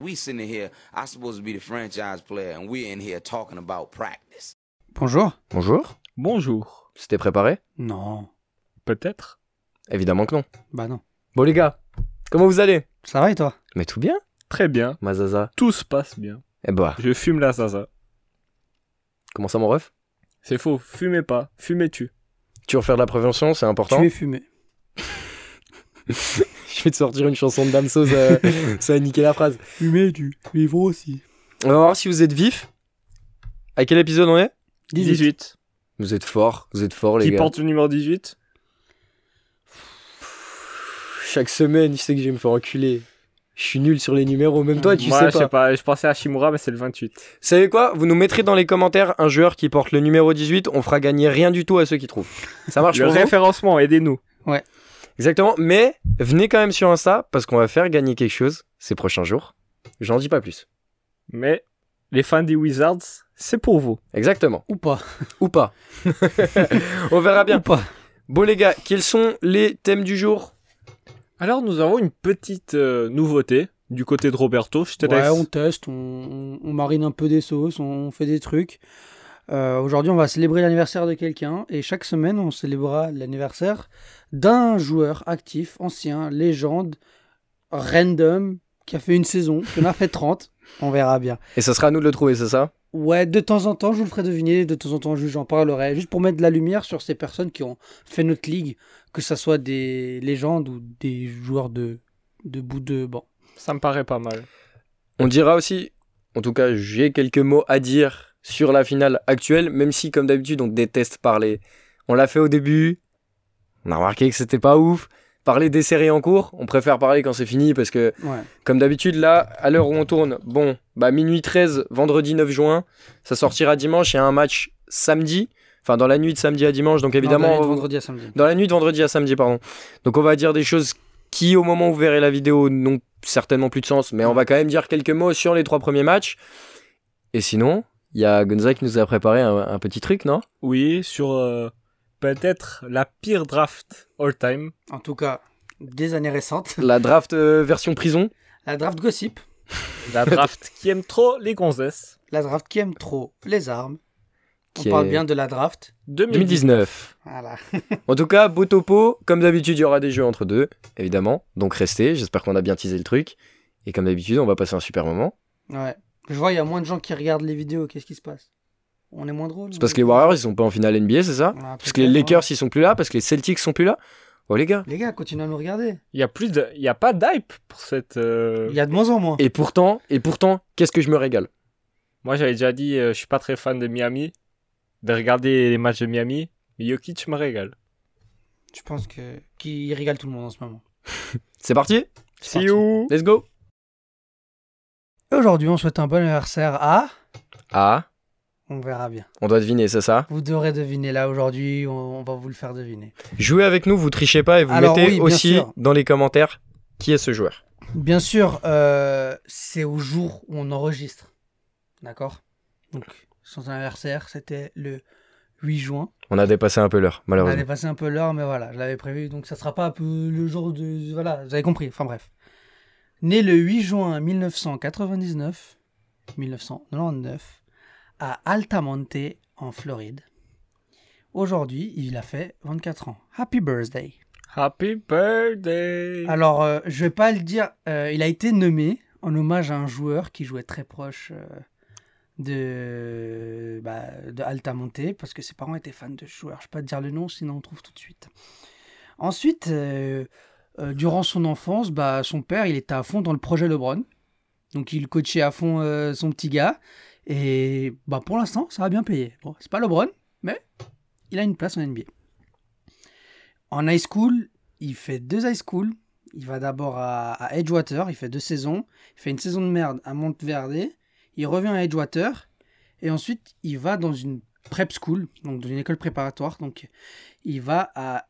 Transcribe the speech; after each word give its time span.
We 0.00 0.14
sitting 0.14 0.46
here, 0.46 0.70
I 0.92 1.06
supposed 1.06 1.38
to 1.38 1.42
be 1.42 1.54
the 1.54 1.60
franchise 1.60 2.20
player, 2.20 2.52
and 2.52 2.68
we're 2.68 2.92
in 2.92 3.00
here 3.00 3.18
talking 3.18 3.56
about 3.56 3.90
practice. 3.92 4.56
Bonjour. 4.94 5.32
Bonjour. 5.50 5.98
Bonjour. 6.18 6.92
C'était 6.94 7.16
préparé? 7.18 7.58
Non. 7.78 8.28
Peut-être. 8.84 9.40
Évidemment 9.90 10.26
que 10.26 10.34
non. 10.34 10.44
Bah 10.72 10.86
non. 10.86 11.00
Bon 11.34 11.44
les 11.44 11.54
gars, 11.54 11.80
comment 12.30 12.46
vous 12.46 12.60
allez? 12.60 12.86
Ça 13.04 13.20
va 13.20 13.30
et 13.30 13.34
toi? 13.34 13.54
Mais 13.74 13.84
tout 13.86 14.00
bien, 14.00 14.18
Très 14.50 14.68
bien. 14.68 14.98
ma 15.00 15.14
zaza. 15.14 15.50
Tout 15.56 15.72
se 15.72 15.84
passe 15.84 16.18
bien. 16.18 16.42
Eh 16.68 16.72
bah, 16.72 16.94
Je 16.98 17.14
fume 17.14 17.40
la 17.40 17.52
zaza. 17.52 17.88
comment 19.34 19.48
ça 19.48 19.58
mon 19.58 19.68
ref? 19.68 19.92
C'est 20.42 20.58
faux. 20.58 20.78
Fumez 20.78 21.22
pas. 21.22 21.50
Fumez-tu. 21.56 22.12
Tu 22.68 22.76
veux 22.76 22.80
refaire 22.80 22.96
de 22.96 23.00
la 23.00 23.06
prévention, 23.06 23.54
c'est 23.54 23.66
important? 23.66 23.98
Tu 24.00 24.06
es 24.06 24.10
fumé. 24.10 24.42
Te 26.90 26.96
sortir 26.96 27.26
une 27.26 27.34
chanson 27.34 27.64
de 27.66 27.70
Damso, 27.70 28.06
ça, 28.06 28.38
ça 28.80 28.92
va 28.94 28.98
niquer 29.00 29.22
la 29.22 29.32
phrase. 29.32 29.58
Fumé, 29.60 30.12
tu. 30.12 30.32
Vivre 30.54 30.78
aussi. 30.78 31.20
On 31.64 31.68
va 31.68 31.74
voir 31.76 31.96
si 31.96 32.08
vous 32.08 32.22
êtes 32.22 32.32
vif. 32.32 32.68
À 33.76 33.84
quel 33.84 33.98
épisode 33.98 34.28
on 34.28 34.38
est? 34.38 34.50
18. 34.92 35.56
Vous 35.98 36.14
êtes 36.14 36.24
forts, 36.24 36.68
vous 36.72 36.84
êtes 36.84 36.94
forts 36.94 37.18
les 37.18 37.24
Qui 37.26 37.30
gars. 37.32 37.38
porte 37.38 37.58
le 37.58 37.64
numéro 37.64 37.88
18 37.88 38.36
Chaque 41.28 41.48
semaine, 41.48 41.92
je 41.92 41.98
sais 41.98 42.14
que 42.14 42.20
je 42.20 42.26
vais 42.26 42.32
me 42.32 42.38
faire 42.38 42.50
enculer. 42.52 43.02
Je 43.54 43.62
suis 43.62 43.80
nul 43.80 43.98
sur 43.98 44.14
les 44.14 44.24
numéros, 44.26 44.62
même 44.64 44.80
toi 44.82 44.96
tu 44.96 45.08
Moi, 45.08 45.18
sais 45.18 45.26
je 45.26 45.30
sais 45.32 45.38
pas. 45.40 45.48
pas. 45.48 45.74
Je 45.74 45.82
pensais 45.82 46.06
à 46.06 46.12
Shimura, 46.14 46.50
mais 46.50 46.58
c'est 46.58 46.70
le 46.70 46.76
28. 46.76 47.12
Vous 47.14 47.20
savez 47.40 47.70
quoi? 47.70 47.92
Vous 47.94 48.04
nous 48.06 48.14
mettrez 48.14 48.42
dans 48.42 48.54
les 48.54 48.66
commentaires 48.66 49.14
un 49.18 49.28
joueur 49.28 49.56
qui 49.56 49.68
porte 49.70 49.92
le 49.92 50.00
numéro 50.00 50.32
18, 50.34 50.68
on 50.72 50.82
fera 50.82 51.00
gagner 51.00 51.28
rien 51.30 51.50
du 51.50 51.64
tout 51.64 51.78
à 51.78 51.86
ceux 51.86 51.96
qui 51.96 52.06
trouvent. 52.06 52.28
Ça 52.68 52.82
marche 52.82 52.98
Le 52.98 53.06
pour 53.06 53.14
référencement, 53.14 53.78
aidez-nous. 53.78 54.20
Exactement, 55.18 55.54
mais 55.58 55.94
venez 56.18 56.48
quand 56.48 56.58
même 56.58 56.72
sur 56.72 56.90
Insta 56.90 57.28
parce 57.30 57.46
qu'on 57.46 57.56
va 57.56 57.68
faire 57.68 57.88
gagner 57.88 58.14
quelque 58.14 58.30
chose 58.32 58.62
ces 58.78 58.94
prochains 58.94 59.24
jours. 59.24 59.54
J'en 60.00 60.18
dis 60.18 60.28
pas 60.28 60.40
plus. 60.40 60.68
Mais 61.32 61.64
les 62.12 62.22
fans 62.22 62.42
des 62.42 62.54
Wizards, 62.56 62.98
c'est 63.34 63.58
pour 63.58 63.80
vous. 63.80 63.98
Exactement. 64.14 64.64
Ou 64.68 64.76
pas. 64.76 65.00
Ou 65.40 65.48
pas. 65.48 65.72
On 67.10 67.20
verra 67.20 67.44
bien. 67.44 67.58
Ou 67.58 67.60
pas. 67.60 67.82
Bon 68.28 68.42
les 68.42 68.56
gars, 68.56 68.74
quels 68.84 69.02
sont 69.02 69.34
les 69.42 69.76
thèmes 69.76 70.04
du 70.04 70.16
jour? 70.16 70.52
Alors, 71.38 71.62
nous 71.62 71.80
avons 71.80 71.98
une 71.98 72.10
petite 72.10 72.74
euh, 72.74 73.08
nouveauté 73.08 73.68
du 73.90 74.04
côté 74.04 74.30
de 74.30 74.36
Roberto. 74.36 74.84
Je 74.84 74.96
te 74.96 75.06
Ouais, 75.06 75.20
laisse. 75.20 75.30
on 75.30 75.44
teste, 75.44 75.86
on, 75.88 75.92
on- 75.92 76.58
on 76.62 76.72
marine 76.72 77.04
un 77.04 77.10
peu 77.10 77.28
des 77.28 77.40
sauces, 77.40 77.78
on 77.78 78.10
fait 78.10 78.26
des 78.26 78.40
trucs. 78.40 78.80
Euh, 79.50 79.78
Aujourd'hui, 79.80 80.10
on 80.10 80.16
va 80.16 80.26
célébrer 80.28 80.60
l'anniversaire 80.62 81.06
de 81.06 81.14
quelqu'un 81.14 81.66
et 81.68 81.82
chaque 81.82 82.04
semaine, 82.04 82.38
on 82.38 82.50
célébrera 82.50 83.12
l'anniversaire 83.12 83.88
d'un 84.32 84.76
joueur 84.78 85.22
actif, 85.26 85.76
ancien, 85.78 86.30
légende, 86.30 86.96
random, 87.70 88.58
qui 88.86 88.96
a 88.96 88.98
fait 88.98 89.14
une 89.16 89.24
saison, 89.24 89.60
qui 89.62 89.80
en 89.80 89.84
a 89.84 89.92
fait 89.92 90.08
30. 90.08 90.52
On 90.82 90.90
verra 90.90 91.18
bien. 91.18 91.38
Et 91.56 91.60
ça 91.60 91.74
sera 91.74 91.88
à 91.88 91.90
nous 91.90 92.00
de 92.00 92.04
le 92.04 92.10
trouver, 92.10 92.34
c'est 92.34 92.48
ça? 92.48 92.72
Ouais, 92.92 93.26
de 93.26 93.40
temps 93.40 93.66
en 93.66 93.74
temps, 93.74 93.92
je 93.92 93.98
vous 93.98 94.04
le 94.04 94.08
ferai 94.10 94.22
deviner, 94.22 94.64
de 94.64 94.74
temps 94.74 94.92
en 94.92 94.98
temps, 94.98 95.16
je- 95.16 95.26
j'en 95.28 95.44
parlerai, 95.44 95.94
juste 95.94 96.08
pour 96.08 96.20
mettre 96.20 96.36
de 96.38 96.42
la 96.42 96.50
lumière 96.50 96.84
sur 96.84 97.02
ces 97.02 97.14
personnes 97.14 97.50
qui 97.52 97.62
ont 97.62 97.76
fait 98.04 98.24
notre 98.24 98.48
ligue, 98.50 98.76
que 99.12 99.22
ce 99.22 99.36
soit 99.36 99.58
des 99.58 100.18
légendes 100.20 100.68
ou 100.68 100.80
des 101.00 101.26
joueurs 101.28 101.68
de, 101.68 101.98
de 102.44 102.60
bout 102.60 102.80
de 102.80 103.06
banc. 103.06 103.26
Ça 103.56 103.74
me 103.74 103.80
paraît 103.80 104.04
pas 104.04 104.18
mal. 104.18 104.42
On 105.18 105.28
dira 105.28 105.54
aussi, 105.56 105.92
en 106.34 106.40
tout 106.42 106.52
cas 106.52 106.74
j'ai 106.74 107.12
quelques 107.12 107.38
mots 107.38 107.64
à 107.68 107.78
dire 107.80 108.25
sur 108.48 108.72
la 108.72 108.84
finale 108.84 109.20
actuelle, 109.26 109.70
même 109.70 109.90
si 109.90 110.12
comme 110.12 110.26
d'habitude 110.28 110.60
on 110.60 110.68
déteste 110.68 111.18
parler. 111.18 111.60
On 112.06 112.14
l'a 112.14 112.28
fait 112.28 112.38
au 112.38 112.46
début, 112.48 113.00
on 113.84 113.90
a 113.90 113.96
remarqué 113.96 114.30
que 114.30 114.36
c'était 114.36 114.60
pas 114.60 114.76
ouf. 114.78 115.08
Parler 115.42 115.68
des 115.70 115.82
séries 115.82 116.10
en 116.10 116.20
cours, 116.20 116.50
on 116.58 116.66
préfère 116.66 116.98
parler 116.98 117.22
quand 117.22 117.32
c'est 117.32 117.46
fini 117.46 117.72
parce 117.74 117.90
que 117.90 118.12
Ouais. 118.22 118.38
Comme 118.64 118.78
d'habitude, 118.78 119.14
là, 119.16 119.38
à 119.58 119.70
l'heure 119.70 119.88
où 119.88 119.94
on 119.94 120.04
tourne, 120.04 120.38
bon, 120.44 120.76
bah 120.96 121.10
minuit 121.12 121.40
13, 121.42 121.86
vendredi 121.90 122.34
9 122.34 122.48
juin, 122.50 122.84
ça 123.24 123.34
sortira 123.36 123.74
dimanche, 123.76 124.12
il 124.14 124.16
y 124.16 124.20
a 124.20 124.24
un 124.24 124.32
match 124.32 124.70
samedi, 124.88 125.48
enfin 125.82 125.96
dans 125.96 126.06
la 126.08 126.18
nuit 126.18 126.32
de 126.32 126.38
samedi 126.38 126.66
à 126.66 126.72
dimanche, 126.72 127.00
donc 127.02 127.14
évidemment, 127.16 127.56
Non, 127.56 127.60
de 127.62 127.66
vendredi 127.66 127.96
à 127.96 128.00
samedi. 128.00 128.26
dans 128.34 128.44
la 128.46 128.54
nuit 128.56 128.66
de 128.68 128.72
vendredi 128.72 129.02
à 129.04 129.08
samedi, 129.08 129.34
pardon. 129.36 129.58
Donc 130.04 130.16
on 130.16 130.22
va 130.22 130.34
dire 130.36 130.52
des 130.52 130.64
choses 130.64 130.94
qui, 131.32 131.54
au 131.56 131.62
moment 131.64 131.90
où 131.90 131.92
vous 131.94 132.00
verrez 132.00 132.20
la 132.20 132.30
vidéo, 132.30 132.68
n'ont 132.70 132.98
certainement 133.22 133.70
plus 133.70 133.80
de 133.82 133.86
sens, 133.86 134.12
mais 134.12 134.24
on 134.24 134.34
va 134.34 134.44
quand 134.44 134.54
même 134.54 134.68
dire 134.68 134.86
quelques 134.88 135.10
mots 135.10 135.32
sur 135.32 135.54
les 135.54 135.64
trois 135.64 135.78
premiers 135.80 136.04
matchs. 136.04 136.36
Et 137.34 137.40
sinon, 137.40 137.84
il 138.16 138.20
y 138.20 138.24
a 138.24 138.46
Gonza 138.46 138.72
qui 138.72 138.82
nous 138.82 138.96
a 138.96 139.04
préparé 139.04 139.42
un, 139.42 139.54
un 139.58 139.78
petit 139.78 140.00
truc, 140.00 140.24
non? 140.24 140.40
Oui, 140.62 141.04
sur 141.04 141.32
euh, 141.32 141.68
peut-être 142.18 142.82
la 142.88 143.04
pire 143.04 143.44
draft 143.44 144.08
all-time. 144.18 144.70
En 144.90 145.00
tout 145.00 145.14
cas, 145.14 145.42
des 145.82 146.14
années 146.14 146.30
récentes. 146.30 146.78
La 146.78 146.98
draft 146.98 147.34
euh, 147.34 147.62
version 147.62 147.94
prison. 147.94 148.30
La 148.64 148.78
draft 148.78 148.98
gossip. 149.00 149.38
La 150.14 150.24
draft 150.24 150.72
qui 150.80 150.88
aime 150.88 151.04
trop 151.04 151.36
les 151.38 151.54
gonzesses. 151.54 152.18
La 152.32 152.40
draft 152.40 152.66
qui 152.68 152.78
aime 152.78 152.94
trop 152.94 153.34
les 153.44 153.68
armes. 153.68 153.98
On 154.78 154.84
parle 154.84 155.06
est- 155.08 155.10
bien 155.10 155.24
de 155.24 155.34
la 155.34 155.46
draft. 155.46 155.94
2019. 156.08 156.38
2019. 156.38 157.16
Voilà. 157.24 157.56
En 158.08 158.14
tout 158.14 158.26
cas, 158.26 158.48
beau 158.48 158.64
topo. 158.64 159.18
Comme 159.26 159.40
d'habitude, 159.40 159.76
il 159.76 159.82
y 159.82 159.84
aura 159.84 160.00
des 160.00 160.10
jeux 160.10 160.24
entre 160.24 160.46
deux, 160.46 160.70
évidemment. 160.96 161.44
Donc 161.56 161.74
restez. 161.74 162.14
J'espère 162.14 162.42
qu'on 162.42 162.56
a 162.56 162.62
bien 162.62 162.76
teasé 162.76 162.96
le 162.96 163.04
truc. 163.04 163.36
Et 163.84 163.92
comme 163.92 164.06
d'habitude, 164.06 164.38
on 164.38 164.46
va 164.46 164.56
passer 164.56 164.74
un 164.74 164.80
super 164.80 165.04
moment. 165.04 165.36
Ouais. 165.68 165.94
Je 166.28 166.34
vois, 166.34 166.52
il 166.52 166.56
y 166.56 166.58
a 166.58 166.64
moins 166.64 166.80
de 166.80 166.86
gens 166.86 166.98
qui 166.98 167.14
regardent 167.14 167.42
les 167.44 167.54
vidéos. 167.54 167.86
Qu'est-ce 167.86 168.06
qui 168.06 168.14
se 168.14 168.22
passe? 168.22 168.50
On 169.12 169.28
est 169.28 169.32
moins 169.32 169.48
drôle 169.48 169.72
C'est 169.72 169.78
parce 169.80 169.92
que 169.92 169.98
les 169.98 170.02
Warriors, 170.04 170.34
ils 170.34 170.38
sont 170.38 170.54
pas 170.54 170.64
en 170.64 170.70
finale 170.70 170.98
NBA, 171.00 171.22
c'est 171.22 171.34
ça? 171.34 171.54
Ah, 171.62 171.76
Parce 171.78 171.92
que 171.92 172.00
les 172.00 172.08
Lakers, 172.08 172.42
hein. 172.42 172.46
ils 172.50 172.56
sont 172.56 172.68
plus 172.68 172.80
là. 172.80 172.94
Parce 172.96 173.08
que 173.08 173.14
les 173.16 173.20
Celtics 173.20 173.58
sont 173.58 173.72
plus 173.72 173.84
là? 173.84 173.98
Oh 174.48 174.56
les 174.56 174.66
gars. 174.66 174.82
Les 174.86 174.98
gars, 174.98 175.12
continuez 175.12 175.44
à 175.44 175.46
nous 175.46 175.56
regarder. 175.56 175.98
Il 176.12 176.20
y 176.20 176.22
a 176.22 176.28
plus 176.28 176.50
de, 176.52 176.66
il 176.74 176.80
y 176.82 176.88
a 176.88 176.94
pas 176.94 177.12
d'hype 177.12 177.52
pour 177.68 177.80
cette. 177.80 178.16
euh, 178.16 178.68
Il 178.70 178.76
y 178.76 178.80
a 178.80 178.86
de 178.86 178.92
moins 178.92 179.08
en 179.10 179.18
moins. 179.20 179.36
Et 179.38 179.50
pourtant, 179.50 180.00
et 180.10 180.20
pourtant, 180.20 180.60
qu'est-ce 180.76 180.92
que 180.92 181.00
je 181.00 181.10
me 181.10 181.16
régale? 181.16 181.48
Moi, 182.24 182.36
j'avais 182.36 182.52
déjà 182.52 182.72
dit, 182.72 182.96
euh, 182.96 183.08
je 183.08 183.18
suis 183.18 183.26
pas 183.26 183.38
très 183.38 183.56
fan 183.56 183.78
de 183.78 183.86
Miami, 183.86 184.32
de 185.02 185.12
regarder 185.14 185.70
les 185.70 185.78
matchs 185.78 186.00
de 186.00 186.06
Miami. 186.06 186.48
Mais 186.78 186.86
Jokic 186.86 187.26
me 187.28 187.36
régale. 187.36 187.74
Je 188.74 188.82
pense 188.82 189.06
que 189.06 189.40
qui 189.58 189.94
régale 189.94 190.18
tout 190.18 190.26
le 190.26 190.32
monde 190.32 190.44
en 190.44 190.50
ce 190.50 190.58
moment? 190.62 190.82
C'est 191.58 191.74
parti? 191.74 192.04
See 192.40 192.54
parti. 192.58 192.66
you. 192.66 193.06
Let's 193.10 193.22
go 193.22 193.44
Aujourd'hui, 195.32 195.68
on 195.68 195.76
souhaite 195.76 195.98
un 195.98 196.06
bon 196.06 196.16
anniversaire 196.18 196.74
à. 196.80 197.08
Ah, 197.72 198.04
On 198.70 198.78
verra 198.80 199.08
bien. 199.08 199.24
on 199.40 199.48
doit 199.48 199.58
deviner, 199.60 199.88
c'est 199.88 200.00
ça 200.00 200.26
Vous 200.30 200.40
devrez 200.40 200.72
deviner 200.72 201.10
là 201.12 201.28
aujourd'hui. 201.28 201.84
On, 201.88 202.20
on 202.20 202.22
va 202.22 202.34
vous 202.34 202.48
le 202.48 202.54
faire 202.54 202.74
deviner. 202.74 203.12
Jouez 203.38 203.64
avec 203.64 203.86
nous, 203.86 203.98
vous 203.98 204.10
trichez 204.10 204.42
pas 204.44 204.60
et 204.60 204.64
vous 204.64 204.72
Alors 204.72 204.96
mettez 204.96 205.14
oui, 205.14 205.20
aussi 205.20 205.54
sûr. 205.54 205.72
dans 205.76 205.92
les 205.92 206.04
commentaires 206.04 206.60
qui 206.98 207.12
est 207.12 207.18
ce 207.18 207.32
joueur. 207.32 207.64
Bien 207.94 208.20
sûr, 208.20 208.60
euh, 208.64 209.36
c'est 209.46 209.84
au 209.84 209.98
jour 209.98 210.42
où 210.48 210.58
on 210.58 210.70
enregistre. 210.70 211.32
D'accord? 212.02 212.42
Donc, 212.92 213.04
son 213.42 213.68
anniversaire, 213.68 214.28
c'était 214.28 214.70
le 214.76 215.00
8 215.62 215.78
juin. 215.78 216.08
On 216.30 216.38
a 216.38 216.46
dépassé 216.46 216.78
un 216.80 216.88
peu 216.88 217.00
l'heure, 217.00 217.22
On 217.26 217.32
a 217.32 217.36
malheureusement. 217.36 217.56
dépassé 217.58 217.86
un 217.88 217.94
peu 217.94 218.08
l'heure, 218.08 218.32
mais 218.32 218.44
voilà, 218.44 218.72
je 218.72 218.78
l'avais 218.78 218.96
prévu, 218.96 219.28
donc 219.28 219.46
ça 219.46 219.56
sera 219.56 219.74
pas 219.74 219.86
un 219.86 219.90
peu 219.90 220.04
le 220.30 220.46
jour 220.46 220.72
de... 220.72 221.12
Voilà, 221.14 221.44
vous 221.44 221.52
avez 221.54 221.62
compris, 221.62 221.88
enfin 221.88 222.04
bref. 222.04 222.30
Né 223.22 223.40
le 223.40 223.54
8 223.54 223.80
juin 223.80 224.20
1999, 224.20 225.78
1999, 226.36 227.62
à 228.18 228.40
Altamonte, 228.44 229.16
en 229.56 229.72
Floride. 229.72 230.20
Aujourd'hui, 231.32 231.94
il 231.96 232.18
a 232.18 232.22
fait 232.22 232.56
24 232.64 233.08
ans. 233.08 233.16
Happy 233.34 233.60
birthday. 233.60 234.12
Happy 234.54 234.96
birthday. 234.96 236.26
Alors, 236.28 236.62
euh, 236.62 236.80
je 236.84 237.04
vais 237.04 237.10
pas 237.10 237.32
le 237.32 237.40
dire, 237.40 237.70
euh, 237.88 238.12
il 238.12 238.22
a 238.22 238.26
été 238.26 238.52
nommé 238.52 239.00
en 239.22 239.34
hommage 239.34 239.70
à 239.70 239.78
un 239.78 239.86
joueur 239.86 240.30
qui 240.30 240.44
jouait 240.44 240.62
très 240.62 240.84
proche 240.84 241.32
euh, 241.34 241.46
de, 242.38 243.80
bah, 243.82 244.08
de 244.30 244.42
Altamonte, 244.42 245.14
parce 245.18 245.32
que 245.32 245.40
ses 245.40 245.54
parents 245.54 245.74
étaient 245.74 245.90
fans 245.90 246.10
de 246.10 246.26
ce 246.26 246.38
joueur. 246.38 246.58
Je 246.60 246.66
vais 246.66 246.70
pas 246.70 246.82
te 246.82 246.86
dire 246.86 247.00
le 247.00 247.10
nom, 247.10 247.30
sinon 247.30 247.56
on 247.56 247.60
trouve 247.62 247.80
tout 247.80 247.94
de 247.94 247.98
suite. 247.98 248.28
Ensuite, 249.16 249.70
euh, 250.78 250.92
durant 250.92 251.22
son 251.22 251.44
enfance, 251.44 251.90
bah, 251.90 252.22
son 252.22 252.42
père, 252.42 252.66
il 252.66 252.76
était 252.76 252.94
à 252.94 253.02
fond 253.02 253.22
dans 253.22 253.32
le 253.32 253.38
projet 253.38 253.68
LeBron. 253.68 254.04
Donc, 254.74 254.92
il 254.92 255.08
coachait 255.08 255.40
à 255.40 255.50
fond 255.50 255.80
euh, 255.80 256.12
son 256.12 256.30
petit 256.30 256.48
gars. 256.48 256.80
Et 257.26 257.94
bah, 258.06 258.20
pour 258.24 258.36
l'instant, 258.36 258.66
ça 258.70 258.82
va 258.82 258.88
bien 258.88 259.02
payer. 259.02 259.34
Bon, 259.42 259.54
c'est 259.58 259.70
pas 259.70 259.80
LeBron, 259.80 260.08
mais 260.42 260.60
il 261.30 261.38
a 261.38 261.42
une 261.42 261.56
place 261.56 261.76
en 261.76 261.86
NBA. 261.86 262.02
En 263.70 263.88
high 263.88 264.00
school, 264.00 264.48
il 264.80 264.94
fait 264.94 265.18
deux 265.18 265.46
high 265.46 265.56
school. 265.56 265.90
Il 266.34 266.44
va 266.44 266.58
d'abord 266.58 266.98
à, 266.98 267.32
à 267.32 267.56
Edgewater, 267.56 268.10
il 268.10 268.14
fait 268.14 268.28
deux 268.28 268.40
saisons. 268.40 268.84
Il 269.16 269.22
fait 269.22 269.30
une 269.30 269.38
saison 269.38 269.62
de 269.62 269.68
merde 269.68 270.00
à 270.04 270.12
Monteverde. 270.12 270.90
Il 271.36 271.46
revient 271.46 271.68
à 271.68 271.82
Edgewater. 271.82 272.48
Et 273.00 273.10
ensuite, 273.10 273.54
il 273.62 273.78
va 273.78 273.96
dans 273.96 274.12
une 274.12 274.40
prep 274.70 274.92
school, 274.92 275.28
donc 275.42 275.60
dans 275.60 275.68
une 275.68 275.78
école 275.78 275.96
préparatoire. 275.96 276.58
Donc, 276.58 276.88
il 277.44 277.60
va 277.62 277.90
à 277.94 278.26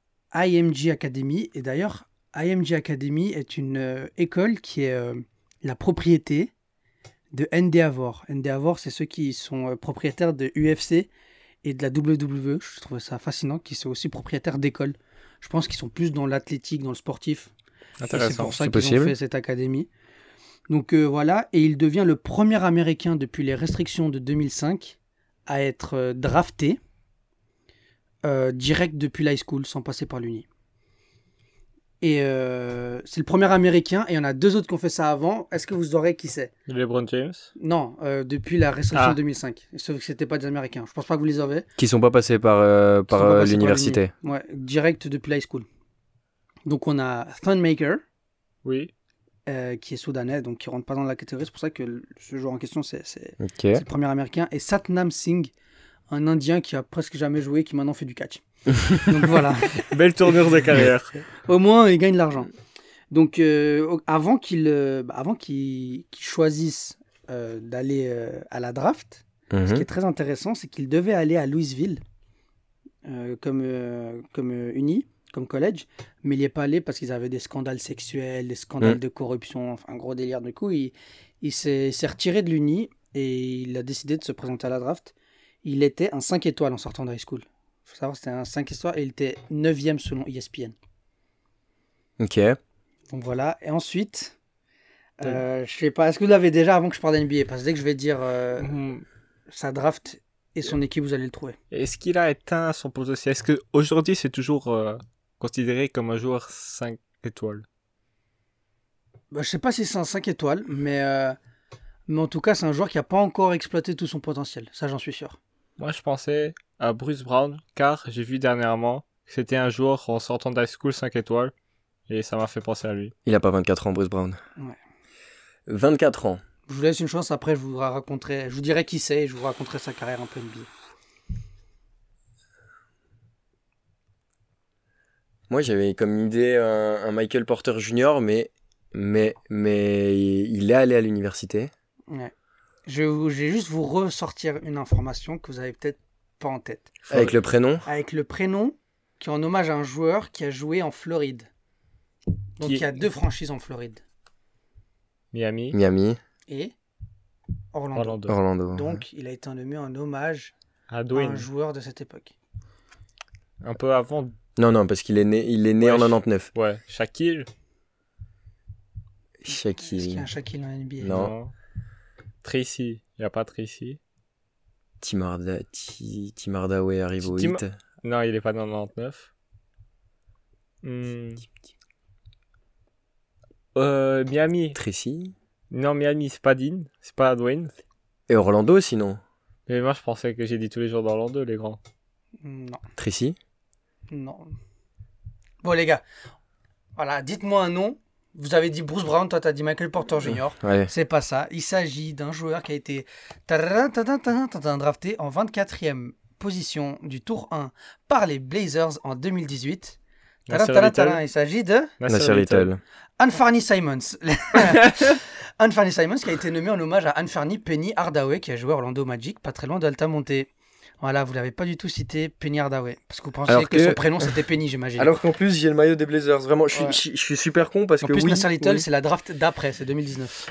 IMG 0.46 0.90
Academy. 0.90 1.50
Et 1.54 1.62
d'ailleurs, 1.62 2.08
IMG 2.36 2.74
Academy 2.74 3.32
est 3.32 3.56
une 3.56 3.76
euh, 3.76 4.06
école 4.16 4.60
qui 4.60 4.82
est 4.82 4.92
euh, 4.92 5.14
la 5.62 5.74
propriété 5.74 6.52
de 7.32 7.48
Endeavor. 7.52 8.24
Endeavor, 8.28 8.78
c'est 8.78 8.90
ceux 8.90 9.04
qui 9.04 9.32
sont 9.32 9.70
euh, 9.70 9.76
propriétaires 9.76 10.34
de 10.34 10.52
UFC 10.56 11.08
et 11.64 11.74
de 11.74 11.82
la 11.82 11.88
WWE. 11.88 12.58
Je 12.60 12.80
trouve 12.80 12.98
ça 12.98 13.18
fascinant 13.18 13.58
qu'ils 13.58 13.76
soient 13.76 13.90
aussi 13.90 14.08
propriétaires 14.08 14.58
d'écoles. 14.58 14.94
Je 15.40 15.48
pense 15.48 15.66
qu'ils 15.66 15.76
sont 15.76 15.88
plus 15.88 16.12
dans 16.12 16.26
l'athlétique, 16.26 16.82
dans 16.82 16.90
le 16.90 16.96
sportif. 16.96 17.50
C'est 17.98 18.04
Intéressant. 18.04 18.44
pour 18.44 18.54
ça 18.54 18.68
qu'ils 18.68 18.94
ont 19.00 19.04
fait 19.04 19.14
cette 19.14 19.34
académie. 19.34 19.88
Donc 20.68 20.92
euh, 20.92 21.04
voilà, 21.04 21.48
et 21.52 21.64
il 21.64 21.76
devient 21.76 22.04
le 22.06 22.16
premier 22.16 22.62
Américain 22.62 23.16
depuis 23.16 23.44
les 23.44 23.54
restrictions 23.54 24.08
de 24.08 24.18
2005 24.18 24.98
à 25.46 25.62
être 25.62 25.94
euh, 25.94 26.12
drafté 26.12 26.80
euh, 28.24 28.50
direct 28.50 28.96
depuis 28.96 29.24
l'high 29.24 29.38
school 29.38 29.64
sans 29.64 29.82
passer 29.82 30.06
par 30.06 30.18
l'Uni. 30.20 30.46
Et 32.02 32.20
euh, 32.20 33.00
c'est 33.06 33.20
le 33.20 33.24
premier 33.24 33.46
Américain, 33.50 34.04
et 34.08 34.12
il 34.12 34.16
y 34.16 34.18
en 34.18 34.24
a 34.24 34.34
deux 34.34 34.54
autres 34.54 34.66
qui 34.66 34.74
ont 34.74 34.78
fait 34.78 34.90
ça 34.90 35.10
avant. 35.10 35.48
Est-ce 35.50 35.66
que 35.66 35.74
vous 35.74 35.84
saurez 35.84 36.14
qui 36.14 36.28
c'est 36.28 36.52
LeBron 36.66 37.06
James? 37.06 37.32
Non, 37.60 37.96
euh, 38.02 38.22
depuis 38.22 38.58
la 38.58 38.70
restriction 38.70 39.08
Ah. 39.08 39.14
de 39.14 39.16
2005. 39.16 39.66
Sauf 39.76 39.96
que 39.98 40.04
c'était 40.04 40.26
pas 40.26 40.36
des 40.36 40.46
Américains. 40.46 40.84
Je 40.86 40.92
pense 40.92 41.06
pas 41.06 41.14
que 41.14 41.20
vous 41.20 41.24
les 41.26 41.40
avez. 41.40 41.62
Qui 41.78 41.88
sont 41.88 42.00
pas 42.00 42.10
passés 42.10 42.38
par, 42.38 42.58
euh, 42.58 43.02
par 43.02 43.20
sont 43.20 43.24
pas 43.24 43.30
passés 43.40 43.52
par 43.52 43.58
l'université. 43.58 44.12
l'Uni. 44.22 44.34
Ouais, 44.34 44.44
direct 44.52 45.08
depuis 45.08 45.32
l'high 45.32 45.42
school. 45.48 45.64
Donc 46.66 46.86
on 46.86 46.98
a 46.98 47.26
Thunmaker, 47.42 47.96
Oui. 48.66 48.92
euh, 49.48 49.76
qui 49.76 49.94
est 49.94 49.96
soudanais, 49.96 50.42
donc 50.42 50.58
qui 50.58 50.68
rentre 50.68 50.84
pas 50.84 50.94
dans 50.96 51.04
la 51.04 51.16
catégorie. 51.16 51.46
C'est 51.46 51.52
pour 51.52 51.60
ça 51.60 51.70
que 51.70 51.82
le- 51.82 52.02
ce 52.20 52.36
joueur 52.36 52.52
en 52.52 52.58
question, 52.58 52.82
c'est 52.82 53.06
c'est- 53.06 53.34
Ok. 53.40 53.48
c'est 53.62 53.78
le 53.78 53.84
premier 53.86 54.06
américain. 54.06 54.48
Et 54.50 54.58
Satnam 54.58 55.10
Singh, 55.10 55.50
un 56.10 56.26
indien 56.26 56.60
qui 56.60 56.76
a 56.76 56.82
presque 56.82 57.16
jamais 57.16 57.40
joué, 57.42 57.64
qui 57.64 57.74
maintenant 57.76 57.94
fait 57.94 58.04
du 58.04 58.14
catch. 58.14 58.42
donc 58.66 59.24
voilà. 59.26 59.54
Belle 59.96 60.14
tournure 60.14 60.50
de 60.50 60.60
carrière. 60.60 61.12
Au 61.48 61.58
moins, 61.58 61.88
il 61.90 61.98
gagne 61.98 62.12
de 62.12 62.18
l'argent. 62.18 62.46
Donc, 63.10 63.38
euh, 63.38 63.96
avant 64.06 64.36
qu'il 64.36 64.66
euh, 64.66 65.02
bah, 65.04 65.22
choisisse 66.18 66.98
euh, 67.30 67.60
d'aller 67.60 68.06
euh, 68.08 68.40
à 68.50 68.60
la 68.60 68.72
draft, 68.72 69.24
ce 69.52 69.56
qui 69.66 69.72
Mhm. 69.74 69.80
est 69.80 69.84
très 69.84 70.04
intéressant, 70.04 70.54
c'est 70.54 70.66
qu'il 70.68 70.88
devait 70.88 71.12
aller 71.12 71.36
à 71.36 71.46
Louisville 71.46 72.00
euh, 73.08 73.36
comme, 73.40 73.62
euh, 73.64 74.20
comme 74.32 74.50
euh, 74.50 74.72
uni, 74.74 75.06
comme 75.32 75.46
collège, 75.46 75.86
mais 76.24 76.34
il 76.34 76.38
n'y 76.38 76.44
est 76.44 76.48
pas 76.48 76.64
allé 76.64 76.80
parce 76.80 76.98
qu'ils 76.98 77.12
avaient 77.12 77.28
des 77.28 77.38
scandales 77.38 77.78
sexuels, 77.78 78.48
des 78.48 78.54
scandales 78.56 78.96
Mm. 78.96 79.00
de 79.00 79.08
corruption, 79.08 79.72
enfin, 79.72 79.92
un 79.92 79.96
gros 79.96 80.14
délire. 80.16 80.40
Du 80.40 80.52
coup, 80.52 80.70
il 80.72 80.92
s'est 81.52 81.90
retiré 82.06 82.42
de 82.42 82.50
l'uni 82.50 82.90
et 83.14 83.60
il 83.60 83.76
a 83.76 83.82
décidé 83.84 84.16
de 84.16 84.24
se 84.24 84.32
présenter 84.32 84.66
à 84.66 84.70
la 84.70 84.80
draft. 84.80 85.14
Il 85.68 85.82
était 85.82 86.14
un 86.14 86.20
5 86.20 86.46
étoiles 86.46 86.72
en 86.72 86.78
sortant 86.78 87.04
de 87.04 87.12
high 87.12 87.18
school. 87.18 87.40
Il 87.40 87.90
faut 87.90 87.96
savoir, 87.96 88.16
c'était 88.16 88.30
un 88.30 88.44
5 88.44 88.70
étoiles 88.70 88.98
et 88.98 89.02
il 89.02 89.08
était 89.08 89.36
9e 89.50 89.98
selon 89.98 90.24
ESPN. 90.26 90.70
Ok. 92.20 92.38
Donc 93.10 93.24
voilà. 93.24 93.58
Et 93.60 93.70
ensuite, 93.70 94.38
euh, 95.24 95.66
je 95.66 95.76
sais 95.76 95.90
pas, 95.90 96.08
est-ce 96.08 96.20
que 96.20 96.24
vous 96.24 96.30
l'avez 96.30 96.52
déjà 96.52 96.76
avant 96.76 96.88
que 96.88 96.94
je 96.94 97.00
parle 97.00 97.18
d'NBA 97.18 97.44
Parce 97.48 97.62
que 97.62 97.64
dès 97.66 97.72
que 97.72 97.78
je 97.80 97.84
vais 97.84 97.96
dire 97.96 98.18
euh, 98.20 98.62
Mhm. 98.62 99.04
sa 99.50 99.72
draft 99.72 100.22
et 100.54 100.62
son 100.62 100.80
équipe, 100.82 101.02
vous 101.02 101.14
allez 101.14 101.24
le 101.24 101.30
trouver. 101.30 101.54
Est-ce 101.72 101.98
qu'il 101.98 102.16
a 102.16 102.30
éteint 102.30 102.72
son 102.72 102.90
potentiel? 102.90 103.32
Est-ce 103.32 103.42
qu'aujourd'hui, 103.42 104.14
c'est 104.14 104.30
toujours 104.30 104.68
euh, 104.68 104.96
considéré 105.40 105.88
comme 105.88 106.10
un 106.10 106.16
joueur 106.16 106.48
5 106.48 106.98
étoiles? 107.24 107.64
Bah, 109.32 109.42
je 109.42 109.48
sais 109.48 109.58
pas 109.58 109.72
si 109.72 109.84
c'est 109.84 109.98
un 109.98 110.04
5 110.04 110.28
étoiles, 110.28 110.64
mais, 110.68 111.02
euh, 111.02 111.32
mais 112.06 112.20
en 112.20 112.28
tout 112.28 112.40
cas, 112.40 112.54
c'est 112.54 112.66
un 112.66 112.72
joueur 112.72 112.88
qui 112.88 112.98
n'a 112.98 113.02
pas 113.02 113.18
encore 113.18 113.52
exploité 113.52 113.96
tout 113.96 114.06
son 114.06 114.20
potentiel. 114.20 114.68
Ça, 114.72 114.86
j'en 114.86 114.98
suis 114.98 115.12
sûr. 115.12 115.40
Moi, 115.78 115.92
je 115.92 116.00
pensais 116.00 116.54
à 116.78 116.92
Bruce 116.94 117.22
Brown, 117.22 117.58
car 117.74 118.02
j'ai 118.08 118.22
vu 118.22 118.38
dernièrement 118.38 119.04
que 119.26 119.32
c'était 119.32 119.56
un 119.56 119.68
joueur 119.68 120.08
en 120.08 120.18
sortant 120.18 120.50
d'high 120.50 120.66
school 120.66 120.92
5 120.92 121.14
étoiles, 121.16 121.52
et 122.08 122.22
ça 122.22 122.36
m'a 122.36 122.46
fait 122.46 122.62
penser 122.62 122.88
à 122.88 122.94
lui. 122.94 123.12
Il 123.26 123.34
a 123.34 123.40
pas 123.40 123.50
24 123.50 123.86
ans, 123.88 123.92
Bruce 123.92 124.08
Brown. 124.08 124.34
Ouais. 124.56 124.76
24 125.66 126.26
ans. 126.26 126.40
Je 126.68 126.74
vous 126.74 126.82
laisse 126.82 127.00
une 127.00 127.08
chance, 127.08 127.30
après, 127.30 127.54
je 127.54 127.60
vous 127.60 127.76
raconterai, 127.76 128.48
je 128.48 128.54
vous 128.54 128.60
dirai 128.62 128.84
qui 128.84 128.98
c'est 128.98 129.24
et 129.24 129.28
je 129.28 129.34
vous 129.34 129.44
raconterai 129.44 129.78
sa 129.78 129.92
carrière 129.92 130.20
un 130.22 130.26
peu 130.26 130.40
NBA. 130.40 130.60
Moi, 135.50 135.60
j'avais 135.60 135.94
comme 135.94 136.26
idée 136.26 136.56
un, 136.56 137.06
un 137.06 137.12
Michael 137.12 137.44
Porter 137.44 137.78
Jr., 137.78 138.20
mais, 138.20 138.50
mais, 138.94 139.34
mais 139.50 140.18
il 140.18 140.70
est 140.70 140.74
allé 140.74 140.94
à 140.96 141.00
l'université. 141.00 141.70
Ouais. 142.08 142.32
Je, 142.86 143.02
vous- 143.02 143.30
je 143.30 143.42
vais 143.44 143.50
juste 143.50 143.68
vous 143.68 143.82
ressortir 143.84 144.56
une 144.62 144.76
information 144.78 145.38
que 145.38 145.50
vous 145.50 145.58
avez 145.58 145.72
peut-être 145.72 145.98
pas 146.38 146.48
en 146.48 146.60
tête. 146.60 146.92
Avec 147.10 147.32
le 147.32 147.40
prénom? 147.42 147.78
Avec 147.86 148.12
le 148.12 148.22
prénom 148.24 148.76
qui 149.18 149.28
est 149.28 149.32
en 149.32 149.42
hommage 149.42 149.70
à 149.70 149.74
un 149.74 149.82
joueur 149.82 150.30
qui 150.30 150.44
a 150.44 150.50
joué 150.50 150.82
en 150.82 150.90
Floride. 150.90 151.42
Donc 152.58 152.68
Qui- 152.68 152.74
il 152.74 152.80
y 152.80 152.84
a 152.84 152.92
deux 152.92 153.10
franchises 153.10 153.50
en 153.50 153.58
Floride. 153.58 154.00
Miami, 155.32 155.72
Miami, 155.74 156.16
Et 156.48 156.72
Orlando. 157.72 158.00
Orlando. 158.00 158.28
Orlando. 158.30 158.76
Donc 158.76 159.12
il 159.12 159.26
a 159.26 159.30
été 159.32 159.50
nommé 159.50 159.76
en 159.76 159.94
hommage 159.94 160.54
À 160.88 160.98
à 160.98 161.04
Dwayne. 161.04 161.32
un 161.32 161.36
joueur 161.36 161.72
de 161.72 161.80
cette 161.80 162.00
époque. 162.00 162.34
Un 163.64 163.74
peu 163.74 163.92
avant. 163.94 164.30
Non, 164.58 164.72
non, 164.72 164.86
parce 164.86 165.02
qu'il 165.02 165.18
est 165.18 165.24
né, 165.24 165.44
il 165.46 165.66
est 165.66 165.74
né 165.74 165.86
Ouais, 165.86 165.92
en 165.92 165.96
je- 165.96 166.00
99. 166.02 166.52
Ouais, 166.56 166.78
Shaquille. 166.86 167.44
Est-ce 169.42 169.68
qu'il 169.70 169.98
y 169.98 170.02
a 170.02 170.06
Shaquille, 170.06 170.18
un 170.18 170.26
Shaquille 170.26 170.64
en 170.64 170.68
NBA 170.70 171.04
Non. 171.04 171.50
Tracy. 172.46 173.00
Il 173.18 173.22
n'y 173.22 173.24
a 173.24 173.30
pas 173.30 173.44
Tracy. 173.44 173.98
Tim, 175.00 175.38
Ti- 175.72 176.32
Tim 176.36 176.54
Hardaway 176.54 177.00
arrive 177.00 177.28
au 177.28 177.36
Tim- 177.38 177.50
8. 177.58 177.66
Non, 178.04 178.22
il 178.22 178.34
est 178.36 178.40
pas 178.40 178.52
dans 178.52 178.66
le 178.66 178.72
99. 178.72 179.34
Hmm. 180.84 181.34
Euh, 183.76 184.24
Miami. 184.24 184.72
Tracy. 184.72 185.34
Non, 185.72 185.94
Miami, 185.94 186.28
c'est 186.30 186.40
pas 186.40 186.54
Dean. 186.54 186.82
C'est 187.00 187.14
pas 187.16 187.34
Dwayne. 187.34 187.70
Et 188.28 188.36
Orlando, 188.36 188.80
sinon. 188.80 189.18
Mais 189.68 189.80
moi, 189.80 189.92
je 189.92 190.02
pensais 190.02 190.34
que 190.36 190.46
j'ai 190.46 190.58
dit 190.58 190.68
tous 190.68 190.78
les 190.80 190.88
jours 190.88 191.02
d'Orlando, 191.02 191.42
les 191.44 191.56
grands. 191.56 191.80
Non, 192.44 192.78
Tracy. 192.94 193.34
non. 194.12 194.46
Bon 195.64 195.72
les 195.72 195.86
gars, 195.86 196.02
voilà, 196.94 197.22
dites-moi 197.22 197.64
un 197.64 197.70
nom. 197.70 197.98
Vous 198.38 198.54
avez 198.54 198.70
dit 198.70 198.82
Bruce 198.82 199.04
Brown, 199.04 199.28
toi 199.28 199.40
t'as 199.40 199.52
dit 199.52 199.62
Michael 199.62 199.90
Porter 199.90 200.20
Jr. 200.20 200.48
Ouais. 200.62 200.86
C'est 200.88 201.04
pas 201.04 201.20
ça. 201.20 201.46
Il 201.50 201.62
s'agit 201.62 202.14
d'un 202.14 202.32
joueur 202.32 202.62
qui 202.62 202.72
a 202.72 202.74
été 202.74 203.06
drafté 203.48 205.16
en 205.18 205.30
24e 205.30 206.12
position 206.38 206.98
du 207.02 207.20
tour 207.20 207.48
1 207.50 207.70
par 208.08 208.26
les 208.26 208.38
Blazers 208.38 208.98
en 209.04 209.14
2018. 209.14 210.00
Tadam, 210.48 210.60
Nasser 210.60 210.72
tadam, 210.72 210.84
Little. 210.84 211.04
tadam. 211.04 211.22
Il 211.22 211.28
s'agit 211.28 211.64
de 211.64 211.80
Nasir 212.00 212.34
Little. 212.34 212.78
Anfarni 213.18 213.60
Simons. 213.60 213.98
Anfarni 215.58 215.90
Simons 215.90 216.16
qui 216.16 216.30
a 216.30 216.34
été 216.34 216.50
nommé 216.50 216.70
en 216.70 216.78
hommage 216.78 217.06
à 217.06 217.14
Anfarni 217.20 217.58
Penny 217.58 217.92
Hardaway 217.96 218.40
qui 218.40 218.52
a 218.52 218.56
joué 218.56 218.72
Orlando 218.72 219.04
Magic, 219.04 219.40
pas 219.40 219.52
très 219.52 219.66
loin 219.66 219.78
d'Altamonte. 219.78 220.30
Voilà, 221.00 221.24
vous 221.24 221.32
l'avez 221.34 221.50
pas 221.50 221.64
du 221.66 221.76
tout 221.76 221.88
cité, 221.88 222.28
Penny 222.28 222.58
Hardaway. 222.58 222.96
Parce 223.08 223.20
que 223.20 223.26
vous 223.26 223.30
pensiez 223.30 223.54
que... 223.64 223.76
que- 223.76 223.84
son 223.84 223.92
prénom 223.92 224.18
c'était 224.18 224.42
Penny, 224.42 224.68
j'imagine. 224.70 225.00
Alors 225.00 225.20
qu'en 225.20 225.32
plus, 225.32 225.54
j'ai 225.54 225.68
le 225.68 225.74
maillot 225.74 225.94
des 225.94 226.06
Blazers. 226.06 226.40
Vraiment, 226.40 226.66
je 226.68 226.74
suis, 226.74 226.84
Ouais. 226.84 226.92
je, 226.92 227.10
je 227.10 227.16
suis 227.16 227.36
super 227.36 227.70
con 227.70 227.86
parce 227.86 228.02
en 228.02 228.06
que. 228.06 228.12
plus, 228.14 228.22
oui, 228.24 228.30
Nasser 228.30 228.48
Little, 228.48 228.72
oui. 228.72 228.80
c'est 228.80 228.90
la 228.90 229.00
draft 229.02 229.30
d'après, 229.32 229.72
c'est 229.72 229.84
2019. 229.84 230.50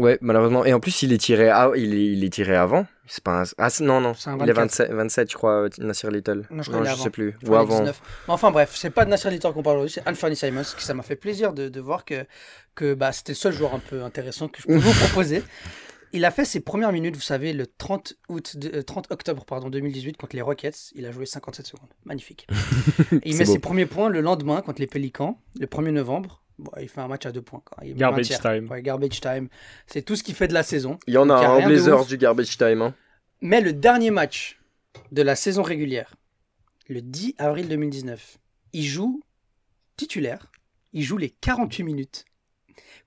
Ouais, 0.00 0.18
malheureusement. 0.20 0.64
Et 0.64 0.72
en 0.74 0.80
plus, 0.80 1.02
il 1.02 1.12
est 1.12 1.18
tiré, 1.18 1.48
à- 1.50 1.70
il 1.76 1.94
est, 1.94 2.06
il 2.12 2.24
est 2.24 2.28
tiré 2.32 2.56
avant. 2.56 2.84
C'est 3.06 3.22
pas 3.22 3.42
un... 3.42 3.44
Ah, 3.58 3.68
non, 3.80 4.00
non. 4.00 4.12
Un 4.26 4.38
Il 4.40 4.48
est 4.50 4.52
24. 4.52 4.88
27, 4.88 4.90
27, 4.92 5.30
je 5.30 5.36
crois, 5.36 5.68
Nasir 5.78 6.10
Little. 6.10 6.42
Non, 6.50 6.62
je 6.62 6.70
est 6.70 6.74
je 6.74 6.78
avant. 6.90 7.02
sais 7.04 7.10
plus. 7.10 7.34
Je 7.42 7.48
Ou 7.48 7.54
avant. 7.54 7.78
19. 7.80 8.00
Mais 8.28 8.34
enfin 8.34 8.50
bref, 8.50 8.72
c'est 8.74 8.90
pas 8.90 9.04
de 9.04 9.10
Nasser 9.10 9.30
Little 9.30 9.52
qu'on 9.52 9.62
parle 9.62 9.76
aujourd'hui, 9.76 9.94
c'est 10.02 10.08
Anthony 10.10 10.34
Simons, 10.36 10.62
qui 10.76 10.84
ça 10.84 10.94
m'a 10.94 11.02
fait 11.04 11.16
plaisir 11.16 11.52
de, 11.52 11.68
de 11.68 11.80
voir 11.80 12.04
que, 12.04 12.24
que 12.74 12.94
bah, 12.94 13.12
c'était 13.12 13.32
le 13.32 13.36
seul 13.36 13.52
joueur 13.52 13.74
un 13.74 13.78
peu 13.78 14.02
intéressant 14.02 14.48
que 14.48 14.60
je 14.62 14.66
peux 14.66 14.76
vous 14.76 14.92
proposer. 15.04 15.42
Il 16.14 16.24
a 16.24 16.30
fait 16.30 16.44
ses 16.44 16.60
premières 16.60 16.92
minutes, 16.92 17.16
vous 17.16 17.20
savez, 17.22 17.52
le 17.52 17.66
30, 17.66 18.14
août 18.28 18.56
de- 18.56 18.78
euh, 18.78 18.82
30 18.82 19.10
octobre 19.10 19.44
pardon, 19.44 19.68
2018 19.68 20.16
contre 20.16 20.36
les 20.36 20.42
Rockets. 20.42 20.92
Il 20.94 21.06
a 21.06 21.10
joué 21.12 21.26
57 21.26 21.66
secondes. 21.66 21.88
Magnifique. 22.04 22.46
Et 22.50 23.20
il 23.24 23.36
met 23.36 23.44
beau. 23.44 23.52
ses 23.52 23.58
premiers 23.58 23.86
points 23.86 24.08
le 24.08 24.20
lendemain 24.20 24.62
contre 24.62 24.80
les 24.80 24.86
Pélicans, 24.86 25.40
le 25.58 25.66
1er 25.66 25.90
novembre. 25.90 26.42
Bon, 26.58 26.70
il 26.80 26.88
fait 26.88 27.00
un 27.00 27.08
match 27.08 27.26
à 27.26 27.32
deux 27.32 27.42
points. 27.42 27.62
quoi. 27.64 27.78
Il 27.84 27.94
met 27.94 27.98
Garbage 27.98 28.28
time. 28.28 28.68
Ouais, 28.70 28.80
garbage 28.80 29.20
time. 29.20 29.48
C'est 29.88 30.02
tout 30.02 30.14
ce 30.14 30.22
qu'il 30.22 30.36
fait 30.36 30.46
de 30.46 30.54
la 30.54 30.62
saison. 30.62 30.98
Il 31.08 31.14
y 31.14 31.18
en 31.18 31.28
a 31.28 31.34
Donc, 31.36 31.44
a 31.44 31.50
un 31.50 31.66
Blazers 31.66 32.06
du 32.06 32.16
garbage 32.16 32.56
time. 32.56 32.80
Hein. 32.82 32.94
Mais 33.40 33.60
le 33.60 33.72
dernier 33.72 34.10
match 34.12 34.60
de 35.10 35.22
la 35.22 35.34
saison 35.34 35.62
régulière, 35.62 36.14
le 36.88 37.02
10 37.02 37.34
avril 37.38 37.66
2019, 37.68 38.38
il 38.72 38.84
joue 38.84 39.20
titulaire, 39.96 40.52
il 40.92 41.02
joue 41.02 41.16
les 41.16 41.30
48 41.30 41.82
minutes 41.82 42.24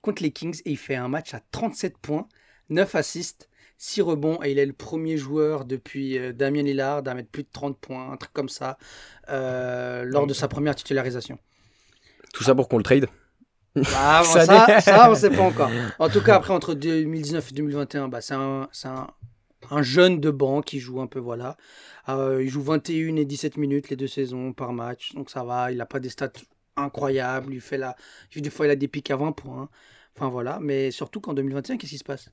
contre 0.02 0.22
les 0.22 0.30
Kings 0.30 0.60
et 0.66 0.72
il 0.72 0.76
fait 0.76 0.94
un 0.96 1.08
match 1.08 1.32
à 1.32 1.40
37 1.50 1.96
points, 1.98 2.28
9 2.70 2.94
assists, 2.94 3.48
6 3.78 4.02
rebonds 4.02 4.38
et 4.42 4.50
il 4.50 4.58
est 4.58 4.66
le 4.66 4.72
premier 4.72 5.16
joueur 5.16 5.64
depuis 5.64 6.18
euh, 6.18 6.32
Damien 6.32 6.62
Lillard 6.62 7.02
à 7.06 7.14
mettre 7.14 7.30
plus 7.30 7.44
de 7.44 7.48
30 7.52 7.78
points, 7.78 8.10
un 8.10 8.16
truc 8.16 8.32
comme 8.32 8.48
ça, 8.48 8.78
euh, 9.28 10.04
lors 10.04 10.26
de 10.26 10.34
sa 10.34 10.48
première 10.48 10.74
titularisation. 10.74 11.38
Tout 12.32 12.44
ça 12.44 12.54
pour 12.54 12.68
qu'on 12.68 12.78
le 12.78 12.82
trade. 12.82 13.06
Ah, 13.94 14.22
bon, 14.24 14.44
Ça 14.80 15.10
on 15.10 15.14
sait 15.14 15.30
pas 15.30 15.42
encore. 15.42 15.70
En 15.98 16.08
tout 16.08 16.22
cas, 16.22 16.36
après, 16.36 16.52
entre 16.52 16.74
2019 16.74 17.50
et 17.50 17.54
2021, 17.54 18.08
bah, 18.08 18.20
c'est 18.20 18.34
un, 18.34 18.68
c'est 18.72 18.88
un, 18.88 19.08
un 19.70 19.82
jeune 19.82 20.20
de 20.20 20.30
banc 20.30 20.60
qui 20.60 20.80
joue 20.80 21.00
un 21.00 21.06
peu, 21.06 21.18
voilà. 21.18 21.56
Euh, 22.08 22.42
il 22.42 22.48
joue 22.48 22.62
21 22.62 23.16
et 23.16 23.24
17 23.24 23.56
minutes 23.56 23.90
les 23.90 23.96
deux 23.96 24.06
saisons 24.06 24.52
par 24.52 24.72
match, 24.72 25.14
donc 25.14 25.30
ça 25.30 25.44
va. 25.44 25.70
Il 25.70 25.78
n'a 25.78 25.86
pas 25.86 26.00
des 26.00 26.08
stats 26.08 26.32
incroyables. 26.76 27.52
Il 27.52 27.60
fait 27.60 27.78
la... 27.78 27.96
Des 28.34 28.50
fois, 28.50 28.66
il 28.66 28.70
a 28.70 28.76
des 28.76 28.88
pics 28.88 29.10
à 29.10 29.16
20 29.16 29.32
points. 29.32 29.68
Enfin, 30.18 30.28
voilà. 30.28 30.58
Mais 30.60 30.90
surtout 30.90 31.20
qu'en 31.20 31.34
2021, 31.34 31.76
qu'est-ce 31.76 31.92
qui 31.92 31.98
se 31.98 32.04
passe? 32.04 32.30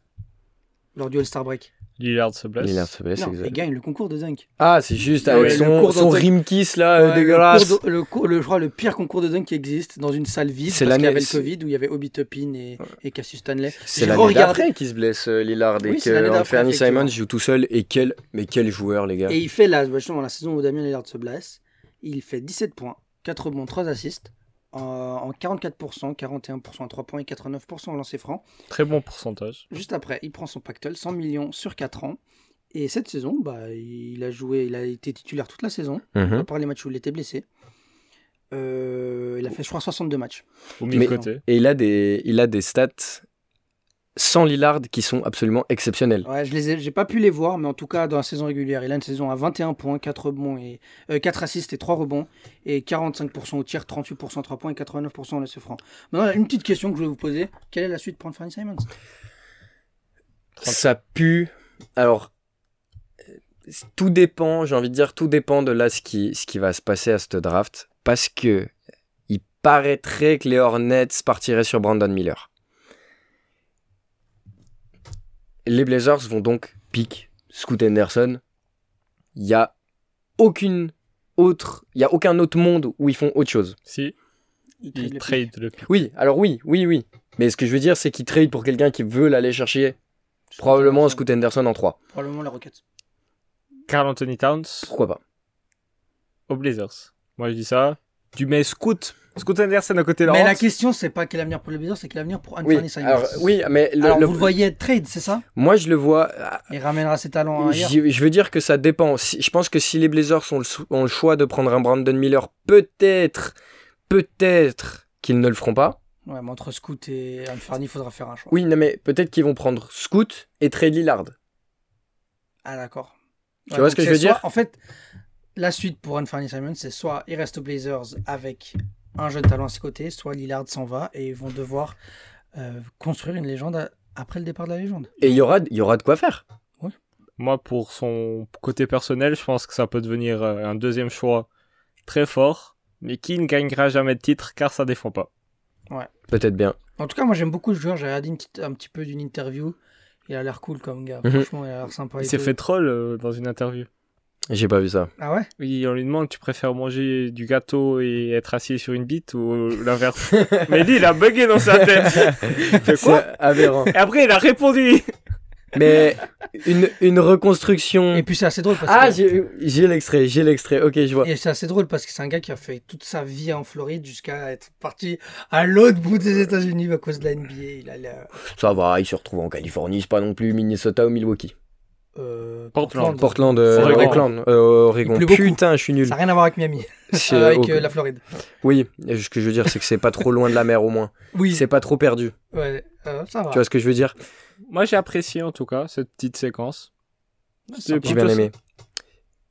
Lors 0.95 1.09
du 1.09 1.17
All-Star 1.19 1.43
Break. 1.43 1.73
Lillard 1.99 2.33
se 2.33 2.47
blesse. 2.47 2.65
Lillard 2.65 2.87
se 2.87 3.03
blesse, 3.03 3.21
non, 3.21 3.31
exact. 3.31 3.47
il 3.47 3.53
gagne 3.53 3.71
le 3.73 3.79
concours 3.81 4.07
de 4.09 4.17
dunk. 4.17 4.47
Ah, 4.59 4.79
c'est 4.81 4.95
juste 4.97 5.27
Ouais, 5.27 5.33
avec 5.33 5.51
le 5.51 5.57
son, 5.57 5.79
cours 5.79 5.93
son 5.93 6.09
rimkiss 6.09 6.75
là, 6.77 7.01
Ouais, 7.01 7.07
le 7.09 7.13
dégueulasse. 7.15 7.67
de- 7.69 7.79
Le, 7.89 7.99
je 8.37 8.41
crois 8.43 8.59
le 8.59 8.69
pire 8.69 8.95
concours 8.95 9.21
de 9.21 9.27
dunk 9.29 9.43
qui 9.45 9.55
existe 9.55 9.99
dans 9.99 10.11
une 10.11 10.25
salle 10.25 10.51
vide. 10.51 10.71
C'est 10.71 10.85
parce 10.85 10.95
qu'il 10.97 11.03
y 11.03 11.05
l'année- 11.07 11.17
avait 11.17 11.19
le 11.19 11.37
Covid 11.39 11.57
où 11.63 11.67
il 11.67 11.71
y 11.71 11.75
avait 11.75 11.87
Obi 11.89 12.09
Toppin 12.11 12.53
et, 12.53 12.77
et 13.03 13.11
Cassius 13.11 13.39
Stanley. 13.39 13.73
C'est 13.85 14.05
l'année 14.05 14.21
regardé- 14.23 14.59
d'après 14.59 14.73
qu'il 14.73 14.87
se 14.87 14.93
blesse 14.93 15.27
euh, 15.29 15.41
Lillard 15.41 15.75
et 15.85 15.89
Oui, 15.89 16.01
l'année 16.05 16.29
que 16.29 16.43
Simons 16.43 16.69
effectivement. 16.69 17.07
joue 17.07 17.25
tout 17.25 17.39
seul. 17.39 17.65
Et 17.69 17.83
quel, 17.83 18.13
mais 18.33 18.45
quel 18.45 18.69
joueur, 18.69 19.05
les 19.07 19.15
gars. 19.17 19.29
Et 19.31 19.37
il 19.39 19.49
fait 19.49 19.67
la, 19.67 19.89
justement, 19.89 20.21
la 20.21 20.29
saison 20.29 20.53
où 20.55 20.61
Damien 20.61 20.81
Lillard 20.83 21.07
se 21.07 21.17
blesse. 21.17 21.61
Il 22.03 22.21
fait 22.21 22.41
17 22.41 22.73
points, 22.75 22.95
4 23.23 23.47
rebonds, 23.47 23.65
3 23.65 23.87
assists. 23.87 24.31
En, 24.75 24.81
en 24.81 25.31
44%, 25.31 26.15
41% 26.15 26.83
à 26.83 26.87
3 26.87 27.03
points 27.05 27.19
et 27.21 27.23
89% 27.23 27.91
au 27.91 27.95
lancer 27.95 28.17
franc. 28.17 28.43
Très 28.69 28.83
bon 28.85 29.01
pourcentage. 29.01 29.67
Juste 29.71 29.93
après, 29.93 30.19
il 30.21 30.31
prend 30.31 30.47
son 30.47 30.59
pactole, 30.59 30.97
100 30.97 31.13
millions 31.13 31.51
sur 31.53 31.75
4 31.75 32.03
ans. 32.03 32.17
Et 32.73 32.89
cette 32.89 33.07
saison, 33.07 33.37
bah, 33.41 33.69
il 33.73 34.21
a 34.23 34.31
joué, 34.31 34.65
il 34.65 34.75
a 34.75 34.83
été 34.83 35.13
titulaire 35.13 35.47
toute 35.47 35.61
la 35.61 35.69
saison, 35.69 36.01
Mhm. 36.13 36.33
à 36.33 36.43
part 36.43 36.59
les 36.59 36.65
matchs 36.65 36.83
où 36.85 36.89
il 36.89 36.97
était 36.97 37.11
blessé. 37.11 37.45
Euh, 38.53 39.37
il 39.39 39.47
a 39.47 39.49
fait, 39.49 39.63
je 39.63 39.69
crois, 39.69 39.79
62 39.81 40.17
matchs. 40.17 40.43
Au. 40.81 40.89
Et 40.89 41.55
il 41.55 41.65
a 41.67 41.73
des, 41.73 42.21
il 42.25 42.39
a 42.39 42.47
des 42.47 42.61
stats 42.61 42.87
sans 44.17 44.45
Lillard 44.45 44.79
qui 44.91 45.01
sont 45.01 45.23
absolument 45.23 45.65
exceptionnels. 45.67 46.25
Ouais, 46.27 46.45
je 46.45 46.53
les 46.53 46.69
ai, 46.69 46.79
j'ai 46.79 46.91
pas 46.91 47.05
pu 47.05 47.19
les 47.19 47.29
voir, 47.29 47.57
mais 47.57 47.67
en 47.67 47.73
tout 47.73 47.87
cas, 47.87 48.07
dans 48.07 48.17
la 48.17 48.23
saison 48.23 48.45
régulière, 48.45 48.83
il 48.83 48.91
a 48.91 48.95
une 48.95 49.01
saison 49.01 49.29
à 49.29 49.35
21 49.35 49.73
points, 49.73 49.99
4 49.99 50.27
rebonds 50.27 50.57
et 50.57 50.79
euh, 51.09 51.19
4 51.19 51.43
assists 51.43 51.73
et 51.73 51.77
3 51.77 51.95
rebonds, 51.95 52.27
et 52.65 52.79
45% 52.81 53.57
au 53.57 53.63
tir, 53.63 53.83
38% 53.83 54.39
à 54.39 54.41
3 54.41 54.57
points 54.57 54.71
et 54.71 54.73
89% 54.73 55.35
au 55.35 55.39
lancer 55.41 55.59
franc. 55.59 55.77
Maintenant, 56.11 56.31
une 56.33 56.45
petite 56.45 56.63
question 56.63 56.91
que 56.91 56.97
je 56.97 57.03
vais 57.03 57.09
vous 57.09 57.15
poser 57.15 57.49
quelle 57.71 57.83
est 57.83 57.89
la 57.89 57.97
suite 57.97 58.17
pour 58.17 58.29
Anthony 58.29 58.51
Simons 58.51 58.77
Ça 60.61 60.95
pue. 60.95 61.49
Alors, 61.97 62.31
euh, 63.27 63.33
tout 63.97 64.09
dépend, 64.09 64.65
j'ai 64.65 64.75
envie 64.75 64.89
de 64.89 64.95
dire, 64.95 65.13
tout 65.13 65.27
dépend 65.27 65.61
de 65.61 65.73
là 65.73 65.89
ce 65.89 66.01
qui, 66.01 66.33
ce 66.35 66.45
qui 66.45 66.57
va 66.57 66.71
se 66.71 66.81
passer 66.81 67.11
à 67.11 67.19
cette 67.19 67.35
draft. 67.35 67.89
Parce 68.05 68.29
que 68.29 68.67
il 69.27 69.41
paraîtrait 69.61 70.37
que 70.37 70.47
les 70.47 70.59
Hornets 70.59 71.07
partiraient 71.25 71.65
sur 71.65 71.81
Brandon 71.81 72.07
Miller. 72.07 72.49
Les 75.67 75.85
Blazers 75.85 76.19
vont 76.29 76.41
donc 76.41 76.75
pick 76.91 77.31
Scoot 77.49 77.81
Henderson. 77.81 78.39
Il 79.35 79.43
y 79.43 79.53
a 79.53 79.75
aucune 80.37 80.91
autre, 81.37 81.85
il 81.95 82.01
y 82.01 82.03
a 82.03 82.13
aucun 82.13 82.37
autre 82.39 82.57
monde 82.57 82.93
où 82.97 83.09
ils 83.09 83.15
font 83.15 83.31
autre 83.35 83.49
chose. 83.49 83.75
Si, 83.83 84.15
Il 84.81 84.91
il 84.95 85.13
le 85.13 85.19
trade 85.19 85.49
le 85.57 85.71
Oui, 85.89 86.11
alors 86.15 86.37
oui, 86.37 86.59
oui, 86.63 86.85
oui. 86.85 87.05
Mais 87.37 87.49
ce 87.49 87.57
que 87.57 87.65
je 87.65 87.71
veux 87.71 87.79
dire, 87.79 87.97
c'est 87.97 88.11
qu'ils 88.11 88.25
trade 88.25 88.51
pour 88.51 88.63
quelqu'un 88.63 88.91
qui 88.91 89.03
veut 89.03 89.27
l'aller 89.27 89.51
chercher. 89.51 89.95
Probablement 90.57 91.09
Scoot 91.09 91.29
Henderson 91.29 91.65
en 91.65 91.73
3. 91.73 91.99
Probablement 92.09 92.43
la 92.43 92.49
Rocket. 92.49 92.83
Carl 93.87 94.07
Anthony 94.07 94.37
Towns 94.37 94.63
Pourquoi 94.87 95.07
pas 95.07 95.21
aux 96.49 96.55
Blazers. 96.55 97.13
Moi 97.37 97.49
je 97.49 97.55
dis 97.55 97.65
ça. 97.65 97.97
Tu 98.35 98.45
mets 98.45 98.63
Scoot, 98.63 99.15
Scoot 99.37 99.59
Anderson 99.59 99.97
à 99.97 100.03
côté 100.03 100.25
de 100.25 100.31
Mais 100.31 100.43
la 100.43 100.55
question, 100.55 100.93
c'est 100.93 101.09
pas 101.09 101.25
quel 101.25 101.41
avenir 101.41 101.59
pour 101.61 101.71
les 101.71 101.77
Blazers, 101.77 101.97
c'est 101.97 102.07
quel 102.07 102.21
avenir 102.21 102.39
pour 102.41 102.53
Oui, 102.63 102.75
Anthony 102.75 102.89
Simons. 102.89 103.05
alors, 103.07 103.23
oui, 103.41 103.61
mais 103.69 103.91
le- 103.93 104.05
Alors, 104.05 104.19
le- 104.19 104.25
vous 104.25 104.31
le 104.33 104.37
voyez 104.39 104.65
être 104.67 104.77
trade, 104.77 105.05
c'est 105.07 105.19
ça? 105.19 105.41
Moi 105.55 105.75
je 105.75 105.89
le 105.89 105.95
vois. 105.95 106.31
Il 106.71 106.79
ramènera 106.79 107.17
ses 107.17 107.29
talents 107.29 107.67
ailleurs. 107.67 107.89
Je 107.89 108.07
je 108.09 108.23
veux 108.23 108.29
dire 108.29 108.49
que 108.49 108.59
ça 108.59 108.77
dépend. 108.77 109.17
Si- 109.17 109.41
je 109.41 109.49
pense 109.49 109.67
que 109.69 109.79
si 109.79 109.99
les 109.99 110.07
Blazers 110.07 110.41
ont 110.53 110.59
le, 110.59 110.63
sou- 110.63 110.85
ont 110.89 111.01
le 111.01 111.07
choix 111.09 111.35
de 111.35 111.43
prendre 111.45 111.73
un 111.73 111.81
Brandon 111.81 112.13
Miller, 112.13 112.47
peut-être, 112.65 113.53
peut-être 114.09 115.07
qu'ils 115.21 115.39
ne 115.39 115.47
le 115.49 115.55
feront 115.55 115.73
pas. 115.73 116.01
Ouais, 116.27 116.41
mais 116.41 116.49
entre 116.51 116.71
Scoot 116.71 117.07
et 117.09 117.43
Anthony, 117.49 117.85
il 117.85 117.87
faudra 117.87 118.09
faire 118.11 118.29
un 118.29 118.35
choix. 118.35 118.51
Oui, 118.53 118.63
non, 118.65 118.75
mais 118.77 118.97
peut-être 119.03 119.29
qu'ils 119.29 119.43
vont 119.43 119.53
prendre 119.53 119.87
Scoot 119.91 120.47
et 120.61 120.69
trade 120.69 120.93
Lillard. 120.95 121.25
Ah, 122.63 122.75
d'accord. 122.77 123.15
Tu 123.71 123.77
vois 123.79 123.89
ce 123.89 123.95
que 123.95 124.01
je 124.03 124.09
veux 124.09 124.15
soit- 124.15 124.31
dire? 124.33 124.39
En 124.43 124.49
fait, 124.49 124.77
la 125.55 125.71
suite 125.71 125.99
pour 125.99 126.15
Anthony 126.17 126.49
Simons, 126.49 126.73
c'est 126.75 126.89
soit 126.91 127.23
il 127.27 127.35
reste 127.35 127.57
aux 127.57 127.61
Blazers 127.61 128.15
avec 128.25 128.73
un 129.17 129.29
jeune 129.29 129.43
talent 129.43 129.65
à 129.65 129.69
ses 129.69 129.79
côtés, 129.79 130.09
soit 130.09 130.33
Lillard 130.33 130.67
s'en 130.67 130.85
va 130.85 131.09
et 131.13 131.27
ils 131.27 131.35
vont 131.35 131.49
devoir 131.49 131.95
euh, 132.57 132.79
construire 132.99 133.35
une 133.35 133.45
légende 133.47 133.89
après 134.15 134.39
le 134.39 134.45
départ 134.45 134.65
de 134.65 134.71
la 134.71 134.77
légende. 134.77 135.09
Et 135.21 135.27
il 135.29 135.33
y 135.35 135.41
aura, 135.41 135.59
il 135.59 135.75
y 135.77 135.81
aura 135.81 135.97
de 135.97 136.03
quoi 136.03 136.15
faire. 136.15 136.45
Moi, 137.37 137.57
pour 137.61 137.91
son 137.91 138.47
côté 138.61 138.87
personnel, 138.87 139.35
je 139.35 139.43
pense 139.43 139.67
que 139.67 139.73
ça 139.73 139.87
peut 139.87 139.99
devenir 139.99 140.41
euh, 140.41 140.63
un 140.63 140.73
deuxième 140.73 141.09
choix 141.09 141.49
très 142.05 142.25
fort, 142.25 142.77
mais 143.01 143.17
qui 143.17 143.37
ne 143.37 143.45
gagnera 143.45 143.89
jamais 143.89 144.15
de 144.15 144.21
titre 144.21 144.53
car 144.55 144.71
ça 144.71 144.85
défend 144.85 145.11
pas. 145.11 145.31
Peut-être 146.29 146.55
bien. 146.55 146.73
En 146.97 147.07
tout 147.07 147.15
cas, 147.15 147.25
moi 147.25 147.35
j'aime 147.35 147.51
beaucoup 147.51 147.71
le 147.71 147.75
joueur. 147.77 147.97
J'ai 147.97 148.05
regardé 148.05 148.29
une 148.29 148.37
petite- 148.37 148.59
un 148.59 148.71
petit 148.73 148.87
peu 148.89 149.05
d'une 149.05 149.19
interview. 149.19 149.75
Il 150.29 150.35
a 150.35 150.43
l'air 150.43 150.61
cool 150.61 150.79
comme 150.79 151.03
gars. 151.03 151.19
Mhm. 151.25 151.31
Franchement, 151.31 151.65
il 151.65 151.71
a 151.71 151.77
l'air 151.79 151.91
sympa. 151.91 152.19
Il 152.21 152.25
s'est 152.25 152.39
fait 152.39 152.53
troll 152.53 152.87
euh, 152.87 153.17
dans 153.17 153.31
une 153.33 153.47
interview. 153.47 153.85
J'ai 154.49 154.67
pas 154.67 154.79
vu 154.79 154.89
ça. 154.89 155.09
Ah 155.19 155.33
ouais? 155.33 155.41
Oui, 155.59 155.85
on 155.87 155.93
lui 155.93 156.03
demande 156.03 156.29
tu 156.29 156.37
préfères 156.37 156.73
manger 156.75 157.31
du 157.31 157.45
gâteau 157.45 157.99
et 157.99 158.29
être 158.31 158.53
assis 158.53 158.77
sur 158.77 158.93
une 158.93 159.03
bite 159.05 159.33
ou 159.33 159.69
l'inverse? 159.83 160.35
mais 160.69 160.83
lui, 160.83 160.97
il 160.97 161.05
a 161.05 161.13
bugué 161.13 161.47
dans 161.47 161.57
sa 161.59 161.79
tête. 161.79 162.13
C'est 162.95 163.11
aberrant. 163.39 163.85
Et 163.85 163.95
après, 163.95 164.25
il 164.25 164.31
a 164.31 164.37
répondu. 164.37 165.01
Mais 165.77 166.15
une, 166.67 166.87
une 167.01 167.19
reconstruction. 167.19 168.15
Et 168.15 168.23
puis 168.23 168.35
c'est 168.37 168.45
assez 168.45 168.61
drôle 168.61 168.77
parce 168.77 168.89
Ah, 168.95 169.09
que. 169.09 169.13
j'ai 169.15 169.43
j'ai 169.59 169.87
l'extrait, 169.87 170.25
j'ai 170.27 170.43
l'extrait. 170.43 170.81
Ok, 170.81 170.93
je 170.95 171.13
vois. 171.13 171.27
Et 171.27 171.35
c'est 171.35 171.49
assez 171.49 171.67
drôle 171.67 171.87
parce 171.87 172.05
que 172.05 172.13
c'est 172.13 172.21
un 172.21 172.29
gars 172.29 172.39
qui 172.39 172.53
a 172.53 172.55
fait 172.55 172.81
toute 172.87 173.03
sa 173.03 173.23
vie 173.25 173.51
en 173.51 173.65
Floride 173.65 174.05
jusqu'à 174.05 174.51
être 174.51 174.69
parti 174.79 175.19
à 175.51 175.65
l'autre 175.65 175.99
bout 175.99 176.17
des 176.17 176.39
États-Unis 176.39 176.93
à 176.93 176.97
cause 176.97 177.19
de 177.19 177.25
la 177.25 177.35
NBA. 177.35 177.53
Il 177.81 177.89
a. 177.89 178.27
Ça 178.57 178.71
va, 178.73 179.01
il 179.01 179.05
se 179.05 179.15
retrouve 179.15 179.41
en 179.41 179.49
Californie, 179.49 179.99
c'est 179.99 180.09
pas 180.09 180.21
non 180.21 180.33
plus 180.33 180.53
Minnesota 180.53 181.05
ou 181.07 181.09
Milwaukee. 181.09 181.55
Euh, 182.17 182.69
Portland. 182.69 183.19
Portland, 183.19 183.59
euh, 183.59 183.81
Oregon. 183.81 184.43
Euh, 184.47 184.87
Oregon. 184.87 185.19
Putain, 185.19 185.75
je 185.75 185.83
suis 185.83 185.93
nul. 185.93 186.05
Ça 186.07 186.11
n'a 186.11 186.15
rien 186.19 186.29
à 186.29 186.33
voir 186.33 186.45
avec 186.45 186.55
Miami, 186.57 186.81
C'est- 187.11 187.35
avec 187.35 187.69
euh, 187.69 187.79
la 187.81 187.89
Floride. 187.89 188.19
Oui, 188.63 188.87
et 189.07 189.17
ce 189.17 189.29
que 189.29 189.41
je 189.41 189.45
veux 189.47 189.51
dire, 189.51 189.67
c'est 189.67 189.79
que 189.79 189.85
c'est 189.85 189.97
pas 189.97 190.11
trop 190.11 190.31
loin 190.31 190.49
de 190.49 190.55
la 190.55 190.63
mer 190.63 190.81
au 190.83 190.89
moins. 190.89 191.11
Oui, 191.33 191.53
C'est 191.53 191.67
pas 191.67 191.81
trop 191.81 191.97
perdu. 191.97 192.31
ouais, 192.53 192.85
euh, 193.07 193.23
ça 193.27 193.43
va. 193.43 193.49
Tu 193.49 193.55
vois 193.55 193.65
ce 193.65 193.69
que 193.69 193.79
je 193.79 193.85
veux 193.87 193.93
dire? 193.93 194.15
Moi, 194.69 194.85
j'ai 194.85 194.95
apprécié 194.95 195.41
en 195.41 195.51
tout 195.51 195.65
cas 195.65 195.87
cette 195.89 196.09
petite 196.11 196.37
séquence. 196.37 196.93
J'ai 197.85 197.99
bien 197.99 198.27
aimé. 198.29 198.51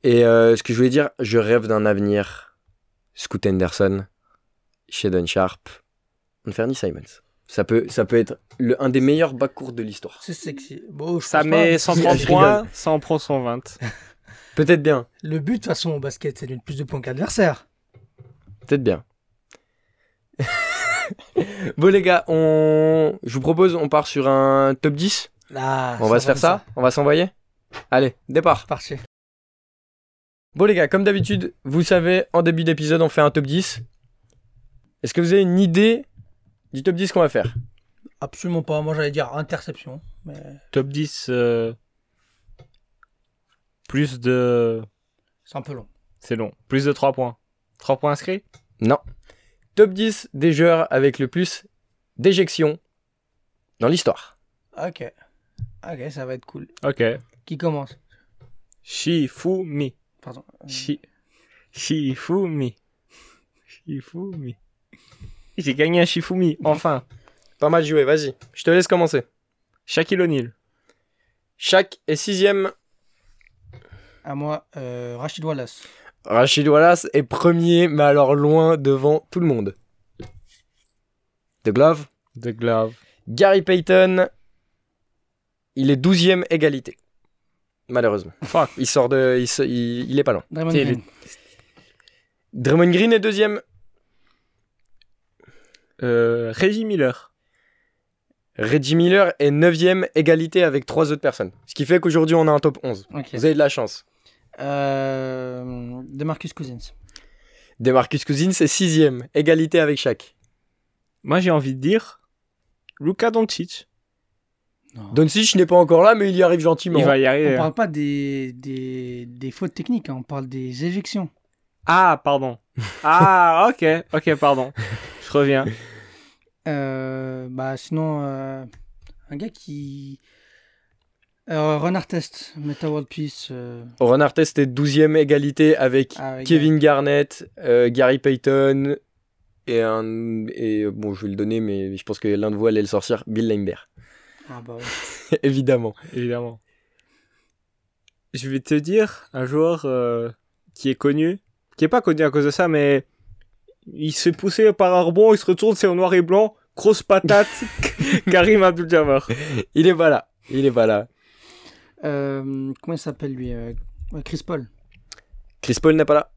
Et 0.03 0.25
euh, 0.25 0.55
ce 0.55 0.63
que 0.63 0.73
je 0.73 0.77
voulais 0.77 0.89
dire, 0.89 1.09
je 1.19 1.37
rêve 1.37 1.67
d'un 1.67 1.85
avenir. 1.85 2.57
Scoot 3.13 3.45
Henderson, 3.45 4.05
Shadon 4.89 5.25
Sharp, 5.25 5.69
Anthony 6.47 6.75
Simons. 6.75 7.21
Ça 7.47 7.63
peut, 7.63 7.85
ça 7.89 8.05
peut 8.05 8.17
être 8.17 8.39
le, 8.57 8.81
un 8.81 8.89
des 8.89 9.01
meilleurs 9.01 9.33
backcourts 9.33 9.73
de 9.73 9.83
l'histoire. 9.83 10.19
C'est 10.23 10.33
sexy. 10.33 10.83
Bon, 10.89 11.19
je 11.19 11.27
Ça 11.27 11.43
met 11.43 11.73
pas. 11.73 11.79
130 11.79 12.17
Je 12.17 12.25
points, 12.25 12.67
ça 12.73 12.91
en 12.91 12.99
prend 12.99 13.19
120. 13.19 13.77
Peut-être 14.55 14.81
bien, 14.81 15.05
Le 15.21 15.39
but, 15.39 15.53
de 15.53 15.57
toute 15.57 15.65
façon, 15.65 15.91
au 15.91 15.99
basket, 15.99 16.39
c'est 16.39 16.47
de 16.47 16.57
plus 16.65 16.77
de 16.77 16.83
points 16.85 17.01
qu'adversaire. 17.01 17.67
peut-être 18.65 18.83
bien. 18.83 19.03
bon 21.77 21.87
les 21.91 22.01
gars, 22.01 22.23
on... 22.27 23.17
je 23.23 23.33
vous 23.33 23.41
propose, 23.41 23.75
on 23.75 23.89
part 23.89 24.07
sur 24.07 24.27
un 24.29 24.75
top 24.75 24.93
10. 24.95 25.29
Ah, 25.55 25.97
On 25.99 26.07
va 26.07 26.19
se 26.19 26.25
faire 26.25 26.37
ça? 26.37 26.63
On 26.75 26.81
va 26.81 26.89
s'envoyer? 26.91 27.29
Allez, 27.91 28.15
départ. 28.29 28.65
Parti. 28.65 28.95
Bon 30.55 30.65
les 30.65 30.73
gars, 30.73 30.87
comme 30.87 31.03
d'habitude, 31.03 31.53
vous 31.65 31.83
savez, 31.83 32.23
en 32.31 32.41
début 32.41 32.63
d'épisode, 32.63 33.01
on 33.01 33.09
fait 33.09 33.21
un 33.21 33.31
top 33.31 33.45
10. 33.45 33.81
Est-ce 35.03 35.13
que 35.13 35.19
vous 35.21 35.33
avez 35.33 35.41
une 35.41 35.59
idée 35.59 36.05
du 36.75 36.83
top 36.83 36.95
10 36.95 37.11
qu'on 37.11 37.21
va 37.21 37.29
faire 37.29 37.55
Absolument 38.21 38.63
pas. 38.63 38.81
Moi, 38.81 38.93
j'allais 38.93 39.11
dire 39.11 39.33
interception. 39.33 40.01
Mais 40.25 40.41
Top 40.71 40.87
10, 40.87 41.27
euh, 41.29 41.73
plus 43.87 44.19
de. 44.19 44.83
c'est 45.43 45.57
un 45.57 45.61
peu 45.61 45.73
long. 45.73 45.87
C'est 46.19 46.35
long. 46.35 46.51
Plus 46.67 46.85
de 46.85 46.91
3 46.91 47.13
points. 47.13 47.37
3 47.79 47.99
points 47.99 48.11
inscrits? 48.11 48.43
Non. 48.81 48.99
Top 49.75 49.93
10 49.93 50.29
des 50.33 50.53
joueurs 50.53 50.91
avec 50.91 51.19
le 51.19 51.27
plus 51.27 51.67
d'éjections 52.17 52.79
dans 53.79 53.87
l'histoire. 53.87 54.37
Ok. 54.77 55.03
Ok, 55.83 56.11
ça 56.11 56.25
va 56.25 56.33
être 56.33 56.45
cool. 56.45 56.67
Ok. 56.83 57.03
Qui 57.45 57.57
commence? 57.57 57.97
Shifumi. 58.81 59.95
Pardon. 60.21 60.43
Shi... 60.67 60.99
Shifumi. 61.71 62.75
Shifumi. 63.65 64.55
J'ai 65.57 65.73
gagné 65.75 66.01
un 66.01 66.05
Shifumi, 66.05 66.57
enfin. 66.63 67.03
Pas 67.59 67.69
mal 67.69 67.85
joué, 67.85 68.03
vas-y. 68.03 68.33
Je 68.53 68.63
te 68.63 68.69
laisse 68.71 68.87
commencer. 68.87 69.23
Shaquille 69.85 70.21
O'Neal. 70.21 70.53
Shaq 71.57 71.99
est 72.07 72.17
sixième. 72.17 72.71
À 74.25 74.35
moi, 74.35 74.67
euh, 74.75 75.15
Rachid 75.17 75.45
Wallace. 75.45 75.83
Rachid 76.25 76.67
Wallace 76.67 77.07
est 77.13 77.23
premier, 77.23 77.87
mais 77.87 78.03
alors 78.03 78.35
loin 78.35 78.75
devant 78.77 79.25
tout 79.31 79.39
le 79.39 79.45
monde. 79.45 79.75
De 81.63 81.71
Glove. 81.71 82.07
The 82.41 82.49
Glove. 82.49 82.93
Gary 83.27 83.61
Payton. 83.61 84.27
Il 85.75 85.89
est 85.91 85.95
douzième 85.95 86.43
égalité. 86.49 86.97
Malheureusement. 87.87 88.31
Fuck. 88.43 88.71
Il 88.77 88.87
sort 88.87 89.07
de... 89.09 89.37
Il, 89.39 89.47
se- 89.47 89.61
il- 89.63 90.09
il 90.11 90.19
est 90.19 90.23
pas 90.23 90.33
loin. 90.33 90.43
Draymond 90.51 90.71
Green. 90.71 91.01
Draymond 92.53 92.91
Green 92.91 93.13
est 93.13 93.19
deuxième. 93.19 93.61
Euh, 96.03 96.53
Reggie 96.55 96.85
Miller. 96.85 97.31
Reggie 98.57 98.95
Miller 98.95 99.33
est 99.39 99.51
9ème 99.51 100.07
égalité 100.15 100.63
avec 100.63 100.85
trois 100.85 101.11
autres 101.11 101.21
personnes. 101.21 101.51
Ce 101.65 101.75
qui 101.75 101.85
fait 101.85 101.99
qu'aujourd'hui, 101.99 102.35
on 102.35 102.47
a 102.47 102.51
un 102.51 102.59
top 102.59 102.77
11. 102.83 103.07
Ok. 103.13 103.27
Vous 103.33 103.45
avez 103.45 103.53
de 103.53 103.59
la 103.59 103.69
chance. 103.69 104.05
Euh, 104.61 106.01
de 106.07 106.23
Marcus 106.23 106.53
Cousins. 106.53 106.77
Demarcus 107.81 108.23
Cousins 108.23 108.51
est 108.51 108.65
6ème, 108.65 109.27
égalité 109.33 109.81
avec 109.81 109.97
chaque. 109.97 110.35
Moi, 111.23 111.41
j'ai 111.41 111.51
envie 111.51 111.75
de 111.75 111.81
dire 111.81 112.21
Luka 113.01 113.31
Doncic. 113.31 113.89
Doncic 115.13 115.55
n'est 115.55 115.65
pas 115.65 115.75
encore 115.75 116.01
là, 116.03 116.15
mais 116.15 116.29
il 116.29 116.35
y 116.37 116.43
arrive 116.43 116.61
gentiment. 116.61 116.99
Il 116.99 117.03
va 117.03 117.17
y 117.17 117.25
On 117.25 117.29
arriver. 117.29 117.53
hein. 117.55 117.57
parle 117.57 117.73
pas 117.73 117.87
des, 117.87 118.53
des, 118.53 119.25
des 119.25 119.51
fautes 119.51 119.73
techniques, 119.73 120.07
hein, 120.07 120.15
on 120.19 120.23
parle 120.23 120.47
des 120.47 120.85
éjections. 120.85 121.27
Ah, 121.85 122.21
pardon. 122.23 122.57
Ah, 123.03 123.69
ok, 123.69 123.85
ok, 124.13 124.35
pardon. 124.35 124.71
Je 125.25 125.31
reviens. 125.31 125.65
Euh, 126.67 127.45
bah 127.47 127.77
sinon, 127.77 128.23
euh, 128.23 128.65
un 129.29 129.35
gars 129.35 129.49
qui... 129.49 130.19
Euh, 131.47 131.77
Ron 131.77 131.93
Artest, 131.93 132.53
Meta 132.57 132.89
World 132.89 133.07
Peace. 133.07 133.49
euh, 133.51 133.83
Ron 133.99 134.19
Artest 134.19 134.57
est 134.57 134.65
12ème 134.65 135.15
égalité 135.15 135.77
avec 135.77 136.19
avec 136.19 136.47
Kevin 136.47 136.79
Garnett, 136.79 137.47
euh, 137.59 137.91
Gary 137.91 138.17
Payton 138.17 138.95
et 139.67 139.83
un. 139.83 140.47
Et 140.55 140.87
bon, 140.87 141.13
je 141.13 141.25
vais 141.25 141.29
le 141.29 141.35
donner, 141.35 141.59
mais 141.59 141.95
je 141.95 142.03
pense 142.03 142.17
que 142.17 142.29
l'un 142.29 142.49
de 142.49 142.55
vous 142.55 142.65
allait 142.65 142.81
le 142.81 142.87
sortir 142.87 143.23
Bill 143.27 143.47
Lambert. 143.47 143.87
Ah 144.49 144.63
bah 144.65 144.73
ouais. 144.77 145.39
Évidemment. 145.43 145.93
Évidemment. 146.13 146.59
Je 148.33 148.49
vais 148.49 148.59
te 148.59 148.73
dire 148.73 149.29
un 149.33 149.45
joueur 149.45 149.83
euh, 149.85 150.31
qui 150.73 150.89
est 150.89 150.95
connu, 150.95 151.37
qui 151.77 151.85
est 151.85 151.89
pas 151.89 152.01
connu 152.01 152.23
à 152.23 152.31
cause 152.31 152.45
de 152.45 152.49
ça, 152.49 152.67
mais 152.67 153.05
il 153.93 154.11
se 154.13 154.29
fait 154.29 154.35
pousser 154.37 154.71
par 154.73 154.93
un 154.95 155.01
rebond, 155.01 155.33
il 155.33 155.37
se 155.37 155.45
retourne, 155.45 155.75
c'est 155.75 155.87
en 155.87 155.95
noir 155.95 156.13
et 156.13 156.21
blanc, 156.21 156.55
grosse 156.75 157.03
patate, 157.03 157.47
Karim 158.31 158.63
Abdul-Jabbar. 158.63 159.27
Il 159.75 159.87
est 159.87 159.95
pas 159.95 160.09
là. 160.09 160.27
Il 160.49 160.65
est 160.65 160.71
pas 160.71 160.85
là. 160.87 161.07
Euh, 162.03 162.73
comment 162.81 162.95
il 162.95 162.99
s'appelle 162.99 163.33
lui 163.33 163.53
euh, 163.53 163.73
Chris 164.23 164.41
Paul. 164.45 164.67
Chris 165.61 165.77
Paul 165.81 165.95
n'est 165.95 166.05
pas 166.05 166.13
là. 166.13 166.31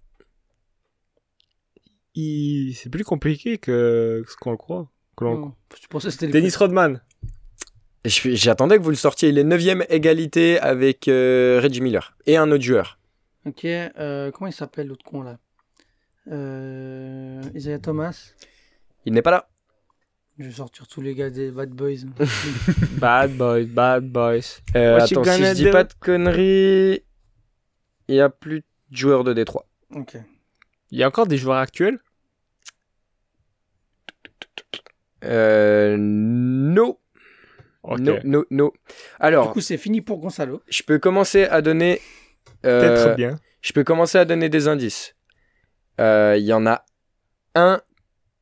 Il... 2.15 2.75
C'est 2.75 2.91
plus 2.91 3.05
compliqué 3.05 3.59
que 3.59 4.25
ce 4.29 4.37
qu'on 4.37 4.51
le 4.53 4.57
croit. 4.57 4.91
que 5.17 5.25
l'on- 5.25 5.39
Non, 5.39 5.55
je 5.81 5.87
pensais 5.89 6.09
que 6.09 6.13
c'était 6.13 6.29
Dennis 6.29 6.55
Rodman. 6.57 7.01
J'attendais 8.05 8.79
que 8.79 8.83
vous 8.83 8.91
le 8.91 8.97
sortiez. 8.97 9.29
Il 9.29 9.39
est 9.39 9.45
9ème 9.45 9.85
égalité 9.91 10.59
avec 10.61 11.09
euh, 11.09 11.61
Reggie 11.63 11.81
Miller 11.81 12.17
et 12.27 12.37
un 12.37 12.51
autre 12.51 12.63
joueur. 12.65 12.99
Ok, 13.47 13.65
euh, 13.65 14.31
comment 14.31 14.49
il 14.49 14.53
s'appelle 14.53 14.87
l'autre 14.87 15.05
con 15.05 15.23
là? 15.23 15.39
Euh, 16.31 17.43
Isaiah 17.55 17.79
Thomas. 17.79 18.33
Il 19.05 19.13
n'est 19.13 19.23
pas 19.23 19.31
là. 19.31 19.49
Je 20.39 20.45
vais 20.45 20.53
sortir 20.53 20.87
tous 20.87 21.01
les 21.01 21.15
gars 21.15 21.31
des 21.31 21.51
Bad 21.51 21.71
Boys. 21.71 22.05
Bad 23.01 23.33
boys, 23.37 23.65
bad 23.65 24.05
boys. 24.09 24.61
Euh, 24.77 24.97
attends, 25.01 25.25
si 25.25 25.45
je 25.45 25.53
dis 25.55 25.71
pas 25.71 25.83
de 25.85 25.93
conneries, 25.99 27.03
il 28.07 28.15
y 28.15 28.21
a 28.21 28.29
plus 28.29 28.61
de 28.91 28.97
joueurs 28.97 29.25
de 29.25 29.33
Détroit. 29.33 29.67
ok. 29.95 30.17
Il 30.91 30.99
y 30.99 31.03
a 31.03 31.09
encore 31.09 31.27
des 31.27 31.37
joueurs 31.37 31.59
actuels? 31.59 31.99
Euh, 35.25 35.97
no. 35.99 37.01
Ok. 37.83 37.99
No, 38.01 38.15
no, 38.25 38.45
no. 38.51 38.71
Du 38.71 38.95
Alors, 39.19 39.53
coup, 39.53 39.61
c'est 39.61 39.77
fini 39.77 40.01
pour 40.01 40.19
Gonzalo. 40.19 40.63
je 40.69 40.83
peux 40.83 40.99
commencer 40.99 41.45
à 41.45 41.61
donner. 41.63 42.01
euh, 42.65 42.81
Peut-être 43.05 43.17
bien. 43.17 43.39
Je 43.61 43.73
peux 43.73 43.85
commencer 43.85 44.19
à 44.19 44.25
donner 44.25 44.49
des 44.49 44.69
indices. 44.69 45.15
Euh, 46.01 46.37
Il 46.39 46.45
y 46.45 46.53
en 46.53 46.67
a 46.67 46.85
un 47.55 47.81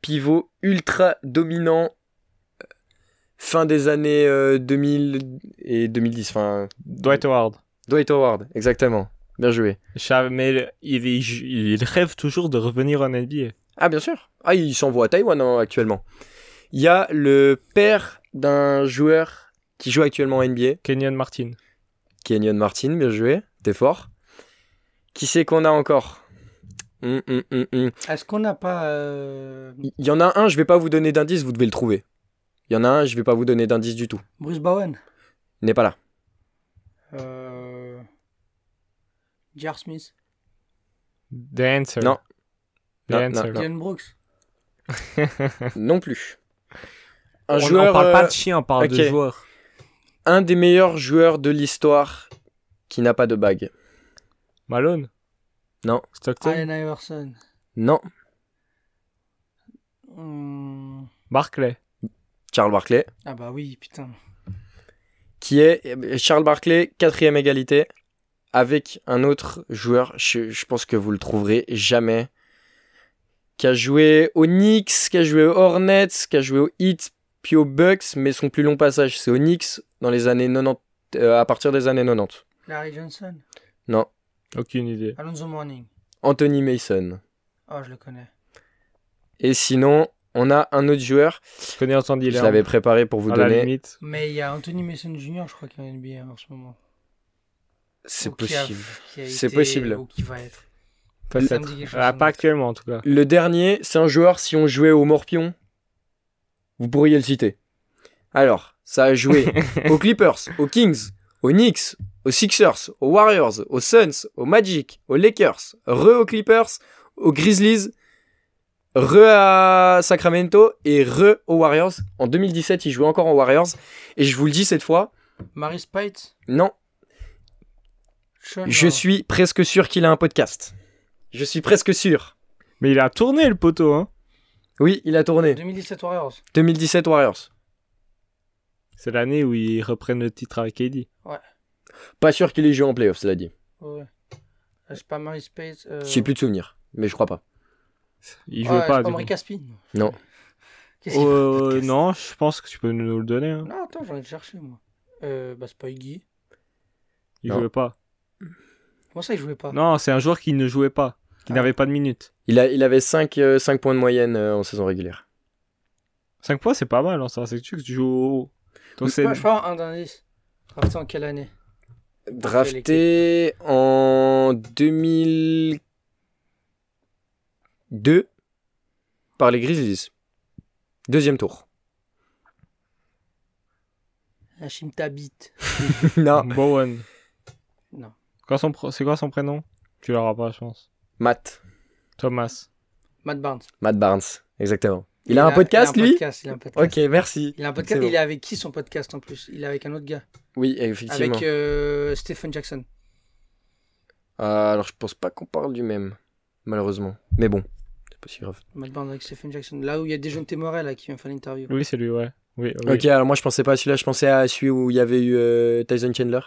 pivot 0.01 0.51
ultra 0.63 1.17
dominant 1.23 1.91
euh, 2.63 2.67
fin 3.39 3.67
des 3.67 3.89
années 3.89 4.27
euh, 4.27 4.59
2000 4.59 5.39
et 5.59 5.89
2010. 5.89 6.31
Enfin, 6.31 6.69
Dwight 6.85 7.25
Howard. 7.25 7.57
Dwight 7.89 8.11
Howard, 8.11 8.47
exactement. 8.55 9.09
Bien 9.39 9.51
joué. 9.51 9.79
Mais 10.31 10.73
il 10.83 11.85
rêve 11.85 12.17
toujours 12.17 12.49
de 12.49 12.59
revenir 12.59 13.03
en 13.03 13.11
NBA. 13.11 13.51
Ah, 13.77 13.89
bien 13.89 14.01
sûr. 14.01 14.31
Ah, 14.45 14.55
il 14.55 14.75
s'envoie 14.75 15.07
à 15.07 15.09
Taïwan 15.09 15.41
hein, 15.41 15.59
actuellement. 15.59 16.05
Il 16.73 16.81
y 16.81 16.89
a 16.89 17.07
le 17.11 17.61
père 17.75 18.23
d'un 18.33 18.87
joueur 18.87 19.53
qui 19.79 19.91
joue 19.91 20.03
actuellement 20.03 20.39
en 20.39 20.49
NBA, 20.49 20.77
Kenyon 20.83 21.13
Martin. 21.13 21.51
Kenyon 22.25 22.55
Martin, 22.55 22.97
bien 22.97 23.11
joué. 23.11 23.43
T'es 23.63 23.75
fort. 23.75 24.09
Qui 25.15 25.27
c'est 25.27 25.45
qu'on 25.45 25.65
a 25.65 25.71
encore? 25.71 26.23
Hum, 27.03 27.23
hum, 27.29 27.43
hum. 27.73 27.91
Est-ce 28.09 28.25
qu'on 28.25 28.39
n'a 28.39 28.55
pas. 28.55 28.85
euh, 28.87 29.73
Il 29.99 30.07
y 30.07 30.11
en 30.11 30.21
a 30.21 30.39
un, 30.39 30.49
je 30.49 30.57
vais 30.57 30.65
pas 30.65 30.79
vous 30.79 30.89
donner 30.89 31.13
d'indice, 31.13 31.43
vous 31.45 31.53
devez 31.53 31.67
le 31.67 31.71
trouver. 31.71 32.05
Il 32.69 32.75
y 32.75 32.77
en 32.77 32.85
a 32.85 32.89
un, 32.89 33.05
je 33.05 33.15
vais 33.17 33.23
pas 33.25 33.35
vous 33.35 33.45
donner 33.45 33.67
d'indice 33.67 33.95
du 33.95 34.09
tout. 34.09 34.21
Bruce 34.41 34.59
Bowen 34.59 34.99
Il 35.63 35.67
n'est 35.67 35.75
pas 35.75 35.83
là. 35.83 35.97
euh... 37.15 38.01
Jar 39.55 39.79
Smith 39.79 40.15
The 41.55 41.61
Answer. 41.61 42.01
Non. 42.03 42.19
Non, 43.09 43.31
non, 43.31 43.43
non. 43.45 43.53
Dylan 43.53 43.79
Brooks 43.79 44.17
Non 45.77 46.01
plus. 46.01 46.39
Un 47.49 47.57
on, 47.57 47.61
joueur, 47.61 47.91
on 47.91 47.93
parle 47.93 48.13
pas 48.13 48.25
euh, 48.25 48.27
de 48.27 48.33
chien, 48.33 48.59
on 48.59 48.63
parle 48.63 48.89
de 48.89 49.03
joueur. 49.05 49.45
un 50.25 50.43
des 50.43 50.57
meilleurs 50.57 50.97
joueurs 50.97 51.39
de 51.39 51.51
l'histoire 51.51 52.29
qui 52.89 53.01
n'a 53.03 53.15
pas 53.15 53.27
de 53.29 53.37
bague. 53.37 53.71
Malone. 54.69 55.09
Non. 55.87 56.03
Stockton? 56.13 56.51
Allen 56.51 56.69
Iverson 56.71 57.33
Non. 57.77 58.01
Hmm. 60.09 61.05
Barclay. 61.31 61.77
Charles 62.53 62.73
Barkley. 62.73 63.07
Ah 63.25 63.35
bah 63.35 63.53
oui, 63.53 63.77
putain. 63.81 64.11
Qui 65.39 65.61
est 65.61 66.19
Charles 66.19 66.43
Barkley, 66.43 66.93
quatrième 66.99 67.37
égalité, 67.37 67.87
avec 68.53 69.01
un 69.07 69.23
autre 69.23 69.65
joueur, 69.69 70.13
je, 70.17 70.51
je 70.51 70.67
pense 70.67 70.87
que 70.87 70.97
vous 70.97 71.13
le 71.13 71.19
trouverez 71.19 71.65
jamais, 71.69 72.29
qui 73.57 73.69
a 73.69 73.75
joué 73.75 74.33
aux 74.35 74.47
Knicks, 74.47 75.09
qui 75.11 75.19
a 75.19 75.23
joué 75.23 75.45
aux 75.47 75.57
Hornets, 75.57 76.09
qui 76.29 76.37
a 76.37 76.41
joué 76.41 76.59
aux 76.59 76.71
Heat, 76.81 77.13
puis 77.43 77.55
aux 77.55 77.65
Bucks, 77.65 78.17
mais 78.17 78.33
son 78.33 78.51
plus 78.51 78.65
long 78.65 78.77
passage, 78.77 79.21
c'est 79.21 79.31
aux 79.31 79.39
Knicks 79.39 79.81
dans 80.01 80.11
les 80.11 80.27
années 80.27 80.49
90, 80.49 80.81
euh, 81.17 81.39
à 81.39 81.45
partir 81.45 81.71
des 81.71 81.87
années 81.87 82.05
90. 82.05 82.45
Larry 82.67 82.93
Johnson 82.93 83.35
Non. 83.87 84.07
Aucune 84.57 84.89
idée. 84.89 85.15
Alonso 85.19 85.47
Mourning 85.47 85.85
Anthony 86.23 86.63
Mason. 86.63 87.21
Oh, 87.71 87.81
je 87.85 87.91
le 87.91 87.97
connais. 87.97 88.27
Et 89.41 89.55
sinon, 89.55 90.09
on 90.35 90.51
a 90.51 90.69
un 90.73 90.89
autre 90.89 91.03
joueur, 91.03 91.41
Je 91.73 91.79
connais 91.79 91.95
entendu 91.95 92.31
je 92.31 92.39
l'avais 92.43 92.63
préparé 92.63 93.07
pour 93.07 93.21
vous 93.21 93.33
à 93.33 93.37
la 93.37 93.45
donner. 93.49 93.61
limite. 93.65 93.99
Mais 94.01 94.31
il 94.31 94.35
y 94.35 94.41
a 94.41 94.55
Anthony 94.55 94.83
Mason 94.83 95.15
Jr., 95.15 95.45
je 95.47 95.53
crois, 95.55 95.69
qui 95.69 95.81
est 95.81 95.85
en 95.85 95.93
NBA 95.93 96.25
en 96.31 96.37
ce 96.37 96.47
moment. 96.49 96.75
C'est 98.05 98.35
possible. 98.35 98.79
C'est 99.27 99.51
possible. 99.53 99.95
Ou 99.95 100.07
qui 100.07 100.23
va 100.23 100.41
être. 100.41 100.63
Peut-être. 101.29 101.49
Ça 101.49 101.59
me 101.59 101.65
dit 101.67 101.77
quelque 101.79 101.89
chose, 101.91 102.01
Ah, 102.01 102.13
pas 102.13 102.27
me- 102.27 102.29
actuellement 102.29 102.69
en 102.69 102.75
tout 102.75 102.85
cas. 102.85 103.01
Le 103.05 103.25
dernier, 103.27 103.79
c'est 103.83 103.99
un 103.99 104.07
joueur, 104.07 104.39
si 104.39 104.55
on 104.57 104.67
jouait 104.69 104.93
au 104.93 105.05
Morpion, 105.05 105.55
vous 106.79 106.89
pourriez 106.89 107.17
le 107.17 107.23
citer. 107.23 107.59
Alors, 108.33 108.77
ça 108.85 109.05
a 109.05 109.15
joué 109.15 109.47
aux 109.91 109.99
Clippers, 109.99 110.37
aux 110.59 110.67
Kings, 110.69 111.09
aux 111.43 111.51
Knicks, 111.51 111.97
aux 112.25 112.31
Sixers, 112.31 112.91
aux 113.01 113.11
Warriors, 113.11 113.63
aux 113.69 113.81
Suns, 113.81 114.29
aux 114.37 114.45
Magic, 114.45 115.01
aux 115.09 115.17
Lakers, 115.17 115.77
re 115.87 116.21
aux 116.21 116.27
Clippers, 116.27 116.69
aux 117.17 117.33
Grizzlies, 117.33 117.91
re 118.95 119.29
à 119.29 120.01
Sacramento 120.03 120.73
et 120.85 121.05
re 121.05 121.37
aux 121.47 121.57
Warriors. 121.57 121.95
En 122.19 122.27
2017, 122.27 122.87
il 122.87 122.93
jouait 122.93 123.07
encore 123.07 123.27
aux 123.27 123.35
Warriors. 123.35 123.69
Et 124.17 124.25
je 124.25 124.37
vous 124.37 124.47
le 124.47 124.53
dis 124.53 124.65
cette 124.65 124.83
fois, 124.83 125.13
Maris 125.55 125.81
Spite 125.81 126.37
non, 126.49 126.71
je 128.67 128.89
suis 128.89 129.23
presque 129.23 129.65
sûr 129.65 129.89
qu'il 129.89 130.05
a 130.05 130.11
un 130.11 130.17
podcast. 130.17 130.75
Je 131.33 131.45
suis 131.45 131.61
presque 131.61 131.95
sûr. 131.95 132.37
Mais 132.81 132.91
il 132.91 133.01
a 133.01 133.11
tourné 133.11 133.49
le 133.49 133.55
poteau, 133.55 133.93
hein. 133.95 134.09
Oui, 134.79 135.01
il 135.05 135.17
a 135.17 135.25
tourné. 135.25 135.55
2017 135.55 136.03
Warriors. 136.03 136.35
2017 136.55 137.07
Warriors. 137.07 137.51
C'est 138.97 139.11
l'année 139.11 139.45
où 139.45 139.55
ils 139.55 139.83
reprennent 139.83 140.21
le 140.21 140.31
titre 140.31 140.59
avec 140.59 140.75
KD. 140.75 141.07
Pas 142.21 142.33
sûr 142.33 142.53
qu'il 142.53 142.67
ait 142.67 142.73
joué 142.73 142.87
en 142.89 142.95
playoff, 142.95 143.19
cela 143.19 143.35
dit. 143.35 143.51
Ouais. 143.81 144.01
Euh, 144.91 144.95
C'est 144.95 145.07
pas 145.07 145.19
Maris 145.19 145.43
Spite. 145.43 145.87
Euh... 145.91 146.03
J'ai 146.05 146.23
plus 146.23 146.35
de 146.35 146.39
souvenirs, 146.39 146.77
mais 146.95 147.09
je 147.09 147.15
crois 147.15 147.27
pas. 147.27 147.43
Il 148.49 148.63
Ouais, 148.67 148.69
jouait 148.75 148.81
c'est 148.81 148.87
pas. 148.89 149.03
pas. 149.03 149.25
Caspi. 149.25 149.63
Non. 149.95 150.13
Qu'est-ce 151.01 151.15
qu'il 151.17 151.25
fait 151.25 151.31
Euh, 151.31 151.81
non, 151.83 152.13
je 152.13 152.35
pense 152.35 152.61
que 152.61 152.69
tu 152.69 152.79
peux 152.79 152.91
nous 152.91 153.19
le 153.19 153.25
donner. 153.25 153.51
Hein. 153.51 153.65
Non, 153.69 153.85
attends, 153.85 154.05
j'en 154.05 154.17
ai 154.17 154.23
cherché, 154.25 154.59
moi. 154.59 154.79
Euh, 155.23 155.55
bah, 155.55 155.67
c'est 155.69 155.77
pas 155.79 155.89
Iggy. 155.91 156.23
Il 157.43 157.51
Non. 157.51 157.59
jouait 157.61 157.69
pas. 157.69 157.97
Comment 159.13 159.23
ça, 159.23 159.35
il 159.35 159.39
jouait 159.39 159.55
pas? 159.55 159.73
Non, 159.73 159.99
c'est 159.99 160.11
un 160.11 160.19
joueur 160.19 160.41
qui 160.41 160.53
ne 160.53 160.67
jouait 160.69 160.91
pas, 160.91 161.19
qui 161.47 161.53
Ah. 161.53 161.57
n'avait 161.57 161.73
pas 161.73 161.87
de 161.87 161.91
minutes. 161.93 162.35
Il, 162.49 162.59
a, 162.59 162.67
il 162.67 162.83
avait 162.83 163.01
5, 163.01 163.31
points 163.81 163.95
de 163.95 163.99
moyenne 163.99 164.37
euh, 164.37 164.57
en 164.57 164.63
saison 164.63 164.85
régulière. 164.85 165.29
5 166.43 166.61
points, 166.61 166.75
c'est 166.75 166.87
pas 166.87 167.03
mal, 167.03 167.21
hein, 167.23 167.29
ça. 167.29 167.47
C'est 167.47 167.57
que 167.61 167.63
tu 167.63 167.79
joues 167.81 168.05
au. 168.07 168.51
Donc 168.99 169.09
Je 169.09 169.15
c'est. 169.15 169.43
pas, 169.43 169.63
un 169.67 169.77
d'indice. 169.77 170.25
Drafté 170.75 170.97
en 170.97 171.07
quelle 171.07 171.25
année? 171.25 171.51
Drafté 172.31 173.55
en 173.61 174.53
2002 174.55 175.81
par 179.39 179.51
les 179.51 179.61
Grizzlies. 179.61 180.11
Deuxième 181.09 181.39
tour. 181.39 181.69
Hachim 184.61 184.91
Tabit. 184.91 185.33
non, 186.17 186.43
Bowen. 186.45 187.03
Non. 187.93 188.13
C'est 188.91 189.05
quoi 189.05 189.17
son 189.17 189.31
prénom? 189.31 189.63
Tu 190.01 190.13
l'auras 190.13 190.35
pas, 190.35 190.51
je 190.51 190.59
pense. 190.59 190.91
Matt. 191.19 191.63
Thomas. 192.17 192.69
Matt 193.25 193.41
Barnes. 193.41 193.63
Matt 193.81 193.99
Barnes, 193.99 194.23
exactement. 194.59 195.05
Il, 195.27 195.39
a 195.39 195.47
un 195.47 195.53
podcast, 195.53 195.93
il 195.97 196.01
a 196.01 196.03
un 196.03 196.07
lui 196.07 196.13
podcast, 196.13 196.45
il 196.45 196.51
a 196.51 196.53
un 196.53 196.59
podcast. 196.59 196.99
Ok, 196.99 197.11
merci. 197.11 197.55
Il 197.59 197.65
a 197.65 197.69
un 197.69 197.73
podcast. 197.73 198.01
C'est 198.01 198.07
Il 198.07 198.11
bon. 198.11 198.15
est 198.15 198.19
avec 198.19 198.41
qui 198.41 198.57
son 198.57 198.71
podcast 198.71 199.15
en 199.15 199.21
plus? 199.21 199.51
Il 199.53 199.63
est 199.63 199.67
avec 199.67 199.85
un 199.87 199.93
autre 199.93 200.05
gars. 200.05 200.23
Oui, 200.57 200.77
effectivement. 200.79 201.35
Avec 201.35 201.43
euh, 201.43 202.15
Stephen 202.15 202.53
Jackson. 202.53 202.85
Euh, 204.41 204.73
alors, 204.73 204.87
je 204.87 204.93
pense 204.99 205.15
pas 205.15 205.31
qu'on 205.31 205.47
parle 205.47 205.73
du 205.73 205.83
même, 205.83 206.15
malheureusement. 206.65 207.17
Mais 207.39 207.49
bon, 207.49 207.63
c'est 208.11 208.21
pas 208.21 208.29
si 208.29 208.41
grave. 208.41 208.61
Matt 208.75 208.93
Barnes 208.93 209.11
avec 209.11 209.23
Stephen 209.23 209.51
Jackson. 209.51 209.81
Là 209.81 210.01
où 210.01 210.07
il 210.07 210.11
y 210.11 210.15
a 210.15 210.19
des 210.19 210.31
jeunes 210.31 210.47
témoins 210.47 210.83
là 210.83 210.95
qui 210.95 211.07
vient 211.07 211.17
faire 211.17 211.33
l'interview. 211.33 211.67
Oui, 211.71 211.85
c'est 211.85 211.97
lui, 211.97 212.11
ouais. 212.11 212.31
Oui, 212.57 212.73
oui. 212.85 212.95
Ok, 212.95 213.05
alors 213.07 213.27
moi, 213.27 213.37
je 213.37 213.43
pensais 213.43 213.63
pas 213.63 213.73
à 213.73 213.77
celui-là, 213.77 213.97
je 213.97 214.05
pensais 214.05 214.29
à 214.29 214.47
celui 214.49 214.71
où 214.71 214.91
il 214.91 214.97
y 214.97 215.01
avait 215.01 215.23
eu 215.23 215.37
euh, 215.37 215.83
Tyson 215.85 216.13
Chandler. 216.15 216.41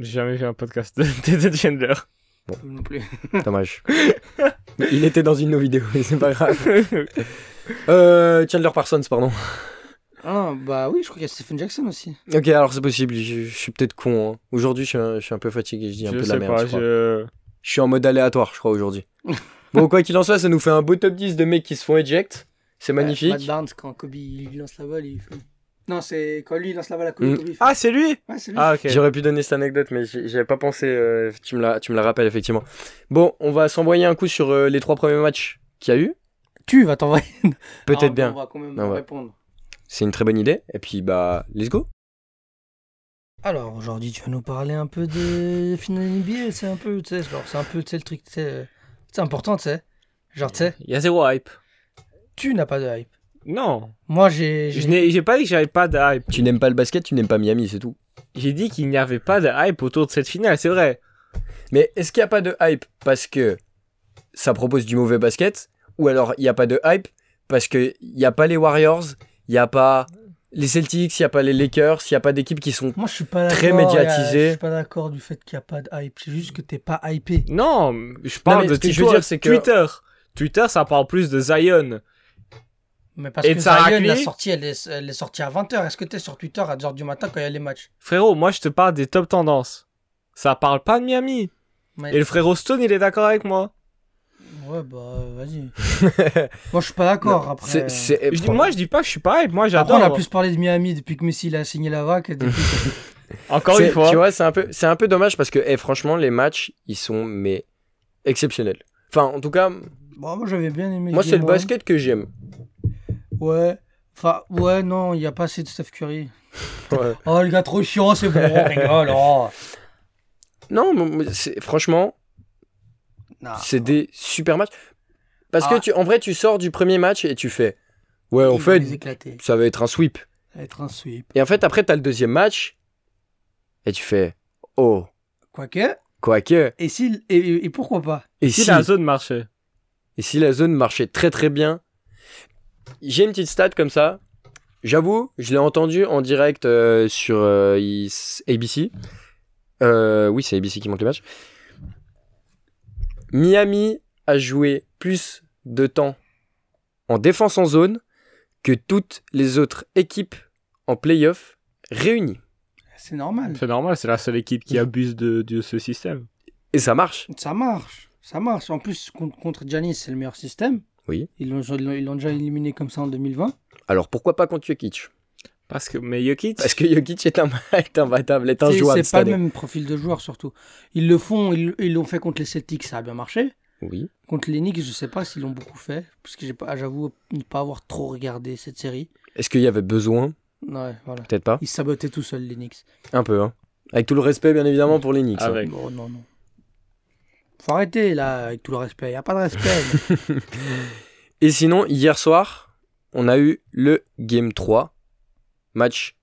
J'ai 0.00 0.12
jamais 0.12 0.36
vu 0.36 0.44
un 0.44 0.54
podcast 0.54 0.98
de 0.98 1.04
Ted 1.22 1.52
Chandler. 1.56 1.94
Non 2.64 2.82
plus. 2.82 3.02
Dommage. 3.44 3.82
il 4.92 5.04
était 5.04 5.22
dans 5.22 5.34
une 5.34 5.46
de 5.48 5.52
nos 5.52 5.58
vidéos, 5.58 5.84
mais 5.94 6.02
c'est 6.02 6.16
pas 6.18 6.32
grave. 6.32 6.56
Euh, 7.88 8.46
Chandler 8.50 8.68
Parsons, 8.74 9.00
pardon. 9.08 9.30
Ah 10.22 10.52
bah 10.66 10.90
oui, 10.90 11.00
je 11.02 11.08
crois 11.08 11.14
qu'il 11.14 11.22
y 11.22 11.24
a 11.24 11.28
Stephen 11.28 11.58
Jackson 11.58 11.86
aussi. 11.86 12.14
Ok, 12.34 12.48
alors 12.48 12.72
c'est 12.74 12.80
possible, 12.82 13.14
je, 13.14 13.44
je 13.44 13.56
suis 13.56 13.72
peut-être 13.72 13.94
con. 13.94 14.32
hein. 14.34 14.38
Aujourd'hui, 14.52 14.84
je, 14.84 14.88
suis 14.90 14.98
un- 14.98 15.14
je 15.18 15.24
suis 15.24 15.34
un 15.34 15.38
peu 15.38 15.50
fatigué, 15.50 15.90
je 15.90 15.96
dis 15.96 16.06
un 16.06 16.12
peu 16.12 16.20
de 16.20 16.28
la 16.28 16.38
merde. 16.38 16.54
pas, 16.54 16.62
je, 16.62 16.66
crois. 16.68 16.80
je... 16.80 17.24
Je 17.62 17.70
suis 17.70 17.80
en 17.80 17.88
mode 17.88 18.04
aléatoire, 18.04 18.50
je 18.52 18.58
crois, 18.58 18.70
aujourd'hui. 18.70 19.06
bon, 19.72 19.88
quoi 19.88 20.02
qu'il 20.02 20.16
en 20.18 20.22
soit, 20.22 20.38
ça 20.38 20.50
nous 20.50 20.60
fait 20.60 20.68
un 20.70 20.82
beau 20.82 20.96
top 20.96 21.14
10 21.14 21.36
de 21.36 21.44
mecs 21.46 21.62
qui 21.62 21.76
se 21.76 21.84
font 21.84 21.96
eject. 21.96 22.46
C'est 22.78 22.92
Ouais, 22.92 23.02
magnifique. 23.02 23.30
Matt 23.30 23.46
Barnes, 23.46 23.68
quand 23.74 23.94
Kobe 23.94 24.14
il 24.14 24.46
lui 24.50 24.58
lance 24.58 24.76
la 24.78 24.84
balle, 24.86 25.06
il 25.06 25.20
fait. 25.22 25.34
Non, 25.86 26.00
c'est 26.00 26.38
quand 26.46 26.56
lui 26.56 26.70
il 26.70 26.76
lance 26.76 26.88
la 26.88 26.96
balle 26.96 27.08
à. 27.18 27.22
Mm. 27.24 27.36
Ah, 27.60 27.74
c'est 27.74 27.90
lui 27.90 28.16
ouais, 28.28 28.38
c'est 28.38 28.52
lui. 28.52 28.58
Ah, 28.60 28.74
ok. 28.74 28.80
J'aurais 28.88 29.12
pu 29.12 29.20
donner 29.22 29.42
cette 29.42 29.52
anecdote, 29.52 29.88
mais 29.90 30.04
j'y 30.04 30.28
j'y 30.28 30.36
avais 30.36 30.46
pas 30.46 30.56
pensé. 30.56 30.86
euh, 30.86 31.30
tu, 31.42 31.56
me 31.56 31.60
la, 31.60 31.78
tu 31.80 31.92
me 31.92 31.96
la 31.96 32.02
rappelles, 32.02 32.26
effectivement. 32.26 32.64
Bon, 33.10 33.34
on 33.40 33.52
va 33.52 33.68
s'envoyer 33.68 34.04
un 34.06 34.14
coup 34.14 34.26
sur 34.26 34.50
euh, 34.50 34.68
les 34.68 34.80
trois 34.80 34.96
premiers 34.96 35.20
matchs 35.20 35.60
qu'il 35.80 35.94
y 35.94 35.96
a 35.96 36.00
eu. 36.00 36.14
Tu 36.66 36.84
vas 36.84 36.96
t'envoyer. 36.96 37.24
Peut-être 37.86 38.04
Ah, 38.04 38.08
bien. 38.08 38.30
On 38.32 38.36
va 38.38 38.46
quand 38.50 38.58
même 38.58 38.78
ouais. 38.78 38.94
répondre. 38.96 39.34
C'est 39.86 40.04
une 40.06 40.10
très 40.12 40.24
bonne 40.24 40.38
idée. 40.38 40.62
Et 40.72 40.78
puis, 40.78 41.02
bah, 41.02 41.44
let's 41.54 41.68
go. 41.68 41.86
Alors 43.42 43.74
aujourd'hui, 43.74 44.10
tu 44.10 44.22
vas 44.22 44.28
nous 44.28 44.40
parler 44.40 44.72
un 44.72 44.86
peu 44.86 45.06
des 45.06 45.76
finales 45.76 46.06
NBA. 46.08 46.50
C'est 46.52 46.66
un 46.66 46.76
peu, 46.76 47.02
tu 47.02 47.10
sais, 47.16 47.22
genre, 47.28 47.42
c'est 47.44 47.58
un 47.58 47.64
peu, 47.64 47.82
tu 47.82 47.90
sais, 47.90 47.96
le 47.98 48.02
truc, 48.02 48.24
tu 48.24 48.32
sais, 48.32 48.40
euh, 48.50 48.64
c'est 49.12 49.20
important, 49.20 49.56
tu 49.58 49.64
sais. 49.64 49.82
Genre, 50.32 50.50
tu 50.50 50.58
sais, 50.58 50.74
Il 50.80 50.90
y 50.90 50.96
a 50.96 51.00
zéro 51.00 51.28
hype. 51.28 51.50
tu 52.36 52.54
n'as 52.54 52.64
pas 52.66 52.80
de 52.80 52.86
hype. 53.00 53.10
Non. 53.46 53.90
Moi, 54.08 54.28
j'ai. 54.30 54.70
Je 54.70 54.80
j'ai- 54.80 54.88
n'ai 54.88 55.10
j'ai 55.10 55.22
pas 55.22 55.36
dit 55.36 55.44
que 55.44 55.48
j'avais 55.50 55.66
pas 55.66 55.88
de 55.88 55.98
hype. 55.98 56.24
Tu 56.30 56.42
n'aimes 56.42 56.58
pas 56.58 56.68
le 56.68 56.74
basket, 56.74 57.04
tu 57.04 57.14
n'aimes 57.14 57.28
pas 57.28 57.38
Miami, 57.38 57.68
c'est 57.68 57.78
tout. 57.78 57.96
J'ai 58.34 58.52
dit 58.52 58.70
qu'il 58.70 58.88
n'y 58.88 58.96
avait 58.96 59.18
pas 59.20 59.40
de 59.40 59.48
hype 59.54 59.82
autour 59.82 60.06
de 60.06 60.10
cette 60.12 60.28
finale, 60.28 60.58
c'est 60.58 60.68
vrai. 60.68 61.00
Mais 61.72 61.90
est-ce 61.96 62.12
qu'il 62.12 62.20
n'y 62.20 62.24
a 62.24 62.28
pas 62.28 62.40
de 62.40 62.56
hype 62.60 62.84
parce 63.04 63.26
que 63.26 63.56
ça 64.32 64.54
propose 64.54 64.86
du 64.86 64.96
mauvais 64.96 65.18
basket 65.18 65.68
Ou 65.98 66.08
alors 66.08 66.34
il 66.38 66.42
n'y 66.42 66.48
a 66.48 66.54
pas 66.54 66.66
de 66.66 66.80
hype 66.84 67.08
parce 67.48 67.68
qu'il 67.68 67.94
n'y 68.02 68.24
a 68.24 68.32
pas 68.32 68.46
les 68.46 68.56
Warriors, 68.56 69.04
il 69.48 69.52
n'y 69.52 69.58
a 69.58 69.66
pas 69.66 70.06
les 70.52 70.68
Celtics, 70.68 71.18
il 71.18 71.22
n'y 71.22 71.26
a 71.26 71.28
pas 71.28 71.42
les 71.42 71.52
Lakers, 71.52 72.00
il 72.10 72.12
n'y 72.14 72.16
a 72.16 72.20
pas 72.20 72.32
d'équipes 72.32 72.60
qui 72.60 72.70
sont. 72.72 72.92
Moi, 72.96 73.08
je 73.08 73.14
suis 73.14 73.24
pas 73.24 73.48
Très 73.48 73.72
d'accord, 73.72 73.92
médiatisé. 73.94 74.38
y 74.38 74.42
a- 74.42 74.44
Je 74.46 74.48
suis 74.50 74.58
pas 74.58 74.70
d'accord 74.70 75.10
du 75.10 75.18
fait 75.20 75.42
qu'il 75.44 75.56
n'y 75.56 75.58
a 75.58 75.62
pas 75.62 75.82
de 75.82 75.88
hype. 75.92 76.18
C'est 76.24 76.30
juste 76.30 76.52
que 76.52 76.62
t'es 76.62 76.78
pas 76.78 77.00
hypé. 77.10 77.44
Non, 77.48 77.92
je 78.22 78.38
parle 78.38 78.66
de 78.68 78.74
ce 78.74 78.80
que 78.80 78.90
je 78.90 79.00
veux 79.00 79.06
Twitter, 79.06 79.16
dire, 79.16 79.24
c'est 79.24 79.38
que- 79.38 79.48
Twitter. 79.48 79.84
Twitter, 80.36 80.64
ça 80.68 80.84
parle 80.84 81.06
plus 81.06 81.28
de 81.30 81.40
Zion. 81.40 82.00
Mais 83.16 83.30
parce 83.30 83.46
Et 83.46 83.54
que 83.54 83.60
Sarah 83.60 83.90
la 84.00 84.16
sortie, 84.16 84.50
elle 84.50 84.64
est, 84.64 84.86
elle 84.88 85.08
est 85.08 85.12
sortie 85.12 85.42
à 85.42 85.50
20h. 85.50 85.86
Est-ce 85.86 85.96
que 85.96 86.04
t'es 86.04 86.18
sur 86.18 86.36
Twitter 86.36 86.60
à 86.66 86.76
2h 86.76 86.94
du 86.94 87.04
matin 87.04 87.28
quand 87.28 87.38
il 87.40 87.44
y 87.44 87.46
a 87.46 87.50
les 87.50 87.58
matchs? 87.60 87.90
Frérot, 87.98 88.34
moi 88.34 88.50
je 88.50 88.60
te 88.60 88.68
parle 88.68 88.94
des 88.94 89.06
top 89.06 89.28
tendances. 89.28 89.86
Ça 90.34 90.56
parle 90.56 90.82
pas 90.82 90.98
de 90.98 91.04
Miami. 91.04 91.50
Mais- 91.96 92.12
Et 92.12 92.18
le 92.18 92.24
frérot 92.24 92.56
Stone, 92.56 92.82
il 92.82 92.90
est 92.90 92.98
d'accord 92.98 93.26
avec 93.26 93.44
moi. 93.44 93.72
Ouais, 94.66 94.82
bah, 94.82 94.98
vas-y. 95.36 95.60
Moi, 96.72 96.80
je 96.80 96.86
suis 96.86 96.94
pas 96.94 97.04
d'accord. 97.04 97.50
Après, 97.50 97.68
C'est- 97.70 97.88
c'est- 97.90 98.30
Je 98.34 98.40
dis, 98.40 98.50
moi, 98.50 98.70
je 98.70 98.76
dis 98.76 98.86
pas 98.86 99.00
que 99.00 99.04
je 99.04 99.10
suis 99.10 99.20
pas 99.20 99.42
hype. 99.44 99.52
Moi, 99.52 99.64
Après, 99.66 99.70
j'adore. 99.78 99.98
on 100.00 100.02
a 100.02 100.10
plus 100.10 100.26
parlé 100.26 100.50
de 100.50 100.56
Miami 100.56 100.94
depuis 100.94 101.16
que 101.18 101.24
Messi 101.24 101.48
il 101.48 101.56
a 101.56 101.64
signé 101.64 101.90
la 101.90 102.02
vague. 102.02 102.28
depuis 102.30 102.50
que- 102.50 103.34
Encore 103.50 103.76
c'est- 103.76 103.86
une 103.88 103.92
fois. 103.92 104.08
Tu 104.10 104.16
vois, 104.16 104.32
c'est 104.32 104.42
un 104.42 104.52
peu, 104.52 104.66
c'est 104.70 104.86
un 104.86 104.96
peu 104.96 105.06
dommage 105.06 105.36
parce 105.36 105.50
que, 105.50 105.58
eh, 105.64 105.76
franchement, 105.76 106.16
les 106.16 106.30
matchs, 106.30 106.72
ils 106.86 106.96
sont 106.96 107.24
mais 107.24 107.66
exceptionnels. 108.24 108.78
Enfin, 109.10 109.24
en 109.24 109.40
tout 109.40 109.50
cas, 109.50 109.68
Bon, 110.16 110.36
moi, 110.36 110.46
j'avais 110.46 110.70
bien 110.70 110.90
aimé. 110.90 111.12
moi, 111.12 111.22
c'est 111.22 111.36
le 111.38 111.44
basket 111.44 111.84
que 111.84 111.98
j'aime. 111.98 112.26
Ouais. 113.44 113.78
Enfin, 114.16 114.42
ouais, 114.50 114.82
non, 114.82 115.12
il 115.14 115.18
n'y 115.20 115.26
a 115.26 115.32
pas 115.32 115.44
assez 115.44 115.62
de 115.62 115.68
Steph 115.68 115.90
Curry. 115.92 116.28
Ouais. 116.92 117.12
Oh, 117.26 117.42
le 117.42 117.48
gars 117.48 117.62
trop 117.62 117.82
chiant, 117.82 118.14
c'est 118.14 118.28
bon, 118.28 118.40
on 118.40 118.64
rigole. 118.64 119.10
Oh. 119.12 119.48
Non, 120.70 120.94
mais 120.94 121.32
c'est- 121.32 121.60
franchement, 121.60 122.14
c'est 123.60 123.80
des 123.80 124.08
super 124.12 124.56
matchs. 124.56 124.70
Parce 125.50 125.66
Ah. 125.68 125.74
que 125.74 125.80
tu, 125.80 125.92
en 125.92 126.04
vrai, 126.04 126.18
tu 126.20 126.32
sors 126.34 126.58
du 126.58 126.70
premier 126.70 126.98
match 126.98 127.24
et 127.24 127.34
tu 127.34 127.50
fais, 127.50 127.76
ouais, 128.30 128.46
en 128.46 128.58
fait, 128.58 128.82
ça 129.42 129.56
va 129.56 129.66
être 129.66 129.82
un 129.82 129.86
sweep. 129.86 130.18
Ça 130.52 130.58
va 130.58 130.64
être 130.64 130.80
un 130.80 130.88
sweep. 130.88 131.26
Et 131.34 131.42
en 131.42 131.46
fait, 131.46 131.64
après, 131.64 131.82
t'as 131.84 131.94
le 131.96 132.00
deuxième 132.02 132.30
match 132.30 132.76
et 133.86 133.92
tu 133.92 134.02
fais, 134.02 134.34
oh, 134.76 135.06
Quoique. 135.52 135.96
quoique. 136.20 136.72
Et, 136.78 136.88
si, 136.88 137.22
et, 137.28 137.64
et 137.64 137.70
pourquoi 137.70 138.00
pas? 138.02 138.24
Et 138.40 138.48
Si 138.50 138.62
si, 138.62 138.70
la 138.70 138.82
zone 138.82 139.02
marchait. 139.02 139.46
et 140.16 140.22
si 140.22 140.38
la 140.38 140.52
zone 140.52 140.72
marchait 140.72 141.06
très 141.06 141.30
très 141.30 141.50
bien, 141.50 141.80
j'ai 143.06 143.24
une 143.24 143.30
petite 143.30 143.48
stat 143.48 143.70
comme 143.70 143.90
ça. 143.90 144.20
J'avoue, 144.82 145.30
je 145.38 145.52
l'ai 145.52 145.58
entendu 145.58 146.04
en 146.04 146.20
direct 146.20 146.64
euh, 146.64 147.08
sur 147.08 147.38
euh, 147.38 147.78
ABC. 148.48 148.90
Euh, 149.82 150.28
oui, 150.28 150.42
c'est 150.42 150.56
ABC 150.56 150.80
qui 150.80 150.88
monte 150.88 151.00
les 151.00 151.06
matchs. 151.06 151.22
Miami 153.32 153.98
a 154.26 154.38
joué 154.38 154.84
plus 154.98 155.42
de 155.64 155.86
temps 155.86 156.16
en 157.08 157.18
défense 157.18 157.58
en 157.58 157.64
zone 157.64 157.98
que 158.62 158.72
toutes 158.72 159.22
les 159.32 159.58
autres 159.58 159.84
équipes 159.94 160.34
en 160.86 160.96
playoff 160.96 161.58
réunies. 161.90 162.40
C'est 162.96 163.16
normal. 163.16 163.54
C'est 163.58 163.66
normal, 163.66 163.96
c'est 163.96 164.08
la 164.08 164.18
seule 164.18 164.36
équipe 164.36 164.64
qui 164.64 164.78
abuse 164.78 165.16
de, 165.16 165.42
de 165.42 165.60
ce 165.60 165.78
système. 165.78 166.26
Et 166.72 166.78
ça 166.78 166.94
marche. 166.94 167.26
Ça 167.36 167.52
marche. 167.52 168.10
Ça 168.22 168.40
marche. 168.40 168.70
En 168.70 168.78
plus, 168.78 169.10
contre, 169.10 169.38
contre 169.38 169.64
Giannis, 169.66 169.94
c'est 169.94 170.10
le 170.10 170.16
meilleur 170.16 170.36
système. 170.36 170.80
Oui. 171.08 171.28
Ils 171.38 171.50
l'ont 171.50 171.60
ils 171.62 172.04
déjà 172.16 172.30
éliminé 172.30 172.72
comme 172.72 172.90
ça 172.90 173.02
en 173.02 173.06
2020. 173.06 173.52
Alors 173.88 174.08
pourquoi 174.08 174.36
pas 174.36 174.46
contre 174.46 174.66
Jokic? 174.66 175.08
Parce 175.68 175.88
que, 175.88 175.98
mais 175.98 176.22
Jokic, 176.24 176.58
Parce 176.58 176.74
que 176.74 176.86
Jokic 176.86 177.24
est, 177.26 177.38
un, 177.38 177.48
est 177.72 177.98
imbattable, 177.98 178.50
est 178.50 178.60
C'est 178.60 178.66
injouable 178.66 178.98
c'est 178.98 179.04
cette 179.04 179.12
pas 179.12 179.24
le 179.24 179.30
même 179.36 179.50
profil 179.50 179.86
de 179.86 179.96
joueur, 179.96 180.20
surtout. 180.20 180.52
Ils 180.94 181.08
le 181.08 181.16
font, 181.18 181.52
ils 181.52 181.74
ils 181.78 181.92
l'ont 181.92 182.04
fait 182.04 182.18
contre 182.18 182.40
les 182.40 182.46
Celtics, 182.46 182.84
ça 182.84 182.98
a 182.98 183.02
bien 183.02 183.14
marché. 183.14 183.52
Oui. 183.82 184.08
Contre 184.28 184.50
les 184.50 184.60
Knicks, 184.60 184.80
je 184.82 184.92
sais 184.92 185.08
pas 185.08 185.24
s'ils 185.24 185.42
l'ont 185.42 185.50
beaucoup 185.50 185.76
fait. 185.76 186.04
Parce 186.22 186.36
que 186.36 186.46
j'ai 186.46 186.52
pas- 186.52 186.76
j'avoue 186.76 187.12
ne 187.32 187.42
pas 187.42 187.60
avoir 187.60 187.84
trop 187.86 188.08
regardé 188.08 188.56
cette 188.56 188.78
série. 188.78 189.08
Est-ce 189.36 189.48
qu'il 189.50 189.60
y 189.62 189.66
avait 189.66 189.82
besoin? 189.82 190.32
Ouais, 190.66 190.94
voilà. 191.04 191.22
Peut-être 191.22 191.44
pas. 191.44 191.58
Ils 191.60 191.66
sabotaient 191.68 192.08
tout 192.08 192.22
seuls, 192.22 192.42
les 192.42 192.54
Knicks. 192.56 192.84
Un 193.12 193.22
peu, 193.24 193.40
hein. 193.42 193.52
Avec 193.92 194.06
tout 194.06 194.14
le 194.14 194.20
respect, 194.20 194.52
bien 194.54 194.64
évidemment, 194.64 195.00
pour 195.00 195.12
les 195.12 195.22
Knicks. 195.22 195.42
hein. 195.42 195.46
avec. 195.46 195.70
Oh, 195.72 195.90
non, 195.90 196.08
non. 196.08 196.22
Faut 197.64 197.72
arrêter, 197.72 198.12
là, 198.12 198.44
avec 198.48 198.62
tout 198.62 198.72
le 198.72 198.76
respect. 198.76 199.12
Y 199.12 199.14
a 199.14 199.22
pas 199.22 199.32
de 199.32 199.38
respect. 199.38 200.38
Et 201.40 201.50
sinon, 201.50 201.86
hier 201.86 202.18
soir, 202.18 202.76
on 203.14 203.26
a 203.26 203.38
eu 203.38 203.62
le 203.72 204.04
Game 204.18 204.52
3. 204.52 204.94
Match 205.72 206.14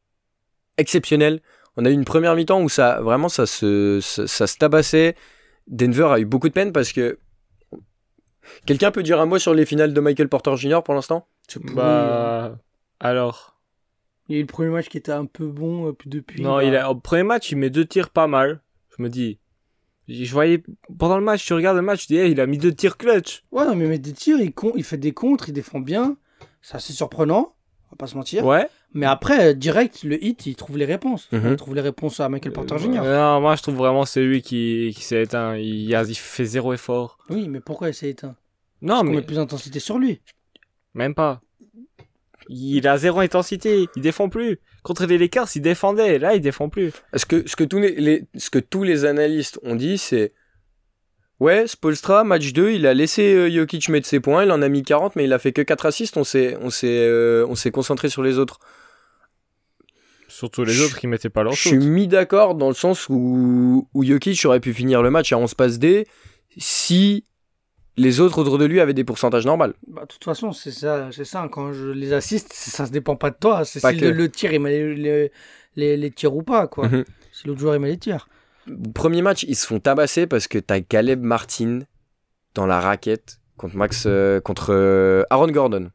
exceptionnel. 0.78 1.42
On 1.78 1.86
a 1.86 1.90
eu 1.90 1.94
une 1.94 2.06
première 2.06 2.36
mi-temps 2.36 2.62
où 2.62 2.70
ça, 2.70 3.02
vraiment, 3.02 3.28
ça 3.28 3.48
se, 3.48 3.98
ça, 4.04 4.28
ça 4.28 4.46
se 4.46 4.58
tabassait. 4.60 5.16
Denver 5.66 6.10
a 6.12 6.20
eu 6.20 6.26
beaucoup 6.26 6.48
de 6.48 6.54
peine 6.54 6.72
parce 6.72 6.92
que. 6.92 7.18
Quelqu'un 8.68 8.92
peut 8.92 9.02
dire 9.02 9.20
un 9.20 9.26
mot 9.26 9.40
sur 9.40 9.56
les 9.56 9.66
finales 9.66 9.96
de 9.96 10.00
Michael 10.00 10.30
Porter 10.30 10.56
Jr. 10.58 10.82
pour 10.86 10.94
l'instant? 10.94 11.28
C'est 11.48 11.60
pourri. 11.60 11.74
Bah. 11.74 12.60
Alors. 13.00 13.60
Il 14.30 14.36
y 14.36 14.38
a 14.38 14.40
eu 14.42 14.44
le 14.44 14.48
premier 14.48 14.70
match 14.70 14.90
qui 14.90 14.98
était 14.98 15.12
un 15.12 15.26
peu 15.26 15.48
bon, 15.48 15.88
euh, 15.88 15.94
puis 15.94 16.08
depuis. 16.08 16.44
Non, 16.44 16.58
bah, 16.58 16.64
il 16.64 16.76
a, 16.76 16.92
au 16.92 16.96
premier 16.96 17.24
match, 17.24 17.52
il 17.52 17.58
met 17.58 17.72
deux 17.72 17.86
tirs 17.86 18.12
pas 18.12 18.28
mal. 18.28 18.62
Je 18.96 19.02
me 19.02 19.10
dis. 19.10 19.40
Je 20.12 20.32
voyais. 20.32 20.64
Pendant 20.98 21.18
le 21.18 21.24
match, 21.24 21.46
tu 21.46 21.54
regardes 21.54 21.78
le 21.78 21.82
match, 21.84 22.08
tu 22.08 22.14
dis, 22.14 22.18
hey, 22.20 22.32
il 22.32 22.42
a 22.42 22.46
mis 22.48 22.58
deux 22.58 22.74
tirs 22.74 22.98
clutch. 22.98 23.44
Ouais, 23.52 23.66
non, 23.66 23.76
mais 23.76 23.86
il 23.86 23.90
met 23.90 24.00
des 24.00 24.14
tirs, 24.14 24.40
il, 24.40 24.54
con... 24.54 24.74
il 24.76 24.84
fait 24.84 24.98
des 24.98 25.12
contres, 25.14 25.50
il 25.50 25.54
défend 25.54 25.80
bien. 25.80 26.18
C'est 26.62 26.76
assez 26.76 26.94
surprenant, 26.94 27.56
on 27.88 27.92
va 27.92 27.98
pas 27.98 28.08
se 28.08 28.16
mentir. 28.16 28.46
Ouais. 28.46 28.68
Mais 28.94 29.06
après, 29.06 29.50
euh, 29.50 29.54
direct, 29.54 30.04
le 30.04 30.22
hit, 30.24 30.46
il 30.46 30.56
trouve 30.56 30.78
les 30.78 30.86
réponses. 30.86 31.30
Mhm. 31.32 31.52
Il 31.52 31.56
trouve 31.56 31.76
les 31.76 31.82
réponses 31.82 32.20
à 32.20 32.28
Michael 32.30 32.52
Porter 32.52 32.78
Jr. 32.78 33.00
Euh, 33.04 33.18
non, 33.18 33.42
moi, 33.42 33.56
je 33.56 33.62
trouve 33.64 33.76
vraiment 33.76 34.04
c'est 34.06 34.22
lui 34.22 34.42
qui, 34.42 34.92
qui 34.96 35.02
s'est 35.04 35.24
éteint. 35.24 35.56
Il, 35.56 35.96
a, 35.96 36.04
il 36.04 36.16
fait 36.16 36.46
zéro 36.46 36.74
effort. 36.74 37.18
Oui, 37.30 37.48
mais 37.48 37.62
pourquoi 37.62 37.88
il 37.88 37.94
s'est 37.94 38.10
éteint? 38.10 38.36
Non, 38.82 39.00
On 39.00 39.04
mais 39.04 39.16
met 39.18 39.22
plus 39.22 39.36
d'intensité 39.38 39.80
sur 39.80 39.98
lui. 39.98 40.22
même 40.94 41.16
pas. 41.16 41.42
Il 42.50 42.88
a 42.88 42.98
zéro 42.98 43.20
intensité. 43.20 43.88
Il 43.96 44.02
défend 44.02 44.30
plus. 44.30 44.60
Contre 44.84 45.06
les 45.06 45.18
Lakers, 45.18 45.48
il 45.56 45.62
défendait. 45.62 46.18
Là, 46.20 46.36
il 46.36 46.42
défend 46.42 46.70
plus. 46.70 46.92
ce 47.16 47.26
que, 47.26 47.48
ce, 47.48 47.56
que 47.56 47.64
tous 47.64 47.80
les, 47.80 47.96
les- 47.96 48.26
ce 48.36 48.50
que 48.50 48.60
tous 48.60 48.84
les 48.84 49.06
analystes 49.06 49.60
ont 49.64 49.76
dit, 49.76 49.98
c'est 49.98 50.34
Ouais, 51.40 51.66
Spolstra, 51.66 52.24
match 52.24 52.54
2, 52.54 52.72
il 52.74 52.86
a 52.86 52.94
laissé 52.94 53.34
euh, 53.34 53.50
Jokic 53.50 53.90
mettre 53.90 54.06
ses 54.08 54.20
points, 54.20 54.44
il 54.44 54.52
en 54.52 54.62
a 54.62 54.70
mis 54.70 54.84
40, 54.84 55.16
mais 55.16 55.24
il 55.24 55.34
a 55.34 55.40
fait 55.40 55.52
que 55.52 55.64
4 55.64 55.88
assists, 55.88 56.16
on 56.18 56.24
s'est, 56.24 56.56
on 56.62 56.70
s'est, 56.70 56.88
euh, 57.00 57.48
on 57.50 57.56
s'est 57.56 57.72
concentré 57.72 58.10
sur 58.10 58.22
les 58.22 58.38
autres. 58.38 58.60
Surtout 60.28 60.64
les 60.64 60.74
Je- 60.74 60.84
autres 60.84 60.98
qui 61.00 61.08
mettaient 61.08 61.30
pas 61.30 61.44
leur 61.44 61.54
Je 61.54 61.70
suis 61.70 61.78
mis 61.78 62.08
d'accord 62.08 62.56
dans 62.56 62.68
le 62.70 62.76
sens 62.76 63.08
où, 63.10 63.88
où 63.94 64.04
Jokic 64.04 64.44
aurait 64.46 64.60
pu 64.60 64.74
finir 64.74 65.02
le 65.02 65.10
match 65.10 65.34
à 65.34 65.38
11 65.38 65.54
passes 65.56 65.80
D 65.80 66.08
si 66.58 67.26
les 68.02 68.20
autres 68.20 68.40
autour 68.40 68.58
de 68.58 68.66
lui 68.66 68.80
avaient 68.80 68.94
des 68.94 69.04
pourcentages 69.04 69.46
normaux. 69.46 69.66
Bah, 69.88 70.02
de 70.02 70.08
toute 70.08 70.24
façon, 70.24 70.52
c'est 70.52 70.72
ça, 70.72 71.10
c'est 71.12 71.26
ça. 71.26 71.48
Quand 71.52 71.72
je 71.74 71.90
les 71.90 72.14
assiste, 72.14 72.52
ça 72.54 72.86
se 72.86 72.92
dépend 72.92 73.16
pas 73.16 73.30
de 73.30 73.38
toi. 73.40 73.64
C'est 73.66 73.80
si 73.80 73.98
que. 73.98 74.06
le, 74.06 74.12
le 74.12 74.30
tir, 74.30 74.52
il 74.54 74.60
met 74.60 74.72
les, 74.72 74.96
les, 74.96 75.32
les, 75.76 75.98
les 75.98 76.12
tirs 76.12 76.36
ou 76.36 76.44
pas, 76.44 76.68
quoi. 76.68 76.88
Mhm. 76.88 77.06
Si 77.32 77.48
l'autre 77.48 77.60
joueur, 77.60 77.76
il 77.76 77.80
met 77.80 77.90
les 77.90 77.98
tirs. 77.98 78.28
Premier 78.94 79.22
match, 79.22 79.44
ils 79.48 79.56
se 79.56 79.66
font 79.66 79.80
tabasser 79.80 80.28
parce 80.28 80.48
que 80.48 80.58
t'as 80.60 80.82
Caleb 80.82 81.22
Martin 81.22 81.80
dans 82.56 82.66
la 82.66 82.80
raquette 82.80 83.40
contre 83.58 83.76
Max, 83.76 84.04
euh, 84.08 84.40
contre 84.40 84.68
euh, 84.74 85.24
Aaron 85.30 85.48
Gordon. 85.48 85.90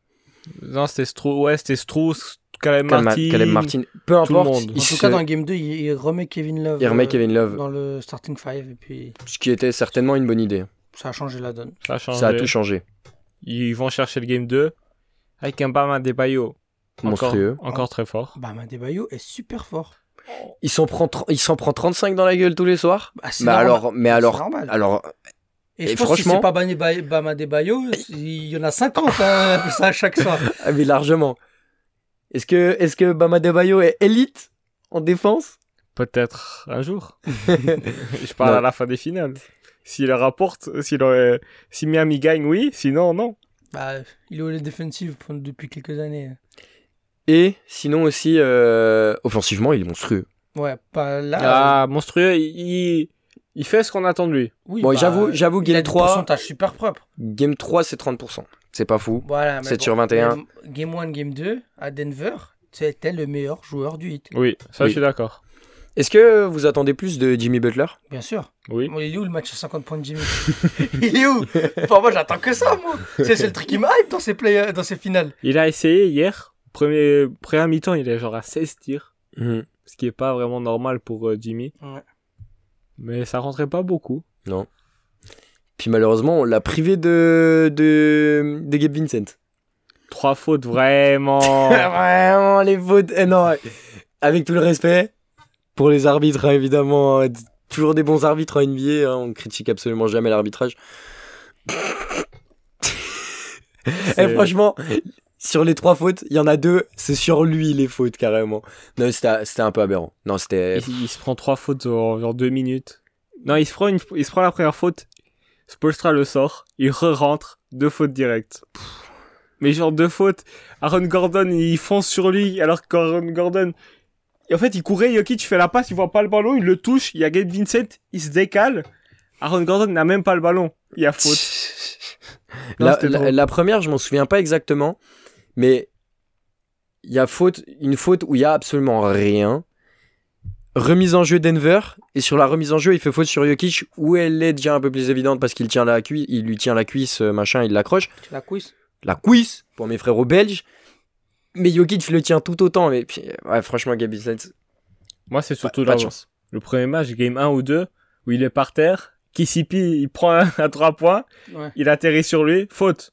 Non, 0.62 0.86
c'était 0.86 1.04
Strauss, 1.04 1.44
ouais, 1.44 1.56
c'était 1.56 1.76
Strauss, 1.76 2.38
Caleb 2.60 2.86
Ma- 2.90 3.00
Martin. 3.02 3.28
Caleb 3.30 3.48
Martin. 3.48 3.82
Peu 4.06 4.14
tout 4.24 4.32
le 4.32 4.38
importe. 4.40 4.46
monde. 4.46 4.62
il 4.64 4.70
En 4.70 4.74
tout 4.74 4.80
se- 4.80 5.00
cas, 5.00 5.08
dans 5.10 5.18
le 5.18 5.24
game 5.24 5.44
2, 5.44 5.54
il, 5.54 5.80
il 5.80 5.92
remet 5.94 6.26
Kevin 6.26 6.62
Love. 6.62 6.78
il 6.80 6.88
remet 6.88 7.04
euh, 7.04 7.06
Kevin 7.08 7.34
Love, 7.34 7.56
Dans 7.56 7.68
le 7.68 8.00
starting 8.00 8.36
five, 8.36 8.70
et 8.70 8.76
puis 8.78 9.12
ce 9.26 9.38
qui 9.38 9.50
était 9.50 9.72
certainement 9.72 10.14
une 10.16 10.26
bonne 10.26 10.40
idée. 10.40 10.64
Ça 10.96 11.10
a 11.10 11.12
changé 11.12 11.38
la 11.38 11.52
donne. 11.52 11.72
Ça 11.86 11.94
a 11.94 11.98
changé. 11.98 12.18
Ça 12.18 12.28
a 12.28 12.34
tout 12.34 12.46
changé. 12.46 12.82
Ils 13.42 13.74
vont 13.74 13.88
chercher 13.90 14.20
le 14.20 14.26
game 14.26 14.46
2 14.46 14.72
avec 15.40 15.60
un 15.60 15.68
Bam 15.68 15.90
Adebayo. 15.90 16.56
Encore, 16.98 17.10
Monstrueux. 17.10 17.56
encore 17.60 17.88
très 17.90 18.06
fort. 18.06 18.32
Bah, 18.38 18.54
Madebayo 18.54 19.06
est 19.10 19.18
super 19.18 19.66
fort. 19.66 19.94
Il 20.62 20.70
s'en 20.70 20.86
prend, 20.86 21.06
tr- 21.06 21.24
il 21.28 21.38
s'en 21.38 21.54
prend 21.54 21.74
35 21.74 22.14
dans 22.14 22.24
la 22.24 22.34
gueule 22.36 22.54
tous 22.54 22.64
les 22.64 22.78
soirs. 22.78 23.12
Bah, 23.22 23.28
c'est 23.30 23.44
Mais 23.44 23.50
normal. 23.52 23.66
alors, 23.66 23.92
mais 23.92 24.08
C'est 24.08 24.12
alors, 24.14 24.38
normal. 24.38 24.68
alors, 24.70 25.02
Et, 25.78 25.84
et 25.84 25.86
je 25.88 25.92
pense 25.96 26.08
que 26.12 26.16
si 26.16 26.22
franchement- 26.22 26.34
c'est 26.36 26.40
pas 26.40 26.52
Bam 26.52 26.66
Adebayo- 26.66 27.02
Bam 27.06 27.26
Adebayo, 27.26 27.82
il 28.08 28.46
y 28.46 28.56
en 28.56 28.62
a 28.62 28.70
50, 28.70 29.10
hein, 29.20 29.62
ça, 29.76 29.92
chaque 29.92 30.16
soir. 30.18 30.38
ah, 30.64 30.72
mais 30.72 30.84
largement. 30.84 31.36
Est-ce 32.32 32.46
que, 32.46 32.76
est-ce 32.80 32.96
que 32.96 33.12
Bama 33.12 33.40
Debayo 33.40 33.82
est 33.82 33.96
élite 34.00 34.50
en 34.90 35.00
défense? 35.02 35.58
Peut-être 35.94 36.66
un 36.70 36.80
jour. 36.82 37.20
Je 37.46 38.32
parle 38.34 38.52
Non. 38.52 38.56
à 38.56 38.60
la 38.62 38.72
fin 38.72 38.86
des 38.86 38.96
finales. 38.96 39.34
S'il 39.86 40.10
rapporte, 40.12 40.82
s'il 40.82 41.00
aurait- 41.02 41.40
si 41.70 41.86
Miami 41.86 42.18
gagne, 42.18 42.44
oui. 42.44 42.70
Sinon, 42.72 43.14
non. 43.14 43.36
Bah, 43.72 43.92
il 44.30 44.40
est 44.40 44.42
au 44.42 44.50
défensive 44.58 45.14
depuis 45.30 45.68
quelques 45.68 45.98
années. 46.00 46.32
Et 47.28 47.54
sinon 47.66 48.02
aussi, 48.02 48.36
euh, 48.38 49.14
offensivement, 49.24 49.72
il 49.72 49.82
est 49.82 49.84
monstrueux. 49.84 50.26
Ouais, 50.56 50.74
pas 50.92 51.20
là. 51.20 51.38
Ah, 51.82 51.86
monstrueux. 51.86 52.34
Il, 52.36 53.08
il 53.54 53.64
fait 53.64 53.82
ce 53.82 53.92
qu'on 53.92 54.04
attend 54.04 54.26
de 54.26 54.32
lui. 54.32 54.52
oui, 54.66 54.82
Bon, 54.82 54.90
bah, 54.92 54.96
j'avoue, 54.98 55.30
j'avoue, 55.32 55.62
il 55.62 55.70
a 55.70 55.72
Game 55.74 55.76
des 55.76 55.82
3, 55.84 56.06
pourcentages 56.06 56.40
super 56.44 56.72
propres. 56.72 57.06
Game 57.18 57.54
3, 57.56 57.84
c'est 57.84 57.96
30%. 57.96 58.44
C'est 58.72 58.84
pas 58.86 58.98
fou. 58.98 59.22
Voilà, 59.26 59.60
mais 59.60 59.68
7 59.68 59.82
sur 59.82 59.94
21. 59.96 60.36
mais 60.36 60.42
Game 60.70 60.94
1, 60.94 61.10
Game 61.10 61.32
2, 61.32 61.62
à 61.78 61.90
Denver, 61.90 62.34
c'était 62.72 63.12
le 63.12 63.26
meilleur 63.26 63.62
joueur 63.64 63.98
du 63.98 64.10
hit. 64.12 64.28
Oui, 64.34 64.56
ça, 64.72 64.84
Oui. 64.84 64.90
je 64.90 64.92
suis 64.92 65.00
d'accord. 65.00 65.42
Est-ce 65.96 66.10
que 66.10 66.44
vous 66.44 66.66
attendez 66.66 66.92
plus 66.92 67.18
de 67.18 67.34
Jimmy 67.34 67.58
Butler? 67.58 67.86
Bien 68.10 68.20
sûr. 68.20 68.52
Oui. 68.68 68.88
Bon, 68.88 69.00
il 69.00 69.14
est 69.14 69.16
où 69.18 69.24
le 69.24 69.30
match 69.30 69.50
à 69.52 69.56
50 69.56 69.84
points 69.84 69.96
de 69.98 70.04
Jimmy? 70.04 70.20
Il 71.02 71.16
est 71.16 71.26
où? 71.26 71.42
Enfin, 71.82 72.00
moi, 72.00 72.10
j'attends 72.12 72.38
que 72.38 72.52
ça, 72.52 72.76
moi. 72.76 72.96
C'est 73.16 73.42
le 73.42 73.52
truc 73.52 73.66
qui 73.66 73.76
hype 73.76 74.10
dans 74.10 74.20
ces, 74.20 74.34
play 74.34 74.72
dans 74.74 74.82
ces 74.82 74.96
finales. 74.96 75.32
Il 75.42 75.56
a 75.56 75.66
essayé 75.68 76.06
hier. 76.08 76.54
Premier, 76.74 77.26
première 77.40 77.68
mi-temps, 77.68 77.94
il 77.94 78.06
est 78.08 78.18
genre 78.18 78.34
à 78.34 78.42
16 78.42 78.76
tirs. 78.76 79.14
Mhm. 79.38 79.64
Ce 79.86 79.96
qui 79.96 80.06
est 80.06 80.12
pas 80.12 80.34
vraiment 80.34 80.60
normal 80.60 81.00
pour 81.00 81.28
euh, 81.30 81.36
Jimmy. 81.40 81.72
Ouais. 81.80 82.02
Mais 82.98 83.24
ça 83.24 83.38
rentrait 83.38 83.66
pas 83.66 83.82
beaucoup. 83.82 84.22
Non. 84.46 84.66
Puis 85.78 85.90
malheureusement, 85.90 86.40
on 86.40 86.44
l'a 86.44 86.60
privé 86.60 86.96
de, 86.98 87.72
de, 87.74 88.60
de 88.62 88.76
Gabe 88.76 88.96
Vincent. 88.96 89.36
Trois 90.10 90.34
fautes, 90.34 90.66
vraiment. 90.66 91.38
Vraiment, 91.68 92.62
les 92.62 92.78
fautes. 92.78 93.12
eh 93.16 93.26
non, 93.26 93.54
avec 94.20 94.44
tout 94.44 94.54
le 94.54 94.60
respect 94.60 95.12
pour 95.76 95.90
les 95.90 96.06
arbitres, 96.06 96.44
hein, 96.44 96.50
évidemment. 96.50 97.20
hein, 97.20 97.28
toujours 97.68 97.94
des 97.94 98.02
bons 98.02 98.24
arbitres 98.24 98.56
en 98.60 98.66
NBA. 98.66 99.08
hein, 99.10 99.14
on 99.16 99.32
critique 99.32 99.68
absolument 99.68 100.06
jamais 100.08 100.30
l'arbitrage. 100.30 100.76
Et 103.86 103.90
C'est- 104.14 104.28
franchement, 104.34 104.74
sur 105.38 105.64
les 105.64 105.74
trois 105.74 105.94
fautes, 105.94 106.24
il 106.30 106.36
y 106.36 106.38
en 106.40 106.46
a 106.46 106.56
deux, 106.56 106.84
c'est 106.96 107.14
sur 107.14 107.44
lui 107.44 107.72
les 107.72 107.88
fautes 107.88 108.16
carrément. 108.16 108.62
Non, 108.98 109.10
c'était 109.12 109.44
c'était 109.44 109.62
un 109.62 109.72
peu 109.72 109.82
aberrant. 109.82 110.12
Non, 110.24 110.38
c'était. 110.38 110.78
il, 110.78 111.02
il 111.02 111.08
se 111.08 111.18
prend 111.18 111.34
trois 111.34 111.56
fautes 111.56 111.86
en 111.86 112.18
genre 112.18 112.34
deux 112.34 112.48
minutes. 112.48 113.02
Non, 113.44 113.56
il 113.56 113.66
se 113.66 113.72
prend, 113.74 113.88
une, 113.88 113.98
il 114.16 114.24
se 114.24 114.30
prend 114.30 114.40
la 114.42 114.50
première 114.50 114.74
faute. 114.74 115.06
Spolstra 115.68 116.12
le 116.12 116.24
sort. 116.24 116.64
Il 116.78 116.90
re-rentre. 116.90 117.58
Deux 117.72 117.90
fautes 117.90 118.12
directes. 118.12 118.64
Mais 119.60 119.72
genre 119.72 119.92
deux 119.92 120.08
fautes. 120.08 120.44
Aaron 120.80 121.02
Gordon, 121.02 121.48
il 121.50 121.76
fonce 121.78 122.06
sur 122.08 122.30
lui. 122.30 122.60
Alors 122.60 122.82
qu'Aaron 122.82 123.26
Gordon. 123.26 123.72
Et 124.48 124.54
en 124.54 124.58
fait, 124.58 124.74
il 124.74 124.82
courait. 124.82 125.12
Jokic 125.14 125.44
fait 125.44 125.58
la 125.58 125.68
passe. 125.68 125.90
Il 125.90 125.94
voit 125.94 126.12
pas 126.12 126.22
le 126.22 126.28
ballon. 126.28 126.54
Il 126.54 126.64
le 126.64 126.76
touche. 126.76 127.14
Il 127.14 127.20
y 127.20 127.24
a 127.24 127.30
Gabe 127.30 127.50
Vincent. 127.50 127.88
Il 128.12 128.20
se 128.20 128.30
décale. 128.30 128.84
Aaron 129.40 129.62
Gordon 129.62 129.92
n'a 129.92 130.04
même 130.04 130.22
pas 130.22 130.34
le 130.34 130.40
ballon. 130.40 130.72
Il 130.96 131.02
y 131.02 131.06
a 131.06 131.12
faute. 131.12 131.38
Non, 132.80 132.92
La, 133.12 133.46
première, 133.46 133.82
je 133.82 133.90
m'en 133.90 133.98
souviens 133.98 134.24
pas 134.24 134.40
exactement, 134.40 134.98
mais 135.56 135.88
il 137.02 137.12
y 137.12 137.18
a 137.18 137.26
faute, 137.26 137.62
une 137.80 137.96
faute 137.96 138.24
où 138.26 138.34
il 138.34 138.40
y 138.40 138.44
a 138.44 138.52
absolument 138.52 139.02
rien. 139.02 139.64
Remise 140.74 141.14
en 141.14 141.24
jeu 141.24 141.38
Denver 141.38 141.80
et 142.14 142.20
sur 142.20 142.36
la 142.36 142.46
remise 142.46 142.72
en 142.72 142.78
jeu, 142.78 142.94
il 142.94 143.00
fait 143.00 143.12
faute 143.12 143.26
sur 143.26 143.46
Jokic 143.46 143.84
où 143.96 144.16
elle 144.16 144.42
est 144.42 144.52
déjà 144.52 144.74
un 144.74 144.80
peu 144.80 144.90
plus 144.90 145.10
évidente 145.10 145.40
parce 145.40 145.54
qu'il 145.54 145.68
tient 145.68 145.84
la 145.84 146.02
cuisse, 146.02 146.26
il 146.28 146.44
lui 146.44 146.56
tient 146.56 146.74
la 146.74 146.84
cuisse, 146.84 147.20
euh, 147.20 147.32
machin, 147.32 147.62
il 147.62 147.72
l'accroche. 147.72 148.10
La 148.30 148.40
quiz 148.40 148.74
La 149.02 149.14
cuisse 149.14 149.64
pour 149.76 149.86
mes 149.86 149.96
frérots 149.98 150.24
belges. 150.24 150.64
Mais 151.56 151.70
Jokic 151.70 152.08
le 152.10 152.22
tient 152.22 152.40
tout 152.40 152.62
autant. 152.62 152.90
Mais 152.90 153.04
puis, 153.04 153.22
ouais, 153.44 153.62
franchement, 153.62 153.94
Gabi 153.96 154.18
Vincent, 154.18 154.48
Moi, 155.30 155.42
c'est 155.42 155.54
surtout 155.54 155.84
pas 155.84 155.92
de 155.92 155.96
dans 155.96 156.02
chance. 156.04 156.28
le 156.52 156.60
premier 156.60 156.86
match, 156.86 157.08
game 157.12 157.36
1 157.36 157.48
ou 157.48 157.62
2, 157.62 157.86
où 158.26 158.30
il 158.32 158.42
est 158.42 158.50
par 158.50 158.72
terre. 158.72 159.12
Kissipi, 159.32 160.00
il 160.00 160.08
prend 160.08 160.32
un 160.32 160.50
à 160.58 160.68
trois 160.68 160.96
points. 160.96 161.24
Ouais. 161.54 161.70
Il 161.76 161.88
atterrit 161.88 162.24
sur 162.24 162.44
lui. 162.44 162.68
Faute. 162.70 163.12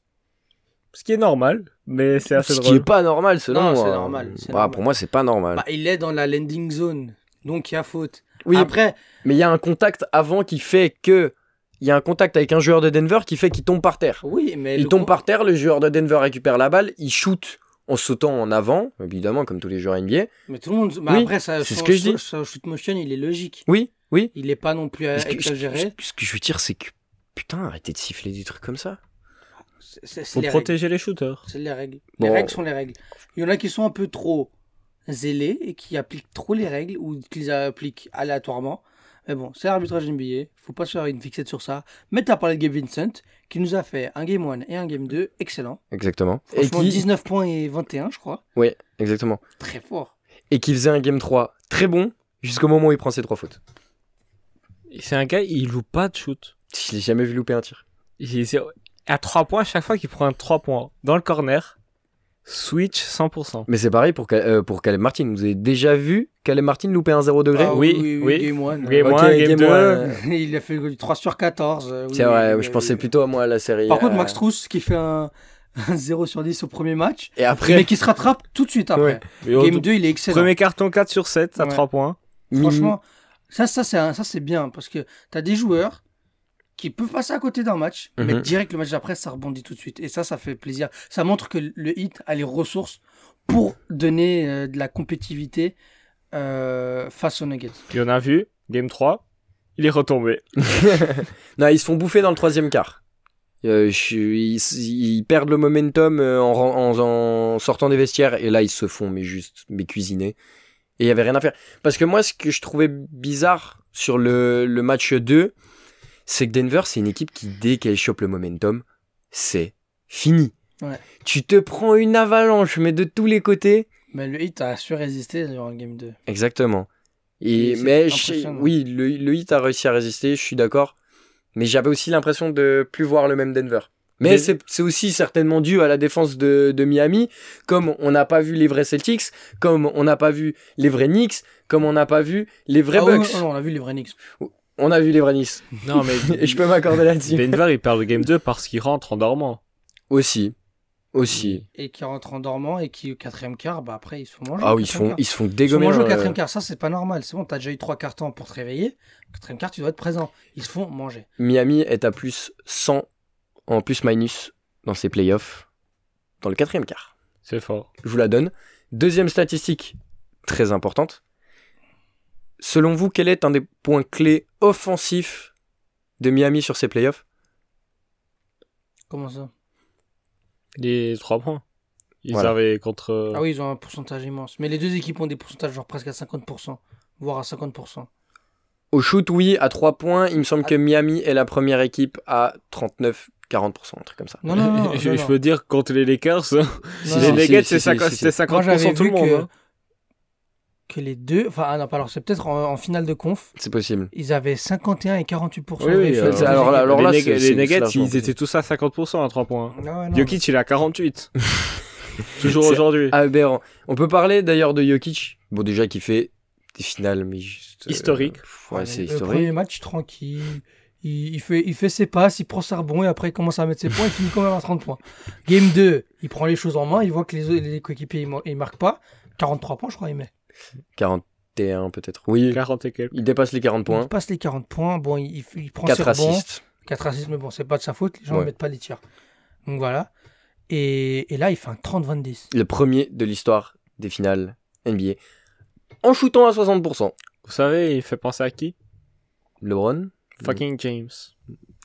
Ce 0.92 1.02
qui 1.04 1.12
est 1.12 1.16
normal. 1.18 1.64
Mais 1.86 2.20
c'est 2.20 2.34
assez 2.36 2.54
Ce 2.54 2.60
qui 2.60 2.66
drôle. 2.68 2.76
est 2.78 2.84
pas 2.84 3.02
normal, 3.02 3.40
selon 3.40 3.60
Non, 3.62 3.74
c'est 3.74 3.82
moi. 3.82 3.90
normal, 3.94 4.32
c'est 4.36 4.46
Ouais, 4.48 4.52
normal. 4.54 4.70
Pour 4.70 4.82
moi, 4.82 4.94
c'est 4.94 5.10
pas 5.10 5.22
normal. 5.22 5.56
Bah, 5.56 5.64
il 5.68 5.86
est 5.86 5.98
dans 5.98 6.12
la 6.12 6.26
landing 6.26 6.70
zone. 6.70 7.14
Donc, 7.44 7.72
il 7.72 7.74
y 7.74 7.78
a 7.78 7.82
faute. 7.82 8.22
oui, 8.46 8.56
Après, 8.56 8.94
mais 9.24 9.34
il 9.34 9.38
y 9.38 9.42
a 9.42 9.50
un 9.50 9.58
contact 9.58 10.04
avant 10.12 10.44
qui 10.44 10.58
fait 10.58 10.94
que. 11.02 11.34
Il 11.80 11.88
y 11.88 11.90
a 11.90 11.96
un 11.96 12.00
contact 12.00 12.36
avec 12.38 12.52
un 12.52 12.60
joueur 12.60 12.80
de 12.80 12.88
Denver 12.88 13.18
qui 13.26 13.36
fait 13.36 13.50
qu'il 13.50 13.64
tombe 13.64 13.82
par 13.82 13.98
terre. 13.98 14.20
oui, 14.22 14.54
mais. 14.56 14.78
Il 14.78 14.86
tombe 14.88 15.06
par 15.06 15.24
terre, 15.24 15.44
le 15.44 15.54
joueur 15.54 15.80
de 15.80 15.88
Denver 15.90 16.16
récupère 16.16 16.56
la 16.56 16.70
balle, 16.70 16.92
il 16.96 17.10
shoot 17.10 17.58
en 17.88 17.96
sautant 17.96 18.40
en 18.40 18.50
avant, 18.50 18.92
évidemment, 19.02 19.44
comme 19.44 19.60
tous 19.60 19.68
les 19.68 19.78
joueurs 19.78 19.96
NBA. 20.00 20.26
Mais 20.48 20.58
tout 20.58 20.70
le 20.70 20.76
monde. 20.76 20.94
bah, 21.02 21.12
Oui, 21.16 21.22
après, 21.22 21.40
ça, 21.40 21.62
c'est 21.64 21.74
son- 21.74 21.80
ce 21.80 21.84
que 21.84 21.92
je 21.92 22.02
dis. 22.02 22.12
son- 22.12 22.18
son 22.18 22.44
shoot 22.44 22.66
motion, 22.66 22.96
il 22.96 23.12
est 23.12 23.16
logique. 23.16 23.64
Oui, 23.68 23.90
oui. 24.10 24.30
Il 24.34 24.48
est 24.50 24.56
pas 24.56 24.74
non 24.74 24.88
plus 24.88 25.06
euh, 25.06 25.18
Ce 25.18 25.24
que, 25.26 25.30
ce- 25.32 25.36
exagéré. 25.36 25.92
ce 26.00 26.12
que 26.12 26.24
je 26.24 26.32
veux 26.32 26.38
dire, 26.38 26.60
c'est 26.60 26.74
que. 26.74 26.88
Putain, 27.34 27.64
arrêtez 27.64 27.92
de 27.92 27.98
siffler 27.98 28.30
des 28.32 28.44
trucs 28.44 28.62
comme 28.62 28.76
ça. 28.76 29.00
C'est- 29.80 30.00
C'est 30.04 30.24
c'est 30.24 30.34
Faut 30.34 30.40
les 30.40 30.48
protéger 30.48 30.88
les 30.88 30.98
shooters. 30.98 31.44
C'est 31.48 31.58
les 31.58 31.72
règles. 31.72 32.00
Bon. 32.18 32.28
Les 32.28 32.32
règles 32.32 32.50
sont 32.50 32.62
les 32.62 32.72
règles. 32.72 32.92
Il 33.36 33.40
y 33.42 33.44
en 33.44 33.48
a 33.48 33.56
qui 33.56 33.68
sont 33.68 33.84
un 33.84 33.90
peu 33.90 34.06
trop 34.08 34.50
zélés 35.08 35.58
et 35.60 35.74
qui 35.74 35.96
appliquent 35.96 36.32
trop 36.32 36.54
les 36.54 36.68
règles 36.68 36.96
ou 36.98 37.20
qui 37.30 37.40
les 37.40 37.50
appliquent 37.50 38.08
aléatoirement. 38.12 38.82
Mais 39.28 39.34
bon, 39.34 39.52
c'est 39.54 39.68
l'arbitrage 39.68 40.06
NBA. 40.08 40.48
Faut 40.56 40.72
pas 40.72 40.84
se 40.84 40.92
faire 40.92 41.06
une 41.06 41.20
fixette 41.20 41.48
sur 41.48 41.62
ça. 41.62 41.84
Mais 42.10 42.22
t'as 42.22 42.36
parlé 42.36 42.56
de 42.56 42.62
Gabe 42.66 42.74
Vincent 42.74 43.22
qui 43.48 43.58
nous 43.60 43.74
a 43.74 43.82
fait 43.82 44.10
un 44.14 44.24
game 44.24 44.46
1 44.46 44.60
et 44.68 44.76
un 44.76 44.86
game 44.86 45.06
2 45.06 45.30
excellent. 45.40 45.80
Exactement. 45.92 46.40
Et 46.54 46.68
qui... 46.68 46.88
19 46.88 47.22
points 47.24 47.46
et 47.46 47.68
21, 47.68 48.10
je 48.10 48.18
crois. 48.18 48.44
Oui, 48.56 48.70
exactement. 48.98 49.40
Très 49.58 49.80
fort. 49.80 50.16
Et 50.50 50.60
qui 50.60 50.72
faisait 50.74 50.90
un 50.90 51.00
game 51.00 51.18
3 51.18 51.54
très 51.70 51.86
bon 51.86 52.12
jusqu'au 52.42 52.68
moment 52.68 52.88
où 52.88 52.92
il 52.92 52.98
prend 52.98 53.10
ses 53.10 53.22
trois 53.22 53.36
fautes. 53.36 53.60
C'est 55.00 55.16
un 55.16 55.24
gars, 55.24 55.40
il 55.40 55.68
loue 55.68 55.82
pas 55.82 56.08
de 56.08 56.16
shoot. 56.16 56.56
Je 56.76 56.92
l'ai 56.92 57.00
jamais 57.00 57.24
vu 57.24 57.34
louper 57.34 57.54
un 57.54 57.60
tir. 57.60 57.86
Il- 58.18 58.46
À 59.06 59.18
3 59.18 59.44
points, 59.46 59.64
chaque 59.64 59.84
fois 59.84 59.98
qu'il 59.98 60.08
prend 60.08 60.26
un 60.26 60.32
3 60.32 60.60
points 60.62 60.90
dans 61.02 61.16
le 61.16 61.22
corner, 61.22 61.78
switch 62.44 63.02
100%. 63.02 63.64
Mais 63.68 63.76
c'est 63.78 63.90
pareil 63.90 64.12
pour, 64.12 64.26
euh, 64.32 64.62
pour 64.62 64.82
Caleb 64.82 65.00
Martin. 65.00 65.30
Vous 65.34 65.42
avez 65.44 65.54
déjà 65.54 65.96
vu 65.96 66.30
Caleb 66.44 66.64
Martin 66.64 66.88
louper 66.90 67.12
un 67.12 67.22
0 67.22 67.42
degré 67.42 67.64
Ah 67.66 67.74
oui, 67.74 67.96
oui, 67.98 68.20
oui. 68.22 68.38
Game 68.46 68.62
1. 68.62 68.78
Game 68.80 69.06
Ok, 69.06 69.20
1, 69.22 69.28
game 69.36 69.48
game 69.48 69.58
2. 69.58 69.66
one. 69.66 70.12
il 70.32 70.54
a 70.56 70.60
fait 70.60 70.78
du 70.78 70.96
3 70.96 71.14
sur 71.14 71.36
14. 71.36 71.88
euh, 71.90 72.06
oui, 72.08 72.14
C'est 72.14 72.24
vrai, 72.24 72.54
oui, 72.54 72.62
je 72.62 72.70
pensais 72.70 72.96
plutôt 72.96 73.22
à 73.22 73.26
moi 73.26 73.44
à 73.44 73.46
la 73.46 73.58
série. 73.58 73.88
Par 73.88 73.98
contre, 73.98 74.14
euh, 74.14 74.18
Max 74.18 74.34
Truss 74.34 74.68
qui 74.68 74.80
fait 74.80 74.94
un, 74.94 75.30
un 75.88 75.96
0 75.96 76.26
sur 76.26 76.42
10 76.42 76.62
au 76.62 76.66
premier 76.66 76.94
match, 76.94 77.30
Et 77.36 77.44
après, 77.44 77.74
mais 77.76 77.84
qui 77.84 77.96
se 77.96 78.04
rattrape 78.04 78.42
tout 78.52 78.66
de 78.66 78.70
suite 78.70 78.90
après. 78.90 79.20
Ouais. 79.46 79.70
Game 79.70 79.80
2, 79.80 79.92
il 79.94 80.04
est 80.04 80.10
excellent. 80.10 80.36
Premier 80.36 80.54
carton 80.54 80.90
4 80.90 81.08
sur 81.08 81.26
7 81.26 81.58
à 81.60 81.64
Ouais. 81.64 81.70
3 81.70 81.88
points. 81.88 82.16
Franchement, 82.54 83.00
ça, 83.48 83.66
ça 83.66 83.82
ça, 83.84 84.12
c'est 84.24 84.40
bien 84.40 84.68
parce 84.68 84.88
que 84.88 84.98
tu 85.32 85.38
as 85.38 85.42
des 85.42 85.56
joueurs 85.56 86.02
qui 86.76 86.90
peuvent 86.90 87.10
passer 87.10 87.32
à 87.32 87.38
côté 87.38 87.62
d'un 87.62 87.76
match, 87.76 88.12
mais 88.18 88.34
Mhm. 88.34 88.40
direct 88.40 88.72
le 88.72 88.78
match 88.78 88.90
d'après, 88.90 89.14
ça 89.14 89.30
rebondit 89.30 89.62
tout 89.62 89.74
de 89.74 89.78
suite. 89.78 90.00
Et 90.00 90.08
ça, 90.08 90.24
ça 90.24 90.36
fait 90.38 90.54
plaisir. 90.56 90.88
Ça 91.10 91.22
montre 91.24 91.48
que 91.48 91.58
le 91.74 91.98
hit 91.98 92.22
a 92.26 92.34
les 92.34 92.42
ressources 92.44 93.00
pour 93.46 93.76
donner 93.90 94.48
euh, 94.48 94.66
de 94.66 94.78
la 94.78 94.88
compétitivité 94.88 95.76
euh, 96.34 97.10
face 97.10 97.42
aux 97.42 97.46
Nuggets. 97.46 97.70
Et 97.94 98.00
on 98.00 98.08
a 98.08 98.18
vu, 98.18 98.46
game 98.70 98.88
3, 98.88 99.26
il 99.78 99.86
est 99.86 99.90
retombé. 99.90 100.40
Non, 101.58 101.68
ils 101.68 101.78
se 101.78 101.84
font 101.84 101.94
bouffer 101.96 102.22
dans 102.22 102.30
le 102.30 102.36
troisième 102.36 102.70
quart. 102.70 103.02
Euh, 103.64 103.88
je- 103.90 104.16
ils, 104.18 104.60
ils 105.16 105.24
perdent 105.24 105.48
le 105.50 105.56
momentum 105.56 106.20
euh, 106.20 106.40
en, 106.42 106.52
en- 106.52 106.98
en 107.54 107.58
sortant 107.58 107.88
des 107.88 107.96
vestiaires 107.96 108.34
et 108.34 108.50
là 108.50 108.60
ils 108.60 108.68
se 108.68 108.86
font 108.86 109.08
mais 109.08 109.22
juste 109.22 109.64
mais 109.70 109.84
cuisiner. 109.84 110.36
Et 110.98 111.04
il 111.04 111.06
y 111.06 111.10
avait 111.10 111.22
rien 111.22 111.34
à 111.34 111.40
faire. 111.40 111.54
Parce 111.82 111.96
que 111.96 112.04
moi, 112.04 112.22
ce 112.22 112.34
que 112.34 112.50
je 112.50 112.60
trouvais 112.60 112.88
bizarre 112.88 113.82
sur 113.92 114.16
le, 114.18 114.64
le 114.66 114.82
match 114.82 115.12
2, 115.12 115.54
c'est 116.26 116.46
que 116.46 116.52
Denver, 116.52 116.82
c'est 116.84 117.00
une 117.00 117.06
équipe 117.08 117.30
qui, 117.32 117.48
dès 117.48 117.76
qu'elle 117.76 117.96
chope 117.96 118.20
le 118.20 118.28
momentum, 118.28 118.82
c'est 119.30 119.74
fini. 120.06 120.52
Ouais. 120.82 120.98
Tu 121.24 121.42
te 121.42 121.56
prends 121.58 121.94
une 121.94 122.16
avalanche, 122.16 122.78
mais 122.78 122.92
de 122.92 123.04
tous 123.04 123.26
les 123.26 123.40
côtés. 123.40 123.88
Mais 124.12 124.26
le 124.28 124.40
hit 124.42 124.60
a 124.60 124.76
su 124.76 124.94
résister 124.94 125.46
durant 125.48 125.70
le 125.70 125.76
game 125.76 125.96
2. 125.96 126.12
Exactement. 126.26 126.88
Et, 127.40 127.76
mais 127.82 128.08
je- 128.08 128.48
oui, 128.48 128.84
le, 128.84 129.08
le 129.08 129.34
hit 129.34 129.50
a 129.52 129.60
réussi 129.60 129.88
à 129.88 129.92
résister, 129.92 130.36
je 130.36 130.42
suis 130.42 130.56
d'accord. 130.56 130.96
Mais 131.56 131.66
j'avais 131.66 131.88
aussi 131.88 132.10
l'impression 132.10 132.50
de 132.50 132.88
plus 132.90 133.04
voir 133.04 133.28
le 133.28 133.36
même 133.36 133.52
Denver. 133.52 133.80
Mais 134.20 134.38
c'est 134.38 134.82
aussi 134.82 135.12
certainement 135.12 135.60
dû 135.60 135.82
à 135.82 135.88
la 135.88 135.96
défense 135.96 136.36
de, 136.38 136.72
de 136.74 136.84
Miami, 136.84 137.28
comme 137.66 137.94
on 137.98 138.12
n'a 138.12 138.24
pas 138.24 138.40
vu 138.40 138.54
les 138.54 138.68
vrais 138.68 138.84
Celtics, 138.84 139.22
comme 139.60 139.86
on 139.92 140.04
n'a 140.04 140.16
pas 140.16 140.30
vu 140.30 140.54
les 140.78 140.88
vrais 140.88 141.08
Knicks, 141.08 141.42
comme 141.66 141.84
on 141.84 141.92
n'a 141.92 142.06
pas 142.06 142.22
vu 142.22 142.48
les 142.68 142.80
vrais 142.80 142.98
Ah 143.02 143.04
Bucks. 143.04 143.26
oui, 143.34 143.40
non, 143.40 143.50
on 143.50 143.54
a 143.54 143.60
vu 143.60 143.70
les 143.70 143.78
vrais 143.80 143.92
Knicks. 143.92 144.12
On 144.78 144.90
a 144.90 145.00
vu 145.00 145.10
les 145.12 145.20
vrais. 145.20 145.34
Non, 145.86 146.02
mais 146.02 146.14
je 146.46 146.56
peux 146.56 146.66
m'accorder 146.66 147.04
là-dessus. 147.04 147.36
Denver, 147.36 147.72
il 147.72 147.78
perd 147.78 147.98
le 147.98 148.04
game 148.04 148.24
2 148.24 148.38
parce 148.38 148.66
qu'il 148.66 148.80
rentre 148.80 149.12
en 149.12 149.16
dormant. 149.16 149.62
Aussi. 150.10 150.54
Aussi. 151.12 151.64
Et 151.76 151.90
qui 151.90 152.02
rentrent 152.02 152.32
en 152.32 152.40
dormant 152.40 152.80
et 152.80 152.88
qui, 152.88 153.12
au 153.12 153.14
quatrième 153.14 153.56
quart, 153.56 153.82
bah 153.82 153.94
après, 153.94 154.20
ils 154.22 154.26
se 154.26 154.34
font 154.34 154.44
manger. 154.48 154.64
Ah 154.66 154.74
au 154.74 154.78
oui, 154.78 154.82
ils 154.82 154.86
se 154.86 154.92
quatrième 154.92 155.10
font, 155.10 155.14
quart. 155.14 155.18
ils 155.20 155.24
se 155.24 155.34
font 155.36 155.44
Ils 155.44 155.48
se 155.48 155.52
font 155.52 155.56
dégommer. 155.56 155.86
manger 155.86 155.98
au 156.00 156.02
euh, 156.02 156.08
quatrième 156.08 156.34
quart. 156.34 156.48
Ça, 156.48 156.60
c'est 156.60 156.76
pas 156.78 156.88
normal. 156.88 157.22
C'est 157.22 157.36
bon, 157.36 157.44
t'as 157.44 157.58
déjà 157.58 157.70
eu 157.70 157.78
trois 157.78 157.96
quarts 157.96 158.16
temps 158.16 158.32
pour 158.32 158.46
te 158.48 158.52
réveiller. 158.54 158.96
Au 159.28 159.32
quatrième 159.34 159.58
quart, 159.58 159.70
tu 159.70 159.80
dois 159.80 159.90
être 159.90 159.96
présent. 159.96 160.32
Ils 160.56 160.64
se 160.64 160.68
font 160.68 160.88
manger. 160.88 161.26
Miami 161.38 161.80
est 161.82 162.04
à 162.04 162.10
plus 162.10 162.52
100 162.64 163.04
en 163.68 163.80
plus-minus 163.80 164.52
dans 164.84 164.94
ses 164.94 165.08
playoffs 165.08 165.68
dans 166.42 166.50
le 166.50 166.56
quatrième 166.56 166.84
quart. 166.84 167.16
C'est 167.42 167.60
fort. 167.60 167.92
Je 168.04 168.08
vous 168.10 168.16
la 168.16 168.28
donne. 168.28 168.50
Deuxième 168.92 169.28
statistique 169.28 169.96
très 170.46 170.72
importante. 170.72 171.22
Selon 172.60 172.94
vous, 172.94 173.10
quel 173.10 173.28
est 173.28 173.44
un 173.44 173.50
des 173.50 173.60
points 173.82 174.02
clés 174.02 174.46
offensifs 174.60 175.54
de 176.20 176.30
Miami 176.30 176.62
sur 176.62 176.76
ses 176.76 176.88
playoffs? 176.88 177.26
Comment 179.08 179.28
ça? 179.28 179.50
Les 180.76 181.16
3 181.18 181.40
points. 181.40 181.62
Ils 182.24 182.32
Voilà. 182.32 182.50
avaient 182.50 182.78
contre. 182.78 183.32
Ah 183.34 183.40
oui, 183.42 183.50
ils 183.50 183.60
ont 183.60 183.70
un 183.70 183.76
pourcentage 183.76 184.24
immense. 184.24 184.58
Mais 184.58 184.68
les 184.68 184.78
deux 184.78 184.94
équipes 184.96 185.20
ont 185.20 185.26
des 185.26 185.36
pourcentages 185.36 185.72
genre 185.72 185.84
presque 185.86 186.06
à 186.08 186.12
50%, 186.12 186.78
voire 187.20 187.38
à 187.38 187.42
50%. 187.42 188.06
Au 188.92 189.00
shoot, 189.02 189.28
oui, 189.30 189.56
à 189.60 189.68
3 189.68 189.98
points. 189.98 190.28
Il 190.28 190.38
me 190.38 190.42
semble 190.44 190.62
Ah. 190.64 190.68
que 190.70 190.74
Miami 190.74 191.20
est 191.20 191.34
la 191.34 191.44
première 191.44 191.80
équipe 191.80 192.18
à 192.26 192.54
39-40%, 192.70 193.98
un 194.00 194.02
truc 194.04 194.16
comme 194.16 194.28
ça. 194.28 194.38
Non, 194.42 194.56
non, 194.56 194.72
non. 194.84 194.92
je, 194.96 195.10
non, 195.10 195.16
je 195.16 195.26
peux 195.26 195.38
dire 195.38 195.66
contre 195.66 195.92
les 195.92 196.04
Lakers, 196.06 196.44
Non, 196.52 196.60
les 197.04 197.28
non. 197.28 197.34
Nuggets, 197.36 197.62
si, 197.62 197.68
c'est 197.68 197.78
si, 197.78 197.84
50 197.84 198.08
si, 198.10 198.16
si. 198.16 198.32
c'était 198.32 198.46
Moi, 198.52 198.62
j'avais 198.62 198.84
50% 198.84 198.94
tout 198.96 199.04
le 199.04 199.10
monde. 199.10 199.28
que, 199.28 199.34
hein. 199.34 199.48
Que 200.94 201.00
les 201.00 201.16
deux, 201.16 201.46
enfin, 201.48 201.64
ah 201.66 201.78
non, 201.78 201.86
pas 201.88 201.96
alors, 201.96 202.08
c'est 202.10 202.20
peut-être 202.20 202.46
en, 202.46 202.70
en 202.72 202.76
finale 202.76 203.04
de 203.06 203.14
conf, 203.14 203.52
C'est 203.58 203.70
possible. 203.70 204.08
ils 204.12 204.32
avaient 204.32 204.56
51 204.56 205.16
et 205.16 205.22
48%. 205.24 205.62
Oui, 205.86 205.94
oui, 205.96 206.16
euh, 206.18 206.32
alors 206.46 206.70
là- 206.70 206.78
alors 206.80 206.98
les, 206.98 207.20
là, 207.22 207.36
les 207.38 207.54
Nuggets, 207.56 207.80
ils 207.94 208.16
étaient 208.16 208.34
tous 208.34 208.54
à 208.54 208.60
50% 208.60 209.24
à 209.24 209.28
3 209.28 209.44
points. 209.44 209.74
Ah 209.86 210.00
ouais, 210.00 210.08
non. 210.10 210.16
Jokic, 210.16 210.46
il 210.48 210.54
est 210.54 210.58
à 210.58 210.64
48. 210.64 211.32
Toujours 212.40 212.64
C'est 212.64 212.70
aujourd'hui. 212.70 213.08
Aberrant. 213.12 213.60
On 213.88 213.94
peut 213.94 214.08
parler 214.08 214.42
d'ailleurs 214.42 214.74
de 214.74 214.82
Jokic. 214.84 215.38
Bon, 215.50 215.62
déjà, 215.62 215.86
qui 215.86 216.00
fait 216.00 216.30
des 216.76 216.84
finales, 216.84 217.24
mais 217.24 217.38
juste. 217.40 217.86
euh, 217.86 217.90
Historique. 217.90 218.36
Ouais, 218.70 218.78
Ouais, 218.78 218.86
c'est 218.86 218.98
le 219.02 219.04
historique. 219.06 219.32
premier 219.32 219.52
match, 219.52 219.80
tranquille. 219.80 220.40
Il, 221.02 221.34
il 221.34 221.40
fait, 221.40 221.62
il 221.66 221.74
fait 221.74 221.88
ses 221.88 222.06
passes, 222.06 222.38
il 222.38 222.44
prend 222.44 222.60
ses 222.62 222.74
rebonds 222.76 223.02
et 223.02 223.06
après 223.06 223.28
il 223.28 223.32
commence 223.32 223.58
à 223.58 223.66
mettre 223.66 223.80
ses 223.80 223.88
points. 223.90 224.06
Il 224.06 224.10
finit 224.10 224.30
quand 224.34 224.42
même 224.42 224.52
à 224.54 224.60
30 224.60 224.82
points. 224.84 224.96
Game 225.46 225.68
2, 225.74 226.04
il 226.22 226.28
prend 226.28 226.46
les 226.46 226.56
choses 226.56 226.76
en 226.76 226.86
main. 226.86 227.02
Il 227.02 227.12
voit 227.12 227.24
que 227.24 227.36
les, 227.36 227.60
les 227.60 227.80
coéquipiers 227.80 228.22
ils, 228.22 228.26
mar- 228.28 228.40
ils 228.46 228.56
marquent 228.56 228.78
pas. 228.78 229.00
43 229.38 229.76
points, 229.76 229.90
je 229.90 229.96
crois, 229.96 230.08
il 230.08 230.16
met. 230.16 230.30
41 230.96 231.90
peut-être. 231.90 232.22
Oui. 232.26 232.52
40 232.54 232.84
et 232.84 232.92
quelques. 232.92 233.12
Il 233.14 233.24
dépasse 233.24 233.52
les 233.52 233.60
40 233.60 233.80
Il 233.80 233.84
points. 233.84 234.06
passe 234.08 234.28
les 234.30 234.38
40 234.38 234.68
points. 234.68 234.98
Bon, 234.98 235.16
il, 235.16 235.38
il- 235.38 235.44
il 235.56 235.72
prend 235.72 235.86
4 235.86 235.96
ses 235.96 236.02
rebonds. 236.02 236.36
assists. 236.36 236.62
4 236.86 237.06
assists, 237.06 237.28
mais 237.28 237.36
bon, 237.36 237.50
c'est 237.50 237.64
pas 237.64 237.78
de 237.78 237.82
sa 237.82 237.94
faute. 237.94 238.18
Les 238.20 238.26
gens 238.26 238.34
ne 238.34 238.38
Ouais. 238.40 238.44
mettent 238.46 238.58
pas 238.58 238.68
les 238.68 238.78
tirs. 238.78 239.00
Donc 239.66 239.78
voilà. 239.78 240.12
Et, 240.70 241.32
et 241.32 241.36
là, 241.36 241.50
il 241.50 241.56
fait 241.56 241.68
un 241.68 241.74
30-20-10. 241.76 242.48
Le 242.54 242.64
premier 242.64 243.06
de 243.10 243.24
l'histoire 243.24 243.76
des 243.98 244.10
finales 244.10 244.56
NBA. 244.86 245.14
En 246.02 246.12
shootant 246.12 246.46
à 246.46 246.50
60%. 246.52 247.12
Vous 247.44 247.52
savez, 247.52 247.96
il 247.96 248.02
fait 248.02 248.16
penser 248.16 248.42
à 248.42 248.50
qui? 248.50 248.74
LeBron. 249.62 250.08
Fucking 250.44 250.78
James. 250.80 251.10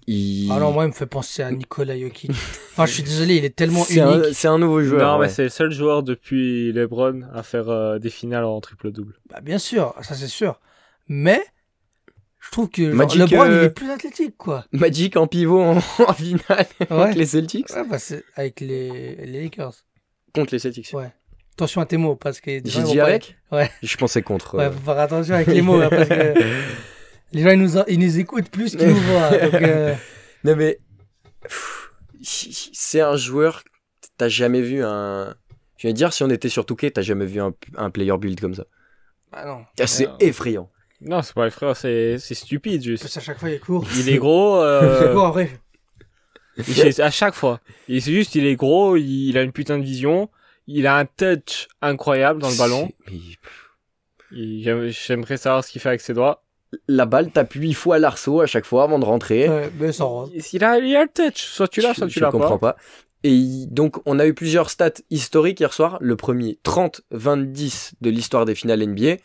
Il... 0.07 0.51
Ah 0.51 0.59
non, 0.59 0.71
moi, 0.71 0.85
il 0.85 0.87
me 0.87 0.93
fait 0.93 1.05
penser 1.05 1.43
à 1.43 1.51
Nikola 1.51 1.97
Jokic. 1.99 2.31
enfin, 2.31 2.85
je 2.85 2.93
suis 2.93 3.03
désolé, 3.03 3.35
il 3.37 3.45
est 3.45 3.55
tellement 3.55 3.83
c'est 3.83 3.99
un, 4.01 4.19
unique. 4.19 4.33
c'est 4.33 4.47
un 4.47 4.57
nouveau 4.57 4.81
joueur. 4.81 5.13
non, 5.13 5.19
ouais. 5.19 5.27
mais 5.27 5.31
c'est 5.33 5.43
le 5.43 5.49
seul 5.49 5.71
joueur 5.71 6.01
depuis 6.03 6.71
LeBron 6.71 7.21
à 7.33 7.43
faire 7.43 7.69
euh, 7.69 7.99
des 7.99 8.09
finales 8.09 8.43
en 8.45 8.59
triple-double. 8.59 9.13
Bah, 9.29 9.41
bien 9.41 9.59
sûr, 9.59 9.93
ça 10.01 10.15
c'est 10.15 10.27
sûr. 10.27 10.59
Mais, 11.07 11.41
je 12.39 12.51
trouve 12.51 12.69
que 12.69 12.85
genre, 12.87 12.95
Magic, 12.95 13.19
LeBron, 13.19 13.43
euh, 13.49 13.61
il 13.61 13.65
est 13.65 13.69
plus 13.69 13.89
athlétique, 13.91 14.35
quoi. 14.37 14.65
Magic 14.71 15.15
en 15.17 15.27
pivot 15.27 15.61
en, 15.61 15.77
en 16.07 16.13
finale 16.13 16.65
Ouais. 16.79 16.87
avec 16.91 17.15
les 17.15 17.25
Celtics. 17.25 17.69
Ouais, 17.71 17.83
bah, 17.87 17.97
avec 18.35 18.61
les, 18.61 19.15
les 19.15 19.41
Lakers. 19.43 19.73
Contre 20.33 20.53
les 20.53 20.59
Celtics. 20.59 20.89
Ouais. 20.93 21.11
Attention 21.53 21.81
à 21.81 21.85
tes 21.85 21.97
mots, 21.97 22.15
parce 22.15 22.39
que. 22.39 22.51
J'ai 22.63 22.83
dit 22.83 22.95
pas- 22.97 23.03
avec 23.03 23.35
Ouais. 23.51 23.69
Je 23.83 23.97
pensais 23.97 24.21
contre. 24.21 24.57
Ouais, 24.57 24.65
euh, 24.65 24.71
faut 24.71 24.79
faire 24.79 24.99
attention 24.99 25.35
avec 25.35 25.47
les 25.47 25.61
mots, 25.61 25.81
hein, 25.81 25.89
parce 25.89 26.07
que 26.07 26.33
les 27.31 27.41
gens, 27.43 27.49
ils 27.51 27.59
nous, 27.59 27.77
ils 27.87 27.99
nous 27.99 28.19
écoutent 28.19 28.49
plus 28.49 28.75
qu'ils 28.75 28.87
nous 28.87 28.95
voient. 28.95 29.29
Donc, 29.37 29.53
euh, 29.61 29.95
Non 30.43 30.55
mais 30.55 30.79
c'est 32.21 33.01
un 33.01 33.15
joueur. 33.17 33.63
T'as 34.17 34.27
jamais 34.29 34.61
vu 34.61 34.83
un. 34.83 35.35
Je 35.77 35.87
vais 35.87 35.93
dire 35.93 36.11
si 36.11 36.23
on 36.23 36.29
était 36.29 36.49
sur 36.49 36.65
Touquet, 36.65 36.91
t'as 36.91 37.01
jamais 37.01 37.25
vu 37.25 37.39
un, 37.39 37.53
un 37.77 37.89
player 37.89 38.17
build 38.17 38.39
comme 38.39 38.53
ça. 38.55 38.65
bah 39.31 39.45
non. 39.45 39.65
Ah, 39.79 39.87
C'est 39.87 40.07
effrayant. 40.19 40.69
Non, 41.01 41.21
c'est 41.21 41.33
pas 41.33 41.49
frère, 41.49 41.77
c'est 41.77 42.17
c'est 42.19 42.35
stupide 42.35 42.83
juste. 42.83 43.03
plus, 43.03 43.17
à 43.17 43.21
chaque 43.21 43.39
fois, 43.39 43.49
il 43.49 43.59
court. 43.61 43.87
Il 43.95 44.09
est 44.09 44.17
gros. 44.17 44.57
Il 44.61 44.65
euh, 44.65 45.13
court, 45.13 45.23
en 45.25 45.31
vrai. 45.31 45.49
il 46.67 46.79
est- 46.81 46.99
à 46.99 47.09
chaque 47.11 47.35
fois. 47.35 47.61
Il- 47.87 48.01
C'est 48.01 48.11
juste, 48.11 48.35
il 48.35 48.45
est 48.45 48.57
gros, 48.57 48.97
il, 48.97 49.29
il 49.29 49.37
a 49.37 49.43
une 49.43 49.53
putain 49.53 49.77
de 49.77 49.83
vision. 49.83 50.29
Il 50.67 50.85
a 50.87 50.97
un 50.97 51.05
touch 51.05 51.67
incroyable 51.81 52.41
dans 52.41 52.49
le 52.49 52.57
ballon. 52.57 52.91
Mais 53.07 53.17
Il- 54.31 54.61
J'aimerais 54.91 55.37
savoir 55.37 55.63
ce 55.63 55.71
qu'il 55.71 55.79
fait 55.81 55.89
avec 55.89 56.01
ses 56.01 56.13
doigts. 56.13 56.43
La 56.87 57.05
balle 57.05 57.31
tape 57.31 57.53
8 57.53 57.73
fois 57.73 57.95
à 57.95 57.99
l'arceau 57.99 58.41
à 58.41 58.45
chaque 58.45 58.65
fois 58.65 58.83
avant 58.83 58.99
de 58.99 59.05
rentrer. 59.05 59.49
Ouais, 59.49 59.71
mais 59.79 59.91
rentre. 59.91 60.31
Il 60.53 60.63
a, 60.63 60.77
il 60.77 60.95
a 60.95 61.03
le 61.03 61.09
touch. 61.09 61.41
Soit 61.43 61.67
tu 61.67 61.81
l'as, 61.81 61.93
soit 61.95 62.07
Je- 62.07 62.13
tu 62.13 62.19
je 62.19 62.23
l'as 62.25 62.31
comprends 62.31 62.59
pas. 62.59 62.75
Et 63.23 63.31
il- 63.33 63.67
donc, 63.67 63.97
on 64.05 64.19
a 64.19 64.27
eu 64.27 64.33
plusieurs 64.33 64.69
stats 64.69 64.91
historiques 65.09 65.59
hier 65.59 65.73
soir. 65.73 65.97
Le 65.99 66.15
premier, 66.15 66.59
30-20-10 66.63 67.93
de 68.01 68.09
l'histoire 68.09 68.45
des 68.45 68.53
finales 68.55 68.81
NBA. 68.83 69.17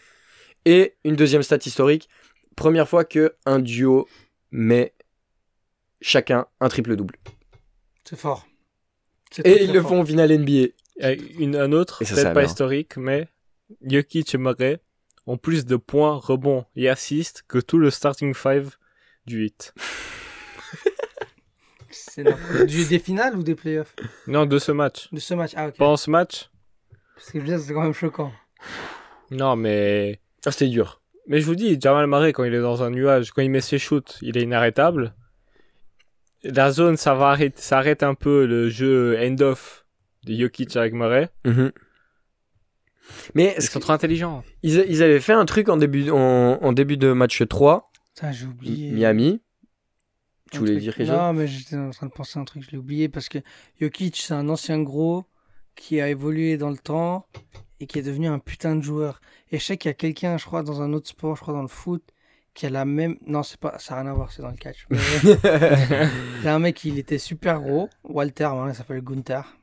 Et 0.65 0.95
une 1.05 1.17
deuxième 1.17 1.43
stat 1.43 1.59
historique, 1.67 2.09
première 2.57 2.89
fois 2.89 3.05
que 3.05 3.35
un 3.45 3.59
duo 3.59 4.09
met 4.51 4.95
chacun 6.01 6.47
un 6.61 6.69
triple-double. 6.69 7.15
C'est 8.05 8.17
fort. 8.17 8.47
Et 9.45 9.65
ils 9.65 9.73
le 9.73 9.81
fort. 9.81 9.91
font 9.91 10.01
en 10.01 10.05
finale 10.07 10.31
NBA. 10.33 10.69
Une, 11.39 11.57
un 11.57 11.73
autre, 11.73 11.99
peut-être 12.05 12.23
pas 12.23 12.33
va. 12.35 12.45
historique, 12.45 12.97
mais 12.97 13.29
Jokic 13.83 14.35
et 14.35 14.39
Murray 14.39 14.81
ont 15.27 15.37
plus 15.37 15.65
de 15.65 15.77
points, 15.77 16.17
rebonds 16.17 16.65
et 16.77 16.89
assists 16.89 17.45
que 17.49 17.59
tout 17.59 17.79
le 17.79 17.91
starting 17.91 18.35
five 18.35 18.77
du 19.27 19.39
8. 19.39 19.75
C'est 21.91 22.25
du, 22.67 22.85
des 22.87 22.99
finales 22.99 23.37
ou 23.37 23.43
des 23.43 23.55
playoffs? 23.55 23.95
Non, 24.27 24.47
de 24.47 24.59
ce 24.59 24.73
match. 24.73 25.09
De 25.13 25.21
ce 25.21 25.35
match 25.35 25.53
Ah, 25.57 25.69
ok. 25.69 25.77
Pendant 25.77 25.97
ce 25.97 26.11
match 26.11 26.51
Parce 27.15 27.31
que 27.31 27.59
c'est 27.59 27.73
quand 27.73 27.83
même 27.83 27.93
choquant. 27.95 28.33
Non, 29.31 29.57
mais... 29.57 30.21
Ah, 30.45 30.51
c'était 30.53 30.69
dur. 30.69 31.01
Mais 31.27 31.41
je 31.41 31.47
vous 31.47 31.55
dis, 31.55 31.79
Jamal 31.81 32.07
Murray, 32.07 32.33
quand 32.33 32.45
il 32.45 32.55
est 32.55 32.61
dans 32.61 32.83
un 32.83 32.91
nuage, 32.91 33.31
quand 33.33 33.43
il 33.43 33.51
met 33.51 33.61
ses 33.61 33.79
shoots, 33.79 34.19
il 34.21 34.37
est 34.37 34.43
inarrêtable. 34.43 35.15
La 36.43 36.71
zone, 36.71 36.97
ça 36.97 37.15
va 37.15 37.31
arrêter, 37.31 37.61
ça 37.61 37.79
arrête 37.79 38.03
un 38.03 38.15
peu 38.15 38.45
le 38.45 38.69
jeu 38.69 39.19
end-off 39.19 39.87
de 40.25 40.35
Jokic 40.35 40.77
avec 40.77 40.93
Murray. 40.93 41.31
Mhm. 41.45 41.73
Mais 43.35 43.55
Ils 43.59 43.63
sont 43.63 43.81
trop 43.81 43.93
intelligents. 43.93 44.43
ils, 44.63 44.85
ils 44.89 45.03
avaient 45.03 45.21
fait 45.21 45.33
un 45.33 45.45
truc 45.45 45.69
en 45.69 45.77
début, 45.77 46.11
en, 46.11 46.59
en 46.63 46.73
début 46.73 46.97
de 46.97 47.13
match 47.13 47.43
3, 47.47 47.91
Putain, 48.15 48.33
j'ai 48.33 48.47
oublié. 48.47 48.91
Miami. 48.93 49.41
Tu 50.51 50.57
Un 50.57 50.61
voulais 50.61 50.73
truc. 50.73 50.83
dire 50.85 50.95
quelque 50.97 51.07
chose? 51.09 51.17
Non, 51.17 51.33
mais 51.33 51.47
j'étais 51.49 51.77
en 51.77 51.91
train 51.91 52.07
de 52.07 52.13
penser 52.13 52.39
à 52.39 52.43
un 52.43 52.45
truc, 52.45 52.63
je 52.65 52.71
l'ai 52.71 52.79
oublié 52.79 53.09
parce 53.09 53.29
que 53.29 53.39
Jokic, 53.81 54.17
c'est 54.17 54.35
un 54.35 54.49
ancien 54.49 54.81
gros 54.83 55.25
qui 55.75 56.01
a 56.01 56.09
évolué 56.09 56.57
dans 56.57 56.71
le 56.71 56.77
temps 56.79 57.27
et 57.81 57.87
qui 57.87 57.99
est 57.99 58.03
devenu 58.03 58.29
un 58.29 58.39
putain 58.39 58.77
de 58.77 58.83
joueur. 58.83 59.21
Et 59.51 59.59
je 59.59 59.65
sais 59.65 59.77
qu'il 59.77 59.89
y 59.89 59.91
a 59.91 59.95
quelqu'un, 59.95 60.39
je 60.39 60.45
crois, 60.45 60.63
dans 60.63 60.81
un 60.81 60.93
autre 60.93 61.09
sport, 61.09 61.35
je 61.37 61.41
crois 61.43 61.55
dans 61.55 61.63
le 61.63 61.69
foot, 61.69 62.03
qui 62.55 62.67
a 62.67 62.71
la 62.71 62.85
même. 62.85 63.17
Non, 63.27 63.43
c'est 63.43 63.59
pas, 63.59 63.79
ça 63.81 63.97
n'a 63.97 64.03
rien 64.03 64.11
à 64.13 64.15
voir, 64.15 64.31
c'est 64.31 64.43
dans 64.43 64.51
le 64.51 64.57
catch. 64.57 64.87
Mais... 64.91 64.99
Il 65.25 66.45
y 66.45 66.49
a 66.49 66.55
un 66.55 66.59
mec, 66.61 66.85
il 66.85 66.99
était 66.99 67.19
super 67.19 67.61
gros, 67.61 67.89
Walter, 68.05 68.45
maintenant 68.45 68.69
il 68.69 68.75
s'appelle 68.75 69.01
Gunther. 69.03 69.57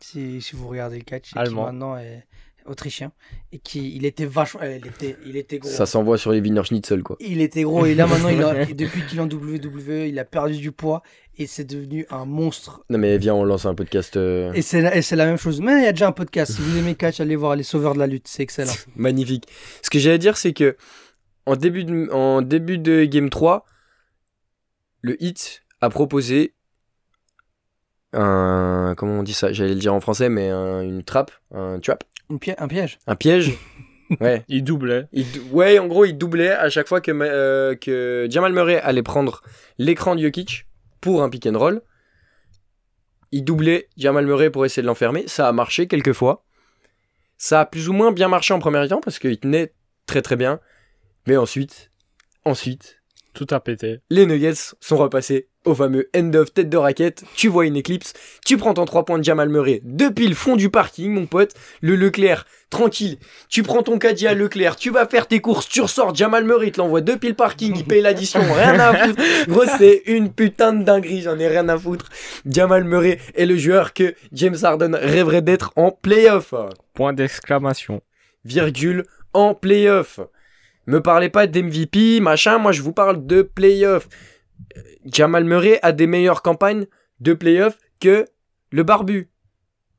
Si, 0.00 0.42
si 0.42 0.54
vous 0.56 0.68
regardez 0.68 0.98
le 0.98 1.04
catch, 1.04 1.30
et 1.30 1.32
qui 1.32 1.38
Allemand. 1.38 1.64
maintenant 1.66 1.96
est 1.96 2.26
autrichien, 2.66 3.12
et 3.52 3.58
qui 3.58 3.94
il 3.96 4.04
était 4.06 4.24
vachement, 4.26 4.60
euh, 4.62 4.78
il 4.78 4.86
était, 4.86 5.16
il 5.26 5.36
était 5.36 5.58
gros. 5.58 5.70
Ça 5.70 5.86
s'envoie 5.86 6.18
sur 6.18 6.32
les 6.32 6.40
Wiener 6.40 6.62
Schnitzel, 6.64 7.02
quoi. 7.02 7.16
Il 7.20 7.40
était 7.40 7.62
gros 7.62 7.86
et 7.86 7.94
là 7.94 8.06
maintenant 8.08 8.28
il 8.28 8.42
a, 8.42 8.62
et 8.68 8.74
depuis 8.74 9.04
qu'il 9.06 9.18
est 9.18 9.22
en 9.22 9.28
WWE, 9.28 10.06
il 10.08 10.18
a 10.18 10.24
perdu 10.24 10.56
du 10.56 10.72
poids 10.72 11.02
et 11.36 11.46
c'est 11.46 11.64
devenu 11.64 12.06
un 12.10 12.24
monstre. 12.24 12.84
Non, 12.90 12.98
mais 12.98 13.18
viens, 13.18 13.34
on 13.34 13.44
lance 13.44 13.66
un 13.66 13.74
podcast 13.74 14.16
euh, 14.16 14.52
Et 14.52 14.62
c'est 14.62 14.80
la, 14.80 14.96
et 14.96 15.02
c'est 15.02 15.16
la 15.16 15.26
même 15.26 15.36
chose. 15.36 15.60
Mais 15.60 15.78
il 15.80 15.84
y 15.84 15.88
a 15.88 15.92
déjà 15.92 16.06
un 16.08 16.12
podcast. 16.12 16.52
Si 16.52 16.62
vous 16.62 16.78
aimez 16.78 16.94
catch, 16.94 17.20
allez 17.20 17.36
voir 17.36 17.56
les 17.56 17.64
Sauveurs 17.64 17.94
de 17.94 17.98
la 17.98 18.06
lutte, 18.06 18.28
c'est 18.28 18.42
excellent. 18.42 18.72
magnifique. 18.96 19.46
Ce 19.82 19.90
que 19.90 19.98
j'allais 19.98 20.18
dire, 20.18 20.36
c'est 20.36 20.52
que 20.52 20.76
en 21.46 21.56
début, 21.56 21.84
de, 21.84 22.08
en 22.12 22.40
début 22.40 22.78
de 22.78 23.04
Game 23.04 23.30
3, 23.30 23.64
le 25.02 25.22
Hit 25.22 25.62
a 25.80 25.90
proposé 25.90 26.54
un. 28.12 28.94
Comment 28.96 29.18
on 29.18 29.22
dit 29.22 29.34
ça? 29.34 29.52
J'allais 29.52 29.74
le 29.74 29.80
dire 29.80 29.92
en 29.94 30.00
français, 30.00 30.28
mais 30.28 30.48
un- 30.48 30.80
une 30.82 31.02
trappe, 31.02 31.32
un 31.52 31.78
trap, 31.80 32.04
Une 32.30 32.38
pi- 32.38 32.54
un 32.58 32.68
piège. 32.68 32.98
un 33.06 33.16
piège. 33.16 33.52
Ouais. 34.20 34.44
Il 34.48 34.62
doublait. 34.62 35.06
Il 35.12 35.24
dou- 35.32 35.42
ouais, 35.52 35.78
en 35.78 35.86
gros, 35.86 36.04
il 36.04 36.12
doublait 36.16 36.50
à 36.50 36.68
chaque 36.68 36.86
fois 36.86 37.00
que, 37.00 37.10
euh, 37.10 37.74
que 37.74 38.26
Jamal 38.30 38.52
Murray 38.52 38.78
allait 38.78 39.02
prendre 39.02 39.40
l'écran 39.78 40.14
de 40.14 40.20
Jokic 40.20 40.66
pour 41.00 41.22
un 41.22 41.30
pick 41.30 41.46
and 41.46 41.58
roll. 41.58 41.80
Il 43.32 43.44
doublait 43.44 43.88
Jamal 43.96 44.26
Murray 44.26 44.50
pour 44.50 44.64
essayer 44.66 44.82
de 44.82 44.86
l'enfermer. 44.86 45.24
Ça 45.26 45.48
a 45.48 45.52
marché 45.52 45.88
quelques 45.88 46.12
fois. 46.12 46.44
Ça 47.38 47.60
a 47.62 47.66
plus 47.66 47.88
ou 47.88 47.94
moins 47.94 48.12
bien 48.12 48.28
marché 48.28 48.52
en 48.52 48.58
premier 48.58 48.86
temps 48.88 49.00
parce 49.00 49.18
qu'il 49.18 49.38
tenait 49.40 49.72
très 50.06 50.20
très 50.22 50.36
bien. 50.36 50.60
Mais 51.26 51.38
ensuite, 51.38 51.90
ensuite, 52.44 53.00
Tout 53.32 53.46
a 53.50 53.58
pété. 53.58 54.00
les 54.10 54.26
Nuggets 54.26 54.74
sont 54.80 54.98
repassés 54.98 55.48
au 55.64 55.74
fameux 55.74 56.08
end 56.16 56.32
of 56.34 56.52
tête 56.52 56.68
de 56.68 56.76
raquette. 56.76 57.24
Tu 57.34 57.48
vois 57.48 57.66
une 57.66 57.76
éclipse, 57.76 58.12
tu 58.44 58.56
prends 58.56 58.74
ton 58.74 58.84
3 58.84 59.04
points 59.04 59.18
de 59.18 59.24
Jamal 59.24 59.48
Murray 59.48 59.80
depuis 59.84 60.28
le 60.28 60.34
fond 60.34 60.56
du 60.56 60.70
parking, 60.70 61.12
mon 61.12 61.26
pote. 61.26 61.54
Le 61.80 61.96
Leclerc, 61.96 62.46
tranquille. 62.70 63.18
Tu 63.48 63.62
prends 63.62 63.82
ton 63.82 63.98
caddie 63.98 64.26
à 64.26 64.34
Leclerc, 64.34 64.76
tu 64.76 64.90
vas 64.90 65.06
faire 65.06 65.26
tes 65.26 65.40
courses, 65.40 65.68
tu 65.68 65.80
ressors 65.80 66.14
Jamal 66.14 66.44
Murray, 66.44 66.70
te 66.70 66.78
l'envoie 66.78 67.00
depuis 67.00 67.28
le 67.28 67.34
parking, 67.34 67.74
il 67.76 67.84
paye 67.84 68.02
l'addition, 68.02 68.40
rien 68.40 68.78
à 68.78 69.06
foutre. 69.06 69.22
Gros, 69.48 69.64
c'est 69.78 70.02
une 70.06 70.32
putain 70.32 70.72
de 70.72 70.84
dinguerie, 70.84 71.22
j'en 71.22 71.38
ai 71.38 71.48
rien 71.48 71.68
à 71.68 71.78
foutre. 71.78 72.08
Jamal 72.46 72.84
Murray 72.84 73.18
est 73.34 73.46
le 73.46 73.56
joueur 73.56 73.92
que 73.92 74.14
James 74.32 74.56
Harden 74.62 74.94
rêverait 74.94 75.42
d'être 75.42 75.72
en 75.76 75.90
playoff 75.90 76.54
Point 76.94 77.12
d'exclamation. 77.12 78.02
virgule, 78.44 79.04
en 79.32 79.54
playoff. 79.54 80.20
Me 80.86 81.00
parlez 81.00 81.30
pas 81.30 81.46
d'MVP, 81.46 82.20
machin, 82.20 82.58
moi 82.58 82.72
je 82.72 82.82
vous 82.82 82.92
parle 82.92 83.26
de 83.26 83.42
playoff. 83.42 84.06
Euh, 84.76 84.80
Jamal 85.04 85.44
Murray 85.44 85.78
a 85.82 85.92
des 85.92 86.06
meilleures 86.06 86.42
campagnes 86.42 86.86
de 87.20 87.32
playoff 87.34 87.78
que 88.00 88.26
le 88.70 88.82
barbu. 88.82 89.30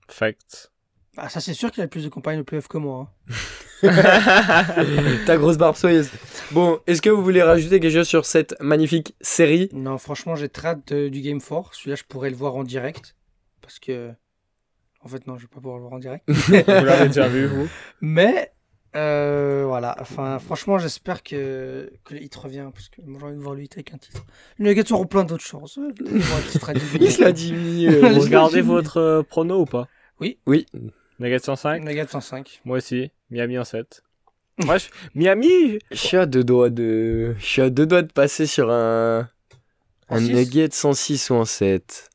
Fact. 0.10 0.72
Ah, 1.18 1.30
ça, 1.30 1.39
c'est 1.39 1.53
sûr 1.53 1.72
qu'il 1.72 1.82
a 1.84 1.88
plus 1.88 2.03
de 2.03 2.10
campagnes 2.10 2.38
de 2.39 2.43
playoff 2.43 2.68
que 2.68 2.78
moi. 2.78 3.14
hein. 3.28 3.36
Ta 5.26 5.38
grosse 5.38 5.58
barbe 5.58 5.76
soyeuse. 5.76 6.10
Bon, 6.51 6.80
est-ce 6.88 7.01
que 7.01 7.10
vous 7.10 7.24
voulez 7.24 7.41
rajouter 7.41 7.80
quelque 7.80 7.93
chose 7.93 8.08
sur 8.08 8.26
cette 8.26 8.56
magnifique 8.60 9.16
série? 9.22 9.70
Non, 9.74 9.97
franchement, 9.97 10.36
j'ai 10.36 10.49
très 10.49 10.70
hâte 10.70 10.88
de- 10.93 11.08
du 11.10 11.22
Game 11.22 11.41
4. 11.41 11.74
Celui-là, 11.74 11.95
je 11.95 12.03
pourrais 12.03 12.30
le 12.30 12.36
voir 12.36 12.56
en 12.56 12.64
direct. 12.64 13.16
Parce 13.62 13.80
que. 13.80 14.12
En 15.01 15.08
fait, 15.08 15.26
non, 15.28 15.38
je 15.38 15.43
vais 15.43 15.47
pas 15.47 15.56
pouvoir 15.62 15.78
le 15.78 15.82
voir 15.84 15.93
en 15.93 15.99
direct. 15.99 16.24
Vous 16.30 16.86
l'avez 16.86 17.08
déjà 17.08 17.28
vu, 17.28 17.45
vous? 17.45 17.68
Mais. 18.01 18.51
Euh, 18.96 19.64
voilà, 19.66 19.96
enfin, 20.00 20.39
franchement, 20.39 20.78
j'espère 20.78 21.22
que, 21.24 21.91
que 22.06 22.14
le 22.14 22.24
hit 22.24 22.36
revient. 22.36 22.70
Parce 22.74 22.89
que 22.89 23.02
moi, 23.02 23.20
j'ai 23.20 23.26
envie 23.28 23.36
de 23.38 23.41
voir 23.41 23.56
le 23.56 23.64
hit 23.64 23.74
avec 23.74 23.93
un 23.93 23.98
titre. 23.98 24.24
Les 24.58 24.66
Nuggets 24.70 24.91
auront 24.93 25.06
plein 25.06 25.24
d'autres 25.24 25.43
chances. 25.43 25.78
euh, 25.80 25.91
Il 27.00 27.12
se 27.12 27.22
l'a 27.22 27.32
dit, 27.32 27.54
mi, 27.54 27.88
euh, 27.88 28.10
Vous 28.14 28.20
regardez 28.22 28.62
votre 28.62 28.98
euh, 28.98 29.24
prono 29.24 29.62
ou 29.62 29.66
pas? 29.66 29.88
Oui, 30.20 30.38
Nuggets 31.20 31.39
105 31.39 31.84
Nuggets 31.84 32.08
105. 32.08 32.62
Moi 32.66 32.78
aussi. 32.78 33.12
Miami 33.30 33.58
en 33.58 33.64
7. 33.66 34.02
Moi, 34.64 34.78
je- 34.78 34.88
Miami 35.16 35.80
je 35.91 35.98
suis 35.98 36.18
à 36.18 36.26
deux 36.26 36.43
doigts 36.43 36.70
de... 36.70 37.36
Je 37.38 37.46
suis 37.46 37.62
à 37.62 37.70
deux 37.70 37.86
doigts 37.86 38.02
de 38.02 38.12
passer 38.12 38.46
sur 38.46 38.72
un... 38.72 39.30
En 40.08 40.18
Un 40.18 40.20
six 40.20 40.34
nugget 40.34 40.70
106 40.72 41.30
ou 41.32 41.34
en 41.36 41.46
7. 41.46 42.10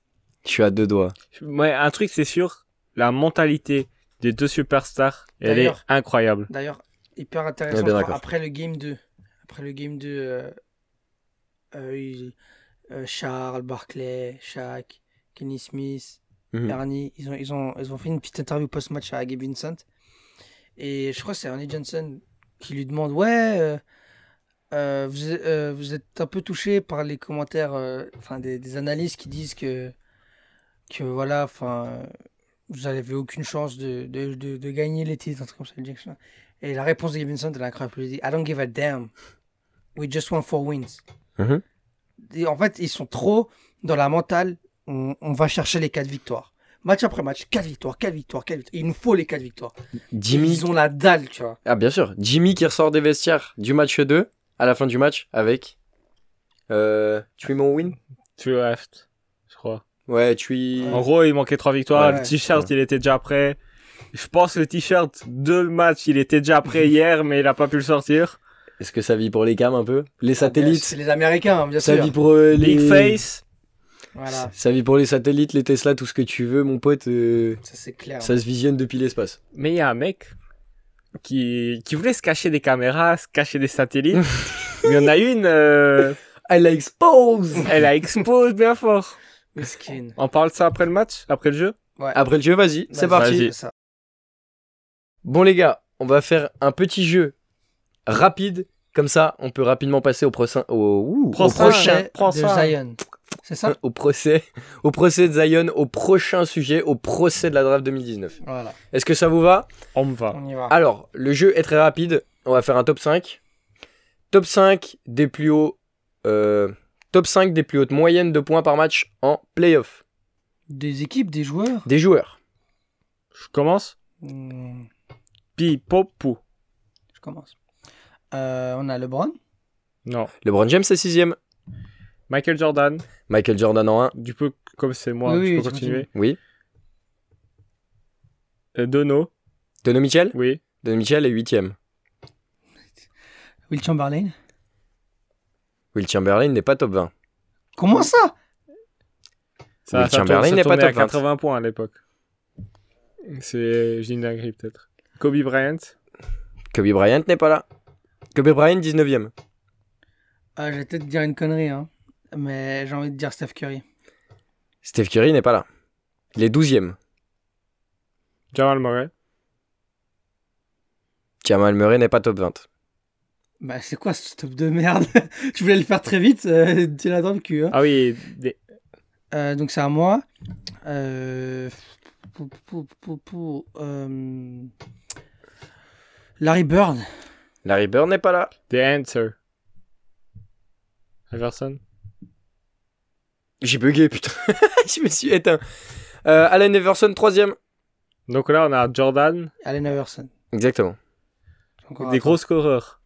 Je 0.47 0.51
suis 0.51 0.63
à 0.63 0.71
deux 0.71 0.87
doigts. 0.87 1.13
Ouais, 1.43 1.73
un 1.73 1.91
truc, 1.91 2.09
c'est 2.09 2.25
sûr. 2.25 2.65
La 2.97 3.11
mentalité 3.13 3.89
des 4.21 4.33
deux 4.33 4.49
superstars, 4.49 5.27
elle 5.41 5.59
est 5.59 5.73
incroyable. 5.89 6.47
D'ailleurs, 6.51 6.83
hyper 7.17 7.47
intéressant. 7.47 7.83
d'accord. 7.87 8.15
après 8.15 8.39
le 8.39 8.49
game 8.49 8.77
2, 8.77 8.97
après 9.45 9.63
le 9.63 9.73
game 9.73 9.99
2, 9.99 10.09
euh, 10.09 10.51
euh, 11.77 12.31
euh, 12.91 13.05
Charles, 13.07 13.63
Barclay, 13.63 14.39
Shaq, 14.41 15.01
Kenny 15.35 15.59
Smith, 15.59 16.21
Mhm. 16.53 16.69
Ernie, 16.71 17.13
ils 17.17 17.31
ont, 17.31 17.35
ils, 17.35 17.53
ont, 17.55 17.75
ils 17.79 17.93
ont 17.93 17.97
fait 17.99 18.09
une 18.09 18.19
petite 18.21 18.41
interview 18.41 18.67
post-match 18.67 19.13
à 19.13 19.25
Gabe 19.25 19.43
Vincent. 19.43 19.77
Et 20.77 21.13
je 21.13 21.21
crois 21.21 21.33
que 21.33 21.39
c'est 21.39 21.47
Ernie 21.47 21.71
Johnson 21.71 22.21
qui 22.59 22.75
lui 22.75 22.87
demande 22.87 23.13
Ouais, 23.13 23.57
euh, 23.61 23.79
euh, 24.75 25.07
vous, 25.09 25.31
êtes, 25.31 25.43
euh, 25.47 25.73
vous 25.73 25.95
êtes 25.95 26.21
un 26.21 26.27
peu 26.27 26.43
touché 26.43 26.81
par 26.81 27.05
les 27.05 27.19
commentaires, 27.19 27.75
euh, 27.75 28.07
enfin 28.19 28.41
des, 28.41 28.59
des 28.59 28.77
analystes 28.77 29.17
qui 29.17 29.29
disent 29.29 29.55
que, 29.55 29.93
que 30.93 31.05
voilà, 31.05 31.45
enfin, 31.45 31.87
euh, 31.87 32.07
vous 32.71 32.83
n'avez 32.83 33.15
aucune 33.15 33.45
chance 33.45 33.77
de, 33.77 34.07
de, 34.07 34.35
de, 34.35 34.57
de 34.57 34.71
gagner 34.71 35.05
les 35.05 35.17
titres, 35.17 35.43
un 35.43 35.47
truc 35.47 35.59
comme 35.59 35.97
ça. 35.97 36.17
Et 36.63 36.75
la 36.75 36.85
réponse 36.85 37.13
de 37.13 37.25
Vincent, 37.25 37.53
elle 37.53 37.61
est 37.61 37.65
incroyable. 37.65 37.95
Il 37.99 38.09
dit 38.11 38.21
I 38.23 38.31
don't 38.31 38.47
give 38.47 38.61
a 38.61 38.67
damn. 38.67 39.09
We 39.97 40.11
just 40.11 40.31
want 40.31 40.43
four 40.43 40.65
wins. 40.65 40.99
Mhm. 41.39 41.63
Et 42.35 42.47
en 42.47 42.57
fait, 42.57 42.79
ils 42.79 42.89
sont 42.89 43.07
trop 43.07 43.51
dans 43.83 43.97
la 43.97 44.09
mentale. 44.09 44.57
On, 44.87 45.15
on 45.21 45.33
va 45.33 45.49
chercher 45.49 45.81
les 45.81 45.91
quatre 45.91 46.07
victoires. 46.07 46.55
Match 46.83 47.05
après 47.05 47.23
match, 47.23 47.47
4 47.51 47.67
victoires, 47.67 47.99
4 47.99 48.15
victoires, 48.15 48.45
4 48.45 48.57
victoires. 48.57 48.81
Il 48.81 48.87
nous 48.87 48.95
faut 48.95 49.15
les 49.15 49.27
4 49.27 49.43
victoires. 49.43 49.75
Jimmy... 50.15 50.51
Ils 50.51 50.67
ont 50.67 50.73
la 50.73 50.89
dalle, 50.89 51.29
tu 51.29 51.43
vois. 51.43 51.59
Ah 51.67 51.75
bien 51.75 51.91
sûr, 51.91 52.15
Jimmy 52.17 52.55
qui 52.55 52.65
ressort 52.65 52.91
des 52.91 53.03
vestiaires 53.03 53.53
du 53.59 53.75
match 53.75 54.01
2 54.01 54.31
à 54.59 54.67
la 54.67 54.75
fin 54.75 54.87
du 54.87 54.97
match 54.97 55.29
avec 55.33 55.79
euh, 56.71 57.21
Three 57.37 57.53
win? 57.53 57.97
Tu 58.39 58.53
left, 58.53 59.10
Ouais, 60.11 60.35
Three. 60.35 60.85
En 60.93 61.01
gros, 61.01 61.23
il 61.25 61.33
manquait 61.35 61.57
trois 61.57 61.73
victoires. 61.73 62.13
Ouais. 62.13 62.21
le 62.21 62.27
t-shirt, 62.27 62.69
il 62.71 62.79
était 62.79 62.99
déjà 62.99 63.19
prêt. 63.19 63.57
Je 64.13 64.27
pense 64.27 64.55
que 64.55 64.59
le 64.61 64.67
t-shirt 64.67 65.23
de 65.29 65.63
match, 65.63 66.07
il 66.09 66.19
était 66.19 66.41
déjà 66.41 66.61
prêt 66.63 66.89
hier, 66.95 67.25
mais 67.25 67.41
il 67.41 67.47
a 67.47 67.55
pas 67.55 67.69
pu 67.69 67.77
le 67.77 67.83
sortir. 67.83 68.41
Est-ce 68.81 68.93
que 68.93 69.03
ça 69.03 69.15
vit 69.15 69.31
pour 69.31 69.45
les 69.45 69.55
cams 69.57 69.75
un 69.75 69.85
peu? 69.85 70.05
Les 70.21 70.35
C'est 70.35 70.41
satellites? 70.41 70.95
les 70.97 71.09
Américains, 71.11 71.67
bien 71.67 71.81
Ça 71.81 71.95
sûr. 71.95 72.03
vit 72.05 72.11
pour 72.11 72.31
euh, 72.33 72.53
les 72.57 72.77
Big 72.77 72.89
face. 72.89 73.45
Voilà, 74.15 74.51
Ça 74.53 74.71
vit 74.73 74.83
pour 74.83 74.97
les 74.97 75.07
satellites, 75.07 75.53
les 75.53 75.63
Tesla, 75.63 75.95
tout 75.95 76.07
ce 76.07 76.15
que 76.15 76.23
tu 76.23 76.45
veux, 76.45 76.65
mon 76.65 76.79
pote. 76.81 77.07
euh, 77.07 77.55
ça 77.63 77.73
c'est 77.75 77.93
clair. 77.93 78.21
ça 78.23 78.37
se 78.37 78.45
visionne 78.45 78.77
depuis 78.77 78.99
l'espace. 78.99 79.41
Mais 79.55 79.71
il 79.71 79.77
y 79.77 79.81
a 79.81 79.89
un 79.89 79.95
mec 79.95 80.31
qui, 81.23 81.81
qui 81.85 81.95
voulait 81.95 82.13
se 82.15 82.23
cacher 82.23 82.51
des 82.51 82.61
caméras, 82.61 83.17
se 83.19 83.27
cacher 83.33 83.59
des 83.59 83.69
satellites. 83.69 84.17
mais 84.85 84.91
il 84.91 84.93
y 84.95 84.99
en 84.99 85.07
a 85.07 85.17
une, 85.17 85.45
euh, 85.47 86.15
Elle 86.49 86.63
la 86.63 86.73
expose 86.73 87.55
elle 87.71 87.85
a 87.85 87.95
exposé 87.95 88.55
bien 88.55 88.75
fort. 88.75 89.17
Miskin. 89.57 90.09
On 90.17 90.29
parle 90.29 90.51
de 90.51 90.55
ça 90.55 90.67
après 90.67 90.85
le 90.87 90.93
match, 90.93 91.25
après 91.29 91.51
le 91.51 91.57
jeu? 91.57 91.75
Ouais. 91.99 92.13
Après 92.15 92.37
le 92.37 92.43
jeu, 92.43 92.55
vas-y, 92.55 92.87
c'est 92.93 93.09
parti. 93.09 93.51
Bon 95.25 95.43
les 95.43 95.55
gars, 95.55 95.83
on 95.99 96.07
va 96.07 96.21
faire 96.23 96.51
un 96.61 96.73
petit 96.73 97.07
jeu 97.07 97.35
rapide. 98.07 98.67
Comme 98.93 99.07
ça, 99.07 99.37
on 99.39 99.51
peut 99.51 99.63
rapidement 99.63 100.01
passer 100.01 100.27
au, 100.27 100.33
prochain 100.33 100.65
au, 100.67 101.05
ouh, 101.07 101.31
au 101.39 101.49
prochain 101.49 102.09
prends 102.13 102.31
de 102.31 102.35
ça. 102.35 102.67
Zion. 102.67 102.97
C'est 103.45 103.55
ça? 103.55 103.75
Au 103.83 103.91
procès, 103.91 104.43
au 104.83 104.91
procès 104.91 105.29
de 105.29 105.33
Zion, 105.33 105.69
au 105.77 105.87
prochain 105.87 106.45
sujet, 106.45 106.83
au 106.83 106.97
procès 106.97 107.49
de 107.51 107.55
la 107.55 107.63
draft 107.63 107.85
2019. 107.85 108.41
Voilà, 108.45 108.75
Est-ce 108.93 109.05
que 109.05 109.15
ça 109.15 109.29
vous 109.29 109.41
va? 109.41 109.69
On 109.95 110.05
me 110.05 110.17
va. 110.17 110.35
on 110.37 110.49
y 110.49 110.55
va. 110.55 110.67
Alors, 110.67 111.09
le 111.13 111.33
jeu 111.33 111.57
est 111.57 111.63
très 111.63 111.79
rapide. 111.81 112.25
On 112.45 112.53
va 112.53 112.63
faire 112.63 112.77
un 112.77 112.83
top 112.83 112.99
5. 112.99 113.41
Top 114.33 114.45
5 114.45 114.97
des 115.07 115.29
plus 115.29 115.51
hauts. 115.51 115.79
euh, 116.27 116.69
top 117.13 117.27
5 117.27 117.53
des 117.53 117.63
plus 117.63 117.79
hautes 117.79 117.91
moyennes 117.93 118.33
de 118.33 118.41
points 118.41 118.63
par 118.63 118.77
match 118.77 119.13
en 119.23 119.41
playoff. 119.55 120.05
Des 120.69 121.03
équipes, 121.03 121.31
des 121.31 121.45
joueurs? 121.45 121.83
Des 121.87 121.99
joueurs. 121.99 122.41
Je 123.35 123.49
commence 123.49 123.97
Hmm, 124.23 124.85
Pi, 125.57 125.79
pop, 125.79 126.13
pou. 126.19 126.37
Je 127.15 127.21
commence. 127.21 127.57
Euh, 128.35 128.75
on 128.77 128.89
a 128.91 128.99
LeBron. 128.99 129.33
Non. 130.05 130.27
LeBron 130.45 130.69
James 130.69 130.83
est 130.89 130.97
6 130.97 131.21
Michael 132.29 132.59
Jordan. 132.59 132.99
Michael 133.29 133.59
Jordan 133.59 133.89
en 133.89 134.03
1. 134.03 134.11
Du 134.15 134.35
peu, 134.35 134.53
comme 134.77 134.93
c'est 134.93 135.13
moi, 135.13 135.33
Oui, 135.35 135.47
je 135.47 135.51
oui, 135.53 135.63
peux 135.63 135.71
continuer. 135.71 136.09
Oui. 136.15 136.39
Euh, 138.79 138.87
Dono. 138.87 139.31
Donovan 139.85 140.03
Mitchell? 140.03 140.31
Oui. 140.35 140.61
Donovan 140.85 140.99
Mitchell 140.99 141.27
est 141.27 141.31
8 141.31 141.57
Will 143.71 143.83
Chamberlain? 143.83 144.29
Will 145.95 146.09
Chamberlain 146.09 146.49
n'est 146.49 146.63
pas 146.63 146.77
top 146.77 146.93
20. 146.93 147.11
Comment 147.77 148.03
ça? 148.03 148.35
Ça, 149.85 150.03
Will 150.03 150.11
Chamberlain 150.11 150.51
n'est 150.53 150.63
pas 150.63 150.75
à 150.75 150.79
top 150.79 150.95
20. 150.95 151.07
80 151.07 151.37
points 151.37 151.57
à 151.57 151.61
l'époque. 151.61 151.93
C'est. 153.41 154.03
J'ai 154.03 154.15
une 154.15 154.21
dinguerie 154.21 154.53
peut-être. 154.53 154.91
Kobe 155.19 155.37
Bryant. 155.43 155.77
Kobe 156.75 156.89
Bryant 156.93 157.23
n'est 157.27 157.37
pas 157.37 157.49
là. 157.49 157.67
Kobe 158.35 158.51
Bryant 158.51 158.77
19 158.77 159.31
Ah, 160.57 160.73
Je 160.73 160.79
vais 160.79 160.85
peut-être 160.85 161.07
dire 161.07 161.23
une 161.23 161.35
connerie, 161.35 161.69
hein. 161.69 161.89
mais 162.37 162.87
j'ai 162.87 162.95
envie 162.95 163.11
de 163.11 163.17
dire 163.17 163.33
Steph 163.33 163.49
Curry. 163.55 163.83
Steph 164.83 165.07
Curry 165.07 165.33
n'est 165.33 165.43
pas 165.43 165.53
là. 165.53 165.67
Il 166.37 166.43
est 166.43 166.49
12 166.49 166.95
Jamal 168.55 168.79
Murray. 168.79 169.11
Jamal 171.45 171.75
Murray 171.75 171.99
n'est 171.99 172.09
pas 172.09 172.21
top 172.21 172.39
20. 172.39 172.70
Bah, 173.61 173.81
c'est 173.81 173.97
quoi 173.97 174.15
ce 174.15 174.35
top 174.37 174.55
de 174.55 174.69
merde? 174.71 175.05
Tu 175.55 175.63
voulais 175.65 175.77
le 175.77 175.85
faire 175.85 176.01
très 176.01 176.19
vite, 176.19 176.47
euh, 176.47 176.87
t'es 176.87 177.09
là 177.11 177.21
dans 177.23 177.33
le 177.35 177.41
cul. 177.41 177.65
hein. 177.67 177.71
Ah 177.73 177.83
oui, 177.83 178.17
des- 178.39 178.57
Euh, 179.35 179.55
donc 179.55 179.71
c'est 179.71 179.81
à 179.81 179.89
moi. 179.89 180.23
Euh... 180.87 181.69
pou- 182.35 182.49
pou- 182.67 182.87
pou- 183.01 183.17
pou- 183.19 183.67
euh, 183.77 184.63
Larry 186.41 186.65
Bird. 186.65 186.99
Larry 187.65 187.87
Bird 187.87 188.09
n'est 188.09 188.19
pas 188.19 188.33
là. 188.33 188.49
The 188.71 188.75
Answer. 188.77 189.29
Everson 191.33 191.79
J'ai 193.63 193.79
bugué, 193.79 194.09
putain. 194.09 194.31
Je 194.87 195.01
me 195.03 195.09
suis 195.09 195.29
éteint. 195.29 195.61
Euh, 196.27 196.49
Allen 196.51 196.75
Everson, 196.75 197.13
troisième. 197.15 197.55
Donc 198.29 198.49
là, 198.49 198.67
on 198.69 198.73
a 198.73 198.89
Jordan, 198.93 199.51
Allen 199.65 199.85
Iverson. 199.87 200.29
Exactement. 200.53 200.97
Encore 201.91 202.11
des 202.11 202.19
gros 202.19 202.37
scoreurs. 202.37 203.00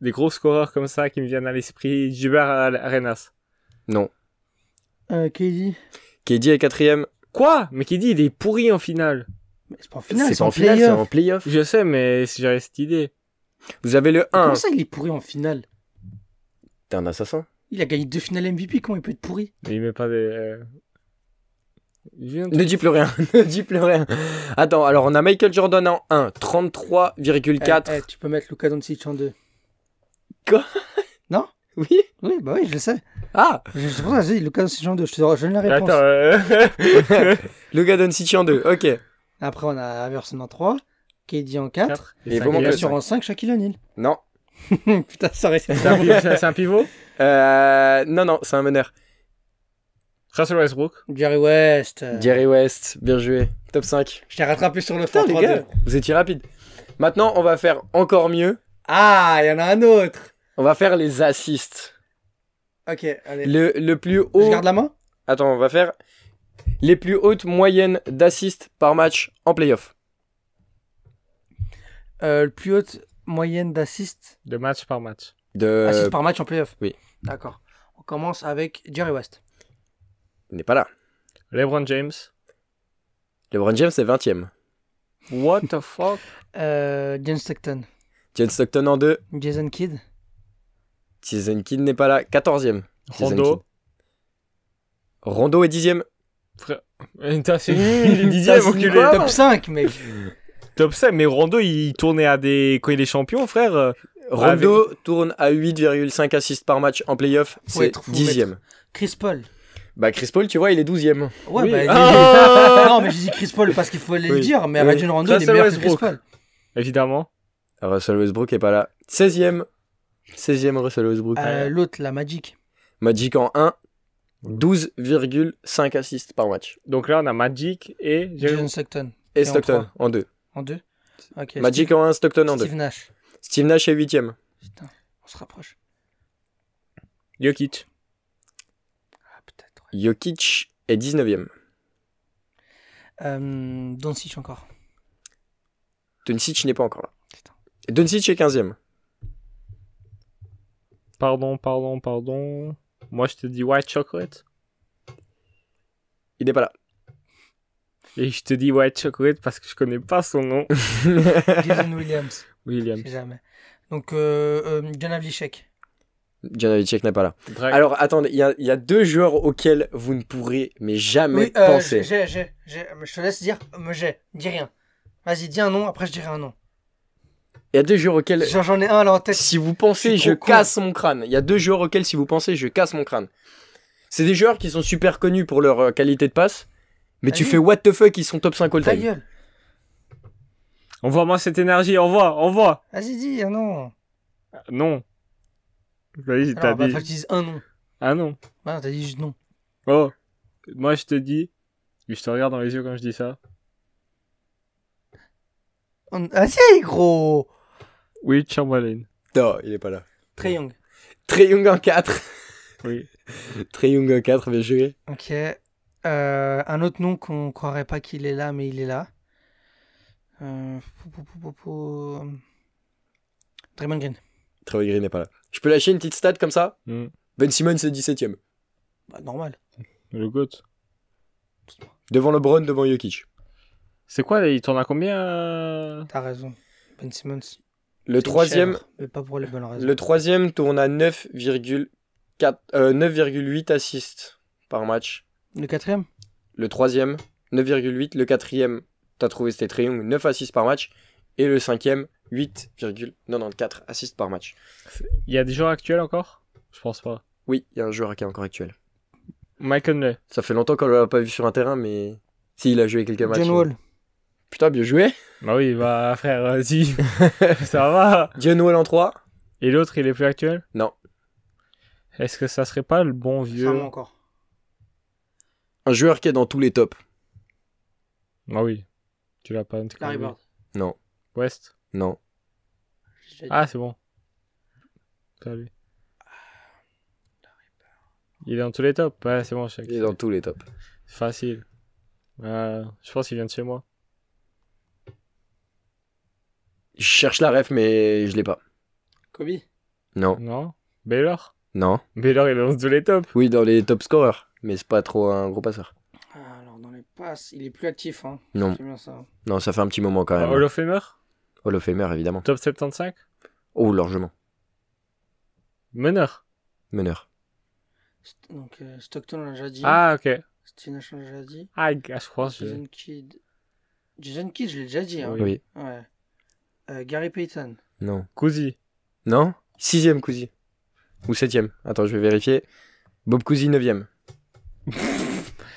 Des 0.00 0.10
gros 0.10 0.30
scoreurs 0.30 0.72
comme 0.72 0.86
ça 0.86 1.10
qui 1.10 1.20
me 1.20 1.26
viennent 1.26 1.46
à 1.46 1.52
l'esprit. 1.52 2.12
Gilbert 2.12 2.48
Arenas. 2.48 3.32
Non. 3.88 4.08
Euh, 5.10 5.28
KD. 5.28 5.74
KD 6.24 6.48
est 6.48 6.58
quatrième. 6.58 7.06
Quoi? 7.32 7.68
Mais 7.72 7.84
dit 7.84 7.96
il 7.96 8.20
est 8.20 8.30
pourri 8.30 8.72
en 8.72 8.78
finale 8.78 9.26
Mais 9.68 9.76
c'est 9.80 9.90
pas 9.90 9.98
en 9.98 10.02
finale, 10.02 10.34
C'est 10.34 10.42
en 10.42 10.46
en 10.48 10.50
finale, 10.50 10.78
c'est 10.78 10.84
playoff. 10.84 11.00
en 11.00 11.06
playoff. 11.06 11.48
Je 11.48 11.62
sais, 11.62 11.84
mais 11.84 12.26
si 12.26 12.42
j'avais 12.42 12.60
cette 12.60 12.78
idée. 12.78 13.10
Vous 13.82 13.94
avez 13.94 14.10
le 14.10 14.24
1. 14.34 14.42
Comment 14.42 14.54
ça, 14.54 14.68
il 14.72 14.80
est 14.80 14.84
pourri 14.84 15.10
en 15.10 15.20
finale? 15.20 15.62
T'es 16.88 16.96
un 16.96 17.06
assassin. 17.06 17.46
Il 17.70 17.80
a 17.82 17.84
gagné 17.84 18.04
deux 18.04 18.18
finales 18.20 18.50
MVP, 18.52 18.80
comment 18.80 18.96
il 18.96 19.02
peut 19.02 19.12
être 19.12 19.20
pourri? 19.20 19.52
Mais 19.68 19.74
il 19.76 19.80
met 19.80 19.92
pas 19.92 20.08
des. 20.08 20.14
euh, 20.14 20.58
Ne 22.18 22.64
dis 22.64 22.76
plus 22.76 22.88
rien. 22.88 23.08
ne 23.34 23.42
dis 23.42 23.62
plus 23.62 23.78
rien. 23.78 24.06
Attends, 24.56 24.84
alors 24.84 25.04
on 25.04 25.14
a 25.14 25.22
Michael 25.22 25.52
Jordan 25.52 25.86
en 25.86 26.02
1, 26.10 26.28
33,4. 26.28 27.82
Eh, 27.92 27.96
eh, 27.98 28.02
Tu 28.08 28.18
peux 28.18 28.28
mettre 28.28 28.46
Luka 28.50 28.68
Doncic 28.68 29.06
en 29.06 29.14
deux. 30.50 30.64
Oui 31.76 32.00
Oui, 32.22 32.34
bah 32.42 32.54
oui, 32.56 32.66
je 32.66 32.72
le 32.72 32.78
sais. 32.80 32.96
Ah 33.32 33.62
Je- 33.76 33.88
C'est 33.88 34.02
pour 34.02 34.12
ça 34.12 34.20
que 34.20 34.26
j'ai 34.26 34.34
dit 34.34 34.40
Luka 34.40 34.62
Doncic 34.62 34.86
en 34.88 34.96
deux. 34.96 35.06
Je 35.06 35.12
te 35.12 35.16
je 35.36 35.46
donne 35.46 35.52
la 35.52 35.60
réponse. 35.60 35.88
Attends, 35.88 36.02
euh, 36.02 37.36
Luka 37.72 37.96
Doncic 37.96 38.34
en 38.34 38.42
2. 38.44 38.62
Ok. 38.64 38.86
Après, 39.40 39.66
on 39.68 39.78
a 39.78 40.08
Iverson 40.08 40.40
en 40.40 40.48
3, 40.48 40.76
KD 41.28 41.58
en 41.58 41.68
4, 41.70 41.86
quatre 41.88 42.16
Et 42.26 42.32
cinq. 42.32 42.38
vraiment 42.44 42.58
et 42.58 42.62
bien 42.62 42.70
le 42.72 42.76
sûr 42.76 42.88
cinq. 42.88 42.94
en 42.96 43.00
5, 43.00 43.22
Shaquille 43.22 43.52
O'Neal. 43.52 43.74
Non. 43.96 44.16
Putain, 45.08 45.30
ça 45.32 45.48
reste. 45.48 45.72
C'est 45.72 45.86
un 45.86 45.96
pi- 45.98 46.10
c'est 46.20 46.44
un 46.44 46.52
pivot? 46.52 46.84
Euh, 47.20 48.04
non, 48.06 48.24
non, 48.24 48.40
c'est 48.42 48.56
un 48.56 48.62
meneur. 48.62 48.92
Russell 50.32 50.56
Westbrook. 50.58 50.92
Jerry 51.14 51.36
West. 51.36 52.02
euh, 52.02 52.20
Jerry 52.20 52.46
West, 52.46 52.98
bien 53.00 53.18
joué. 53.18 53.48
Top 53.72 53.84
5. 53.84 54.24
Je 54.28 54.36
t'ai 54.36 54.44
rattrapé 54.44 54.80
sur 54.80 54.96
le 54.98 55.04
Putain, 55.06 55.20
fort 55.20 55.28
les 55.28 55.34
3-2. 55.34 55.40
gars, 55.42 55.64
vous 55.86 55.96
étiez 55.96 56.14
rapide. 56.14 56.42
Maintenant, 56.98 57.32
on 57.36 57.42
va 57.42 57.56
faire 57.56 57.80
encore 57.92 58.28
mieux. 58.28 58.58
Ah, 58.88 59.38
il 59.42 59.46
y 59.46 59.50
en 59.52 59.58
a 59.58 59.64
un 59.64 59.82
autre. 59.82 60.18
On 60.60 60.62
va 60.62 60.74
faire 60.74 60.94
les 60.96 61.22
assists. 61.22 61.94
Ok, 62.86 63.06
allez. 63.24 63.46
Le, 63.46 63.72
le 63.76 63.96
plus 63.96 64.16
Je 64.18 64.20
haut. 64.34 64.50
garde 64.50 64.64
la 64.64 64.74
main? 64.74 64.94
Attends, 65.26 65.54
on 65.54 65.56
va 65.56 65.70
faire 65.70 65.92
les 66.82 66.96
plus 66.96 67.14
hautes 67.16 67.46
moyennes 67.46 67.98
d'assists 68.06 68.68
par 68.78 68.94
match 68.94 69.30
en 69.46 69.54
playoff. 69.54 69.94
euh, 72.22 72.44
Le 72.44 72.50
plus 72.50 72.74
haute 72.74 73.00
moyenne 73.24 73.72
d'assists 73.72 74.38
De 74.44 74.58
match 74.58 74.84
par 74.84 75.00
match. 75.00 75.34
De... 75.54 75.86
assists 75.88 76.10
par 76.10 76.22
match 76.22 76.38
en 76.40 76.44
playoff. 76.44 76.76
oui. 76.82 76.94
D'accord. 77.22 77.62
On 77.98 78.02
commence 78.02 78.42
avec 78.42 78.82
Jerry 78.92 79.12
West. 79.12 79.42
Il 80.50 80.56
n'est 80.58 80.62
pas 80.64 80.74
là. 80.74 80.86
LeBron 81.52 81.86
James. 81.86 82.12
LeBron 83.52 83.74
James 83.76 83.90
est 83.96 84.04
20ème. 84.04 84.48
What 85.30 85.62
the 85.62 85.80
fuck? 85.80 86.18
Euh, 86.56 87.18
John 87.22 87.36
Stockton. 87.36 87.82
John 88.34 88.50
Stockton 88.50 88.86
en 88.86 88.96
2. 88.98 89.18
Jason 89.34 89.68
Kidd. 89.70 90.00
Jason 91.22 91.62
Kidd 91.62 91.80
n'est 91.80 91.94
pas 91.94 92.08
là. 92.08 92.22
14ème. 92.22 92.82
Jason 93.12 93.24
Rondo. 93.26 93.56
Kidd. 93.56 93.62
Rondo 95.22 95.64
est 95.64 95.68
10ème. 95.68 96.02
Frère. 96.58 96.80
C'est 97.58 97.74
nul, 97.74 98.06
il 98.06 98.20
est 98.20 98.22
T'as 98.22 98.28
dixième, 98.28 98.60
signé 98.60 98.88
enculé. 98.88 98.90
quoi 98.92 99.10
Top 99.18 99.28
5, 99.28 99.68
mec. 99.68 99.88
Top 100.76 100.94
5, 100.94 101.12
mais 101.12 101.26
Rondo, 101.26 101.58
il 101.58 101.92
tournait 101.94 102.26
à 102.26 102.36
des. 102.36 102.78
Quand 102.82 102.92
il 102.92 103.00
est 103.00 103.06
champion, 103.06 103.46
frère. 103.46 103.74
euh, 103.74 103.92
Rondo 104.30 104.92
tourne 105.02 105.34
à 105.38 105.50
8,5 105.50 106.34
assists 106.36 106.64
par 106.64 106.78
match 106.80 107.02
en 107.06 107.16
playoff. 107.16 107.58
C'est 107.66 107.86
être- 107.88 108.04
faut 108.04 108.12
10ème. 108.12 108.56
Chris 108.92 109.14
Paul. 109.18 109.42
Bah, 109.96 110.12
Chris 110.12 110.30
Paul, 110.32 110.46
tu 110.46 110.56
vois, 110.58 110.70
il 110.72 110.78
est 110.78 110.84
12ème. 110.84 111.28
Ouais, 111.48 111.62
Oui. 111.64 111.70
bah, 111.72 111.80
Ah 111.88 112.86
non, 112.88 113.00
mais 113.00 113.10
j'ai 113.10 113.18
dit 113.24 113.30
Chris 113.30 113.52
Paul 113.54 113.72
parce 113.74 113.90
qu'il 113.90 113.98
faut 114.00 114.16
le 114.16 114.30
Oui. 114.30 114.40
dire, 114.40 114.68
mais 114.68 114.80
Oui. 114.82 114.86
Rajon 114.88 115.12
Rondo, 115.12 115.32
il 115.36 115.42
est 115.42 115.46
meilleur 115.46 115.68
que 115.68 115.76
Chris. 115.76 115.96
Paul. 115.98 116.20
Évidemment. 116.76 117.30
Russell 117.82 118.16
Westbrook 118.18 118.52
est 118.52 118.58
pas 118.58 118.70
là. 118.70 118.88
16ème. 119.10 119.64
16ème 120.36 120.76
Russell 120.78 121.06
Westbrook. 121.06 121.38
Euh, 121.38 121.68
L'autre, 121.68 122.00
la 122.02 122.12
Magic. 122.12 122.56
Magic 123.00 123.36
en 123.36 123.50
1. 123.54 123.74
12,5 124.44 125.96
assists 125.98 126.32
par 126.32 126.48
match. 126.48 126.78
Donc 126.86 127.08
là, 127.08 127.20
on 127.22 127.26
a 127.26 127.32
Magic 127.32 127.94
et. 127.98 128.30
John 128.36 128.68
Stockton. 128.68 129.12
Et, 129.34 129.40
Et 129.42 129.48
en 129.48 129.50
Stockton 129.50 129.86
en 129.98 130.08
2. 130.08 130.26
En 130.54 130.62
2. 130.62 130.80
Ok. 131.36 131.56
Magic 131.56 131.88
Steve, 131.88 131.98
en 131.98 132.04
1, 132.04 132.12
Stockton 132.14 132.48
en 132.48 132.56
2. 132.56 132.64
Steve 132.64 132.74
Nash. 132.76 133.12
Steve 133.42 133.66
Nash 133.66 133.88
est 133.88 133.94
8ème. 133.94 134.34
Putain, 134.60 134.88
on 135.22 135.26
se 135.26 135.36
rapproche. 135.36 135.76
Jokic. 137.38 137.86
Ah, 139.14 139.40
peut-être. 139.44 139.82
ouais. 139.92 140.00
Jokic 140.00 140.72
est 140.88 140.96
19ème. 140.96 141.46
Euh, 143.22 143.94
Doncic 143.96 144.38
encore. 144.38 144.66
Doncic 146.26 146.64
n'est 146.64 146.74
pas 146.74 146.84
encore 146.84 147.02
là. 147.02 147.12
Putain. 147.34 147.52
Doncic 147.90 148.26
est 148.28 148.34
15ème. 148.40 148.74
Pardon, 151.20 151.58
pardon, 151.58 152.00
pardon. 152.00 152.74
Moi, 153.10 153.26
je 153.26 153.36
te 153.36 153.46
dis 153.46 153.62
White 153.62 153.90
Chocolate. 153.90 154.46
Il 156.38 156.46
n'est 156.46 156.54
pas 156.54 156.62
là. 156.62 156.72
Et 158.16 158.30
je 158.30 158.42
te 158.42 158.54
dis 158.54 158.72
White 158.72 158.98
Chocolate 158.98 159.38
parce 159.42 159.60
que 159.60 159.68
je 159.68 159.74
connais 159.74 159.98
pas 160.00 160.22
son 160.22 160.42
nom. 160.42 160.66
Jason 160.70 161.92
Williams. 161.92 162.46
William. 162.64 162.96
Je 162.98 163.02
sais 163.02 163.10
jamais. 163.10 163.38
Donc, 163.90 164.14
euh, 164.14 164.62
euh, 164.64 164.92
John 164.98 165.12
Havlicek. 165.12 165.70
John 166.52 166.72
Havlicek 166.72 167.04
n'est 167.04 167.12
pas 167.12 167.22
là. 167.22 167.34
Drake. 167.50 167.74
Alors, 167.74 168.00
attendez, 168.00 168.30
il 168.30 168.36
y 168.36 168.42
a, 168.42 168.54
il 168.56 168.64
y 168.64 168.70
a 168.70 168.76
deux 168.78 169.04
joueurs 169.04 169.34
auxquels 169.34 169.90
vous 169.92 170.14
ne 170.14 170.22
pourrez 170.22 170.72
mais 170.80 170.96
jamais 170.96 171.42
Oui, 171.42 171.52
euh, 171.58 171.66
penser. 171.66 172.02
j'ai, 172.02 172.26
j'ai, 172.26 172.50
j'ai. 172.64 172.86
Mais 172.98 173.04
Je 173.04 173.14
te 173.14 173.20
laisse 173.20 173.42
dire, 173.42 173.58
mais 173.78 173.92
j'ai. 173.92 174.16
Dis 174.32 174.48
rien. 174.48 174.70
Vas-y, 175.26 175.50
dis 175.50 175.60
un 175.60 175.68
nom, 175.68 175.86
après 175.86 176.06
je 176.06 176.12
dirai 176.12 176.28
un 176.28 176.38
nom. 176.38 176.54
Il 177.72 177.76
y 177.76 177.80
a 177.80 177.82
deux 177.84 177.96
joueurs 177.96 178.16
auxquels, 178.16 178.44
J'en, 178.48 178.62
j'en 178.62 178.80
ai 178.80 178.88
un 178.88 179.04
là 179.04 179.12
en 179.14 179.20
tête. 179.20 179.36
si 179.36 179.56
vous 179.56 179.74
pensez, 179.74 180.16
Je 180.16 180.32
con. 180.32 180.46
casse 180.46 180.76
mon 180.78 180.92
crâne. 180.92 181.22
Il 181.24 181.30
y 181.30 181.36
a 181.36 181.40
deux 181.40 181.58
joueurs 181.58 181.80
auxquels, 181.80 182.04
si 182.04 182.16
vous 182.16 182.26
pensez, 182.26 182.56
je 182.56 182.66
casse 182.68 182.94
mon 182.94 183.04
crâne. 183.04 183.28
C'est 184.08 184.24
des 184.24 184.34
joueurs 184.34 184.58
qui 184.58 184.70
sont 184.70 184.82
super 184.82 185.20
connus 185.20 185.46
pour 185.46 185.62
leur 185.62 185.78
euh, 185.78 185.90
qualité 185.92 186.26
de 186.26 186.32
passe. 186.32 186.68
Mais 187.22 187.30
tu 187.30 187.44
fais 187.44 187.58
what 187.58 187.76
the 187.76 187.92
fuck, 187.92 188.16
ils 188.16 188.24
sont 188.24 188.40
top 188.40 188.54
5 188.56 188.74
all 188.74 188.82
Ta 188.82 188.92
time. 188.92 189.02
gueule. 189.02 189.26
Envoie-moi 191.02 191.38
cette 191.38 191.58
énergie, 191.58 191.96
envoie, 191.96 192.34
envoie. 192.34 192.84
Vas-y, 192.92 193.16
dis 193.16 193.42
un 193.42 193.50
nom. 193.50 193.92
Non. 194.70 195.02
Vas-y, 196.16 196.54
t'as 196.56 196.74
bah, 196.74 196.86
dit. 196.86 196.92
faut 196.92 196.98
que 196.98 197.02
tu 197.04 197.12
dises 197.12 197.26
un 197.28 197.42
nom. 197.42 197.62
Ah 198.00 198.14
non. 198.14 198.36
Ah, 198.66 198.74
non, 198.74 198.80
t'as 198.80 198.90
dit 198.90 199.02
juste 199.02 199.18
non. 199.18 199.34
Oh. 199.86 200.10
Moi, 200.74 200.94
je 200.96 201.04
te 201.04 201.14
dis. 201.14 201.50
Je 202.08 202.20
te 202.20 202.28
regarde 202.30 202.50
dans 202.52 202.58
les 202.58 202.74
yeux 202.74 202.82
quand 202.82 202.96
je 202.96 203.02
dis 203.02 203.12
ça. 203.12 203.38
On- 206.10 206.26
Vas-y, 206.26 206.80
gros. 206.80 207.48
Oui, 208.22 208.44
Chamberlain. 208.48 209.02
Non, 209.34 209.58
il 209.62 209.72
est 209.72 209.78
pas 209.78 209.90
là. 209.90 210.04
Trey 210.36 210.54
Young. 210.54 210.72
Trey 211.26 211.48
Young 211.48 211.66
en 211.66 211.78
4. 211.78 212.12
Oui. 212.84 213.06
Trey 213.72 213.90
Young 213.90 214.10
en 214.10 214.20
4, 214.20 214.50
bien 214.50 214.60
joué. 214.60 214.96
Ok. 215.08 215.32
Euh, 215.32 216.62
un 216.66 216.82
autre 216.82 217.00
nom 217.02 217.16
qu'on 217.16 217.52
croirait 217.52 217.84
pas 217.84 218.00
qu'il 218.00 218.26
est 218.26 218.34
là, 218.34 218.52
mais 218.52 218.68
il 218.68 218.80
est 218.80 218.86
là. 218.86 219.08
Euh... 220.42 220.78
Draymond 223.76 223.98
Green. 223.98 224.14
Trey 224.64 224.86
Green 224.86 225.02
n'est 225.02 225.08
pas 225.08 225.20
là. 225.20 225.26
Je 225.52 225.60
peux 225.60 225.68
lâcher 225.68 225.90
une 225.90 225.98
petite 225.98 226.14
stat 226.14 226.34
comme 226.34 226.50
ça? 226.50 226.78
Hmm. 226.86 227.06
Ben 227.38 227.50
Simmons 227.50 227.72
est 227.72 227.90
17ème. 227.90 228.36
Bah, 229.08 229.20
normal. 229.20 229.56
Le 230.12 230.28
GOAT. 230.28 230.62
Devant 232.10 232.32
LeBron, 232.32 232.60
devant 232.60 232.86
Jokic. 232.86 233.24
C'est 234.06 234.22
quoi, 234.22 234.46
il 234.48 234.60
tourne 234.60 234.78
à 234.78 234.84
combien? 234.84 235.16
Euh 235.16 236.04
T'as 236.08 236.20
raison. 236.20 236.52
Ben 237.00 237.12
Simmons. 237.12 237.40
Le 238.10 238.22
troisième, 238.22 238.72
cher, 238.72 238.88
mais 238.98 239.06
pas 239.06 239.22
pour 239.22 239.38
les 239.38 239.46
bonnes 239.46 239.62
raisons. 239.62 239.86
le 239.86 239.94
troisième 239.94 240.50
tourne 240.50 240.80
à 240.80 240.88
9,4 240.88 241.86
euh, 242.74 242.92
9,8 242.92 243.72
assists 243.72 244.40
par 244.68 244.84
match. 244.84 245.26
Le 245.54 245.68
quatrième? 245.68 246.04
Le 246.56 246.68
troisième, 246.68 247.18
9,8. 247.52 248.18
Le 248.18 248.24
quatrième, 248.24 248.80
t'as 249.18 249.28
trouvé 249.28 249.52
c'était 249.52 249.68
Trey 249.68 249.84
Young, 249.84 250.02
9 250.02 250.26
assists 250.26 250.52
par 250.52 250.64
match. 250.64 250.90
Et 251.38 251.46
le 251.46 251.60
cinquième, 251.60 252.08
8,94 252.32 253.82
assists 253.86 254.16
par 254.16 254.28
match. 254.28 254.56
Il 255.28 255.34
y 255.34 255.38
a 255.38 255.44
des 255.44 255.52
joueurs 255.52 255.70
actuels 255.70 256.00
encore? 256.00 256.42
Je 256.72 256.80
pense 256.80 257.00
pas. 257.00 257.22
Oui, 257.46 257.64
il 257.76 257.78
y 257.78 257.82
a 257.82 257.86
un 257.86 257.92
joueur 257.92 258.16
qui 258.16 258.24
est 258.24 258.26
encore 258.26 258.42
actuel. 258.42 258.74
Mike 259.60 259.84
Conley. 259.84 260.18
Ça 260.28 260.42
fait 260.42 260.54
longtemps 260.54 260.74
qu'on 260.74 260.88
l'a 260.88 261.06
pas 261.06 261.20
vu 261.20 261.28
sur 261.28 261.46
un 261.46 261.52
terrain, 261.52 261.76
mais 261.76 262.16
si 262.56 262.72
il 262.72 262.80
a 262.80 262.88
joué 262.88 263.04
quelques 263.04 263.22
matchs. 263.22 263.38
John 263.38 263.50
Wall. 263.50 263.76
Putain, 264.50 264.70
bien 264.70 264.82
joué. 264.82 265.14
Bah 265.42 265.56
oui, 265.56 265.74
bah 265.74 266.14
frère, 266.16 266.42
vas-y. 266.42 266.84
ça 267.64 267.88
va. 267.90 268.30
John 268.38 268.60
Wall 268.60 268.74
en 268.76 268.82
3. 268.82 269.14
Et 269.62 269.70
l'autre, 269.70 269.96
il 269.98 270.06
est 270.06 270.12
plus 270.14 270.24
actuel? 270.24 270.66
Non. 270.74 270.92
Est-ce 272.18 272.36
que 272.38 272.46
ça 272.46 272.64
serait 272.64 272.82
pas 272.82 273.04
le 273.04 273.12
bon 273.12 273.44
Ça 273.44 273.50
vieux? 273.52 273.80
encore. 273.80 274.16
Un 275.86 275.92
joueur 275.92 276.20
qui 276.20 276.28
est 276.28 276.32
dans 276.32 276.46
tous 276.46 276.58
les 276.60 276.70
tops. 276.72 276.96
Ah 278.52 278.62
oui. 278.62 278.84
Tu 279.44 279.54
l'as 279.54 279.64
pas. 279.64 279.80
Larry 280.00 280.18
Bird. 280.18 280.36
Non, 280.74 280.94
West? 281.34 281.76
non. 281.94 282.18
Ah, 283.48 283.66
c'est 283.66 283.78
bon. 283.78 283.94
Lui. 285.46 285.70
Il 288.46 288.54
est 288.54 288.58
dans 288.58 288.70
tous 288.72 288.82
les 288.82 288.92
tops. 288.94 289.16
Ouais, 289.24 289.44
c'est 289.44 289.54
bon, 289.54 289.68
je 289.68 289.76
sais. 289.76 289.84
Il 289.88 289.94
est 289.94 290.00
dans 290.00 290.14
tous 290.14 290.28
les 290.30 290.40
tops. 290.42 290.60
Facile. 291.06 291.64
Euh, 292.42 292.84
je 293.02 293.12
pense 293.12 293.28
qu'il 293.28 293.36
vient 293.36 293.46
de 293.46 293.50
chez 293.50 293.62
moi. 293.62 293.84
Je 296.96 297.04
cherche 297.04 297.40
la 297.40 297.50
ref, 297.50 297.70
mais 297.70 298.26
je 298.26 298.36
l'ai 298.36 298.42
pas. 298.44 298.58
Kobe? 299.32 299.48
Non, 300.16 300.36
Non 300.40 300.72
Baylor? 301.06 301.54
Non. 301.74 302.00
Baylor, 302.16 302.48
il 302.48 302.58
est 302.58 302.60
dans 302.60 302.76
tous 302.76 302.88
les 302.88 303.02
tops. 303.04 303.28
Oui, 303.34 303.48
dans 303.48 303.62
les 303.62 303.82
top 303.84 304.02
scorers, 304.02 304.48
mais 304.62 304.76
c'est 304.76 304.86
pas 304.86 305.02
trop 305.02 305.30
un 305.30 305.48
gros 305.50 305.60
passeur. 305.60 305.94
Ah, 306.34 306.58
alors, 306.62 306.78
dans 306.78 306.90
les 306.90 307.04
passes, 307.14 307.52
il 307.52 307.62
est 307.62 307.70
plus 307.70 307.86
actif. 307.86 308.24
Hein. 308.24 308.40
Non, 308.54 308.74
C'est 308.76 308.82
bien 308.82 308.96
ça. 308.96 309.24
non, 309.46 309.60
ça 309.60 309.72
fait 309.72 309.80
un 309.80 309.86
petit 309.88 310.00
moment 310.00 310.24
quand 310.24 310.38
même. 310.38 310.50
Hall 310.50 310.62
of 310.64 310.72
Famer? 310.72 310.98
Hall 311.64 311.76
of 311.76 311.82
Famer, 311.84 312.12
évidemment. 312.12 312.42
Top 312.42 312.58
75 312.58 313.12
Oh, 313.74 313.92
largement. 313.92 314.30
Meneur? 315.92 316.44
Meneur. 316.92 317.28
St- 318.22 318.52
Donc, 318.52 318.82
euh, 318.82 318.98
Stockton, 318.98 319.40
on 319.40 319.44
l'a 319.44 319.50
déjà 319.52 319.70
dit. 319.70 319.82
Ah, 319.84 320.16
ok. 320.18 320.28
Steve 320.64 320.92
Nash, 320.94 321.12
on 321.12 321.18
l'a 321.18 321.24
déjà 321.30 321.44
dit. 321.44 321.68
Ah, 321.76 321.92
je 321.92 322.28
crois. 322.28 322.48
Jason 322.48 322.86
Kidd. 322.90 323.40
Jason 324.18 324.48
Kidd, 324.50 324.68
je 324.70 324.78
l'ai 324.78 324.84
déjà 324.84 325.02
dit. 325.02 325.22
Hein. 325.22 325.32
Oui. 325.32 325.40
Oui. 325.42 325.62
Ouais. 325.82 326.02
Euh, 326.90 327.04
Gary 327.04 327.30
Payton. 327.30 327.76
Non. 328.00 328.26
Cousy. 328.34 328.76
Non? 329.26 329.54
Sixième 329.78 330.20
Cousy. 330.20 330.50
Ou 331.28 331.34
septième. 331.34 331.70
Attends, 331.84 332.06
je 332.06 332.16
vais 332.16 332.22
vérifier. 332.22 332.64
Bob 333.26 333.42
Cousy, 333.42 333.68
neuvième. 333.68 334.06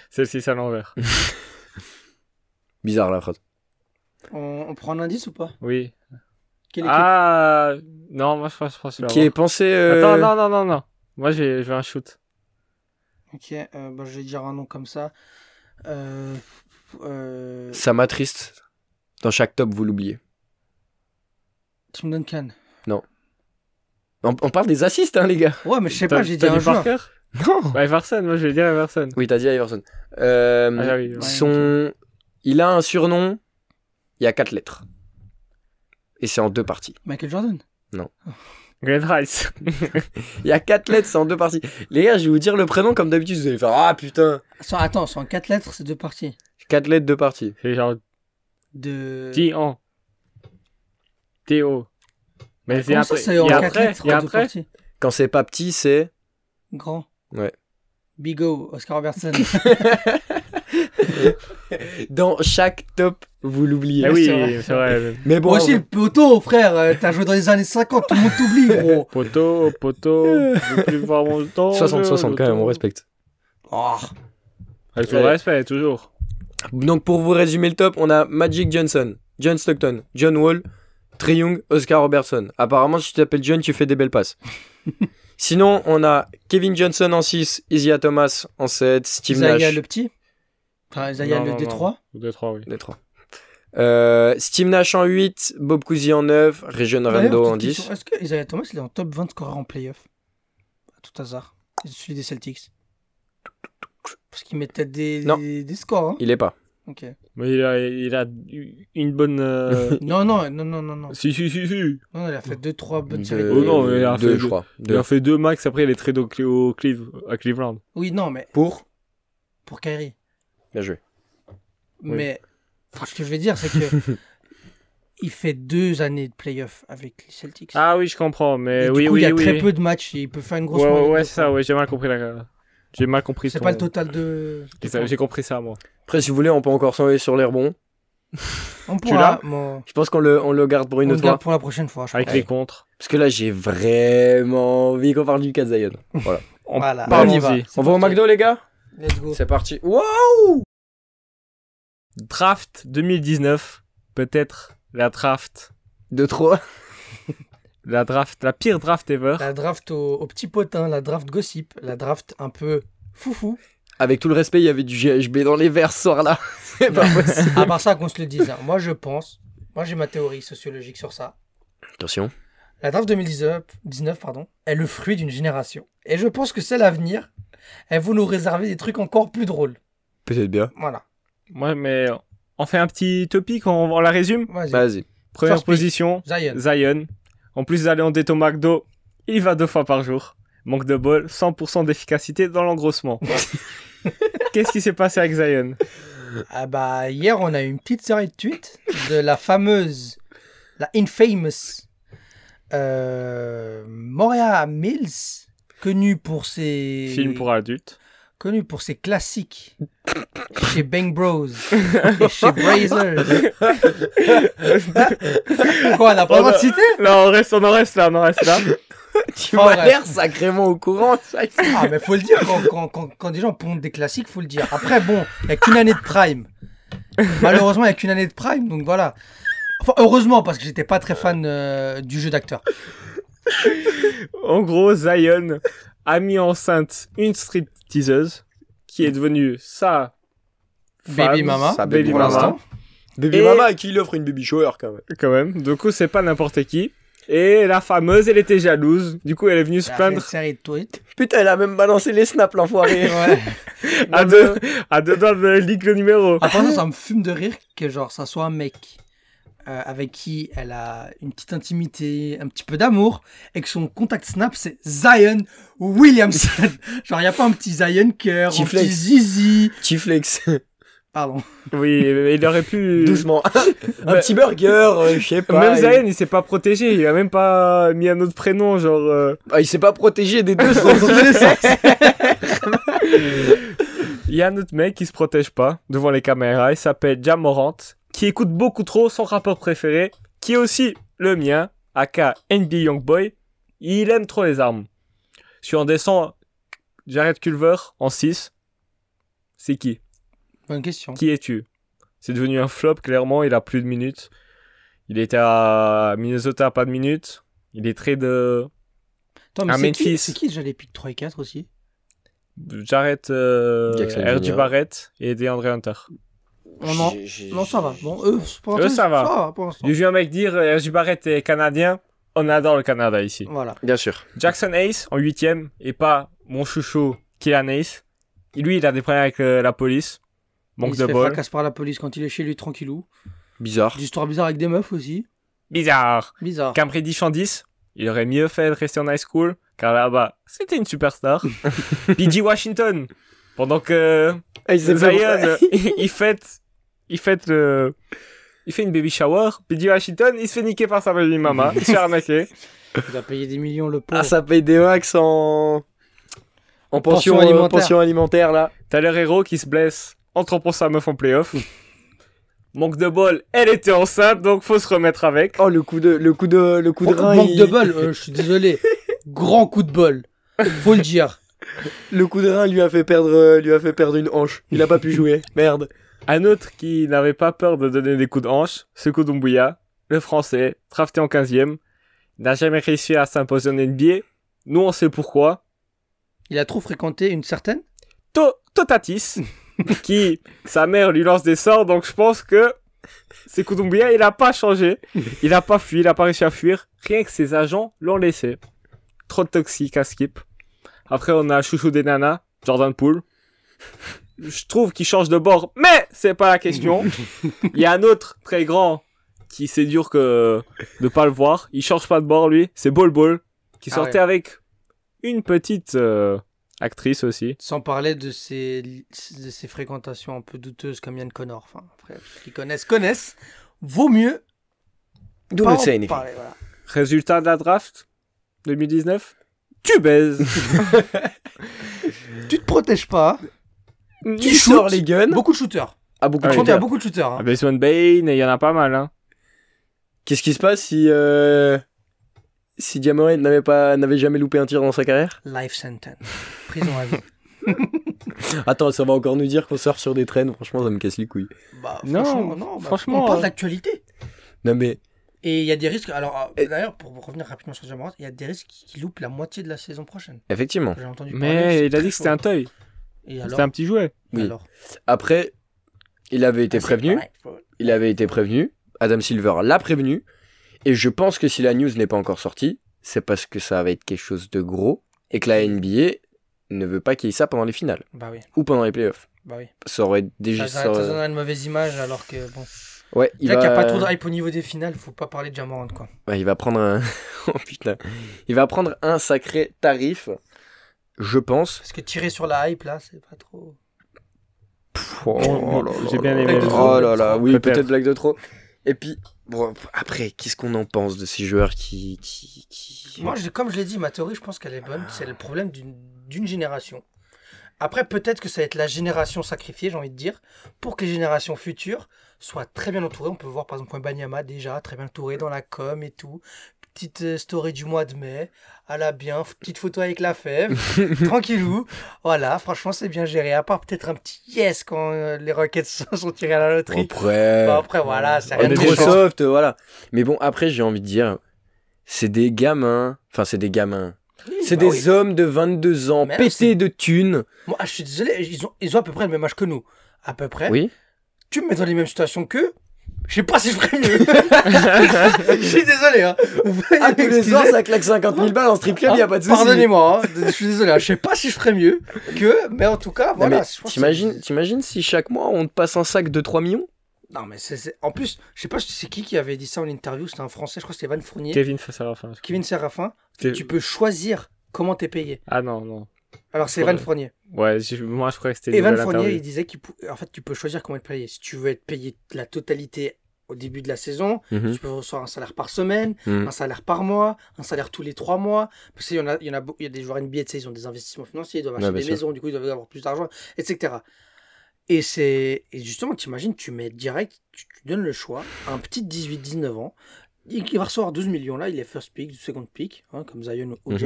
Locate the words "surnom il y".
32.81-34.27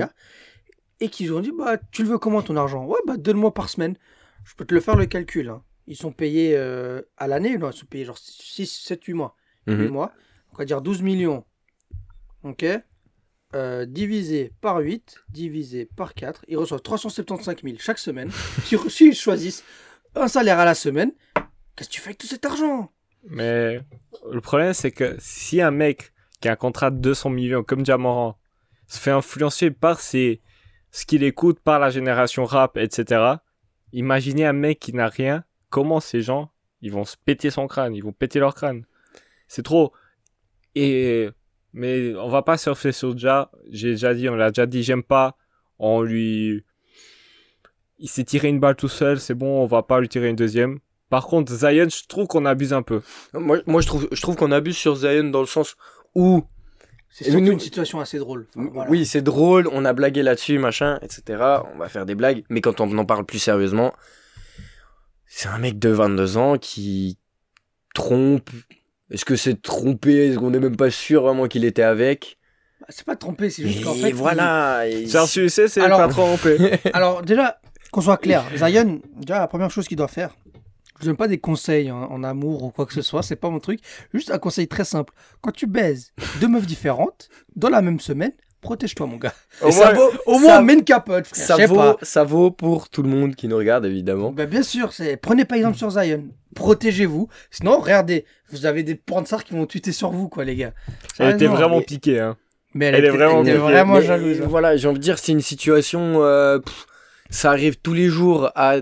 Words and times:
Et 0.99 1.09
qu'ils 1.09 1.33
ont 1.33 1.39
dit, 1.39 1.51
bah, 1.57 1.77
tu 1.91 2.03
le 2.03 2.09
veux 2.09 2.17
comment 2.17 2.41
ton 2.41 2.55
argent? 2.57 2.85
Ouais, 2.85 2.99
bah, 3.05 3.17
donne-moi 3.17 3.53
par 3.53 3.69
semaine. 3.69 3.95
Je 4.45 4.55
peux 4.55 4.65
te 4.65 4.73
le 4.73 4.81
faire 4.81 4.95
le 4.95 5.05
calcul. 5.05 5.49
hein. 5.49 5.63
Ils 5.87 5.95
sont 5.95 6.11
payés 6.11 6.53
euh, 6.57 7.01
à 7.17 7.27
l'année, 7.27 7.57
non, 7.57 7.69
ils 7.71 7.77
sont 7.77 7.85
payés 7.85 8.05
genre 8.05 8.17
6, 8.17 8.65
7, 8.67 9.03
8 9.05 9.13
mois. 9.13 9.35
8 9.67 9.89
mois. 9.89 10.11
On 10.53 10.57
va 10.57 10.65
dire 10.65 10.81
12 10.81 11.01
millions. 11.01 11.45
Ok 12.43 12.65
Euh, 13.55 13.85
Divisé 13.85 14.51
par 14.61 14.77
8, 14.79 15.17
divisé 15.29 15.85
par 15.85 16.13
4. 16.13 16.43
Ils 16.49 16.57
reçoivent 16.57 16.81
375 16.81 17.55
000 17.63 17.77
chaque 17.79 17.99
semaine. 17.99 18.29
S'ils 18.63 18.79
s'ils 18.91 19.15
choisissent 19.15 19.63
un 20.15 20.27
salaire 20.27 20.59
à 20.59 20.65
la 20.65 20.75
semaine, 20.75 21.11
qu'est-ce 21.75 21.89
que 21.89 21.93
tu 21.93 22.01
fais 22.01 22.09
avec 22.09 22.17
tout 22.17 22.27
cet 22.27 22.45
argent? 22.45 22.91
Mais 23.29 23.79
le 24.31 24.41
problème, 24.41 24.73
c'est 24.73 24.91
que 24.91 25.15
si 25.19 25.61
un 25.61 25.71
mec 25.71 26.11
qui 26.41 26.49
a 26.49 26.53
un 26.53 26.55
contrat 26.55 26.91
de 26.91 26.97
200 26.97 27.29
millions 27.29 27.63
comme 27.63 27.85
Jamoran 27.85 28.37
se 28.87 28.99
fait 28.99 29.11
influencer 29.11 29.71
par 29.71 29.99
ses, 29.99 30.41
ce 30.97 31.05
qu'il 31.05 31.21
écoute, 31.21 31.59
par 31.59 31.77
la 31.77 31.91
génération 31.91 32.43
rap, 32.43 32.75
etc., 32.75 33.35
imaginez 33.93 34.47
un 34.47 34.53
mec 34.53 34.79
qui 34.79 34.93
n'a 34.93 35.09
rien, 35.09 35.43
comment 35.69 35.99
ces 35.99 36.23
gens, 36.23 36.49
ils 36.81 36.91
vont 36.91 37.05
se 37.05 37.15
péter 37.23 37.51
son 37.51 37.67
crâne, 37.67 37.93
ils 37.93 38.03
vont 38.03 38.13
péter 38.13 38.39
leur 38.39 38.55
crâne. 38.55 38.83
C'est 39.47 39.61
trop. 39.61 39.93
Et, 40.73 41.29
mais 41.71 42.15
on 42.15 42.29
va 42.29 42.41
pas 42.41 42.57
surfer 42.57 42.91
sur 42.91 43.15
Ja, 43.15 43.51
j'ai 43.69 43.91
déjà 43.91 44.15
dit, 44.15 44.27
on 44.27 44.33
l'a 44.33 44.49
déjà 44.49 44.65
dit, 44.65 44.81
j'aime 44.81 45.03
pas, 45.03 45.37
on 45.77 46.01
lui, 46.01 46.65
il 47.99 48.09
s'est 48.09 48.23
tiré 48.23 48.47
une 48.47 48.59
balle 48.59 48.75
tout 48.75 48.87
seul, 48.87 49.19
c'est 49.19 49.35
bon, 49.35 49.61
on 49.61 49.67
va 49.67 49.83
pas 49.83 49.99
lui 49.99 50.09
tirer 50.09 50.29
une 50.29 50.35
deuxième. 50.35 50.79
Par 51.11 51.27
contre, 51.27 51.53
Zion, 51.53 51.89
je 51.89 52.07
trouve 52.07 52.25
qu'on 52.25 52.43
abuse 52.43 52.73
un 52.73 52.81
peu. 52.81 53.03
Moi, 53.33 53.59
moi 53.67 53.81
je, 53.81 53.87
trouve, 53.87 54.07
je 54.11 54.21
trouve 54.23 54.35
qu'on 54.35 54.51
abuse 54.51 54.75
sur 54.75 54.95
Zion 54.95 55.25
dans 55.25 55.41
le 55.41 55.45
sens 55.45 55.77
où, 56.15 56.43
C'est 57.19 57.25
Et 57.29 57.31
surtout 57.31 57.45
nous- 57.47 57.51
une 57.53 57.59
situation 57.59 57.99
assez 57.99 58.19
drôle. 58.19 58.45
Enfin, 58.55 58.69
voilà. 58.71 58.91
oui, 58.91 59.03
c'est 59.03 59.23
drôle, 59.23 59.67
on 59.71 59.85
a 59.85 59.93
blagué 59.93 60.21
là-dessus, 60.21 60.59
machin, 60.59 60.99
etc. 61.01 61.23
On 61.73 61.79
va 61.79 61.89
faire 61.89 62.05
des 62.05 62.13
blagues, 62.13 62.43
mais 62.49 62.61
quand 62.61 62.79
on 62.79 62.95
en 62.95 63.05
parle 63.05 63.25
plus 63.25 63.39
sérieusement, 63.39 63.91
c'est 65.25 65.47
un 65.49 65.57
mec 65.57 65.79
de 65.79 65.89
22 65.89 66.37
ans 66.37 66.57
qui 66.59 67.17
trompe. 67.95 68.51
Est-ce 69.09 69.25
que 69.25 69.35
c'est 69.35 69.59
trompé? 69.59 70.27
Est-ce 70.29 70.37
qu'on 70.37 70.51
n'est 70.51 70.59
même 70.59 70.75
pas 70.77 70.91
sûr 70.91 71.23
vraiment 71.23 71.47
qu'il 71.47 71.65
était 71.65 71.81
avec? 71.81 72.37
Bah, 72.81 72.85
C'est 72.89 73.03
pas 73.05 73.15
de 73.15 73.19
tromper, 73.19 73.49
c'est 73.49 73.63
Et 73.63 73.67
juste 73.69 73.83
qu'en 73.83 73.93
fait. 73.95 74.11
voilà. 74.11 74.83
Genre, 75.07 75.27
tu 75.27 75.49
sais, 75.49 75.67
c'est 75.67 75.81
pas 75.89 76.07
trompé. 76.09 76.57
Alors, 76.93 77.23
déjà, 77.23 77.59
qu'on 77.91 78.01
soit 78.01 78.17
clair, 78.17 78.43
Zion, 78.55 79.01
déjà, 79.15 79.39
la 79.39 79.47
première 79.47 79.71
chose 79.71 79.87
qu'il 79.87 79.97
doit 79.97 80.07
faire, 80.07 80.35
je 81.01 81.05
donne 81.05 81.15
pas 81.17 81.27
des 81.27 81.37
conseils 81.37 81.91
en, 81.91 82.03
en 82.03 82.23
amour 82.23 82.63
ou 82.63 82.71
quoi 82.71 82.85
que 82.85 82.93
ce 82.93 83.01
soit, 83.01 83.23
c'est 83.23 83.35
pas 83.35 83.49
mon 83.49 83.59
truc. 83.59 83.79
Juste 84.13 84.31
un 84.31 84.37
conseil 84.39 84.67
très 84.67 84.83
simple. 84.85 85.13
Quand 85.41 85.51
tu 85.51 85.67
baises 85.67 86.13
deux 86.41 86.47
meufs 86.47 86.65
différentes 86.67 87.29
dans 87.55 87.69
la 87.69 87.81
même 87.81 87.99
semaine, 87.99 88.31
protège-toi, 88.61 89.05
mon 89.05 89.17
gars. 89.17 89.33
Et 89.65 89.71
ça 89.71 89.93
vaut, 89.93 90.09
Au 90.25 90.33
ça- 90.35 90.39
moins, 90.39 90.61
mets 90.61 90.73
une 90.73 90.83
capote, 90.83 91.27
frère. 91.27 91.45
ça 91.45 91.65
vaut, 91.67 91.75
pas. 91.75 91.97
ça 92.01 92.23
vaut 92.23 92.51
pour 92.51 92.89
tout 92.89 93.03
le 93.03 93.09
monde 93.09 93.35
qui 93.35 93.47
nous 93.47 93.55
regarde, 93.57 93.85
évidemment. 93.85 94.31
Ben, 94.31 94.49
bien 94.49 94.63
sûr, 94.63 94.91
c'est... 94.93 95.15
prenez 95.17 95.45
pas 95.45 95.57
exemple 95.57 95.77
sur 95.77 95.91
Zion. 95.91 96.25
Protégez-vous. 96.55 97.27
Sinon, 97.51 97.79
regardez, 97.79 98.25
vous 98.49 98.65
avez 98.65 98.81
des 98.83 98.95
pornsars 98.95 99.43
qui 99.43 99.53
vont 99.53 99.67
tweeter 99.67 99.91
sur 99.91 100.09
vous, 100.11 100.27
quoi, 100.27 100.43
les 100.43 100.55
gars. 100.55 100.73
Elle 101.19 101.35
était 101.35 101.45
non, 101.47 101.53
vraiment 101.53 101.77
mais- 101.77 101.85
piquée, 101.85 102.19
hein. 102.19 102.35
Mais 102.73 102.87
elle, 102.87 102.95
Elle 102.95 103.05
est 103.05 103.09
vraiment 103.09 103.35
elle 103.41 103.47
était 103.47 103.51
piquée. 103.57 103.63
vraiment 103.63 104.01
jalouse. 104.01 104.41
hein. 104.41 104.45
Voilà, 104.47 104.75
j'ai 104.75 104.87
envie 104.87 104.97
de 104.99 105.03
dire, 105.03 105.17
c'est 105.19 105.31
une 105.31 105.41
situation. 105.41 106.23
euh, 106.23 106.59
pff, 106.59 106.86
ça 107.29 107.51
arrive 107.51 107.77
tous 107.77 107.93
les 107.93 108.07
jours 108.07 108.51
à 108.55 108.77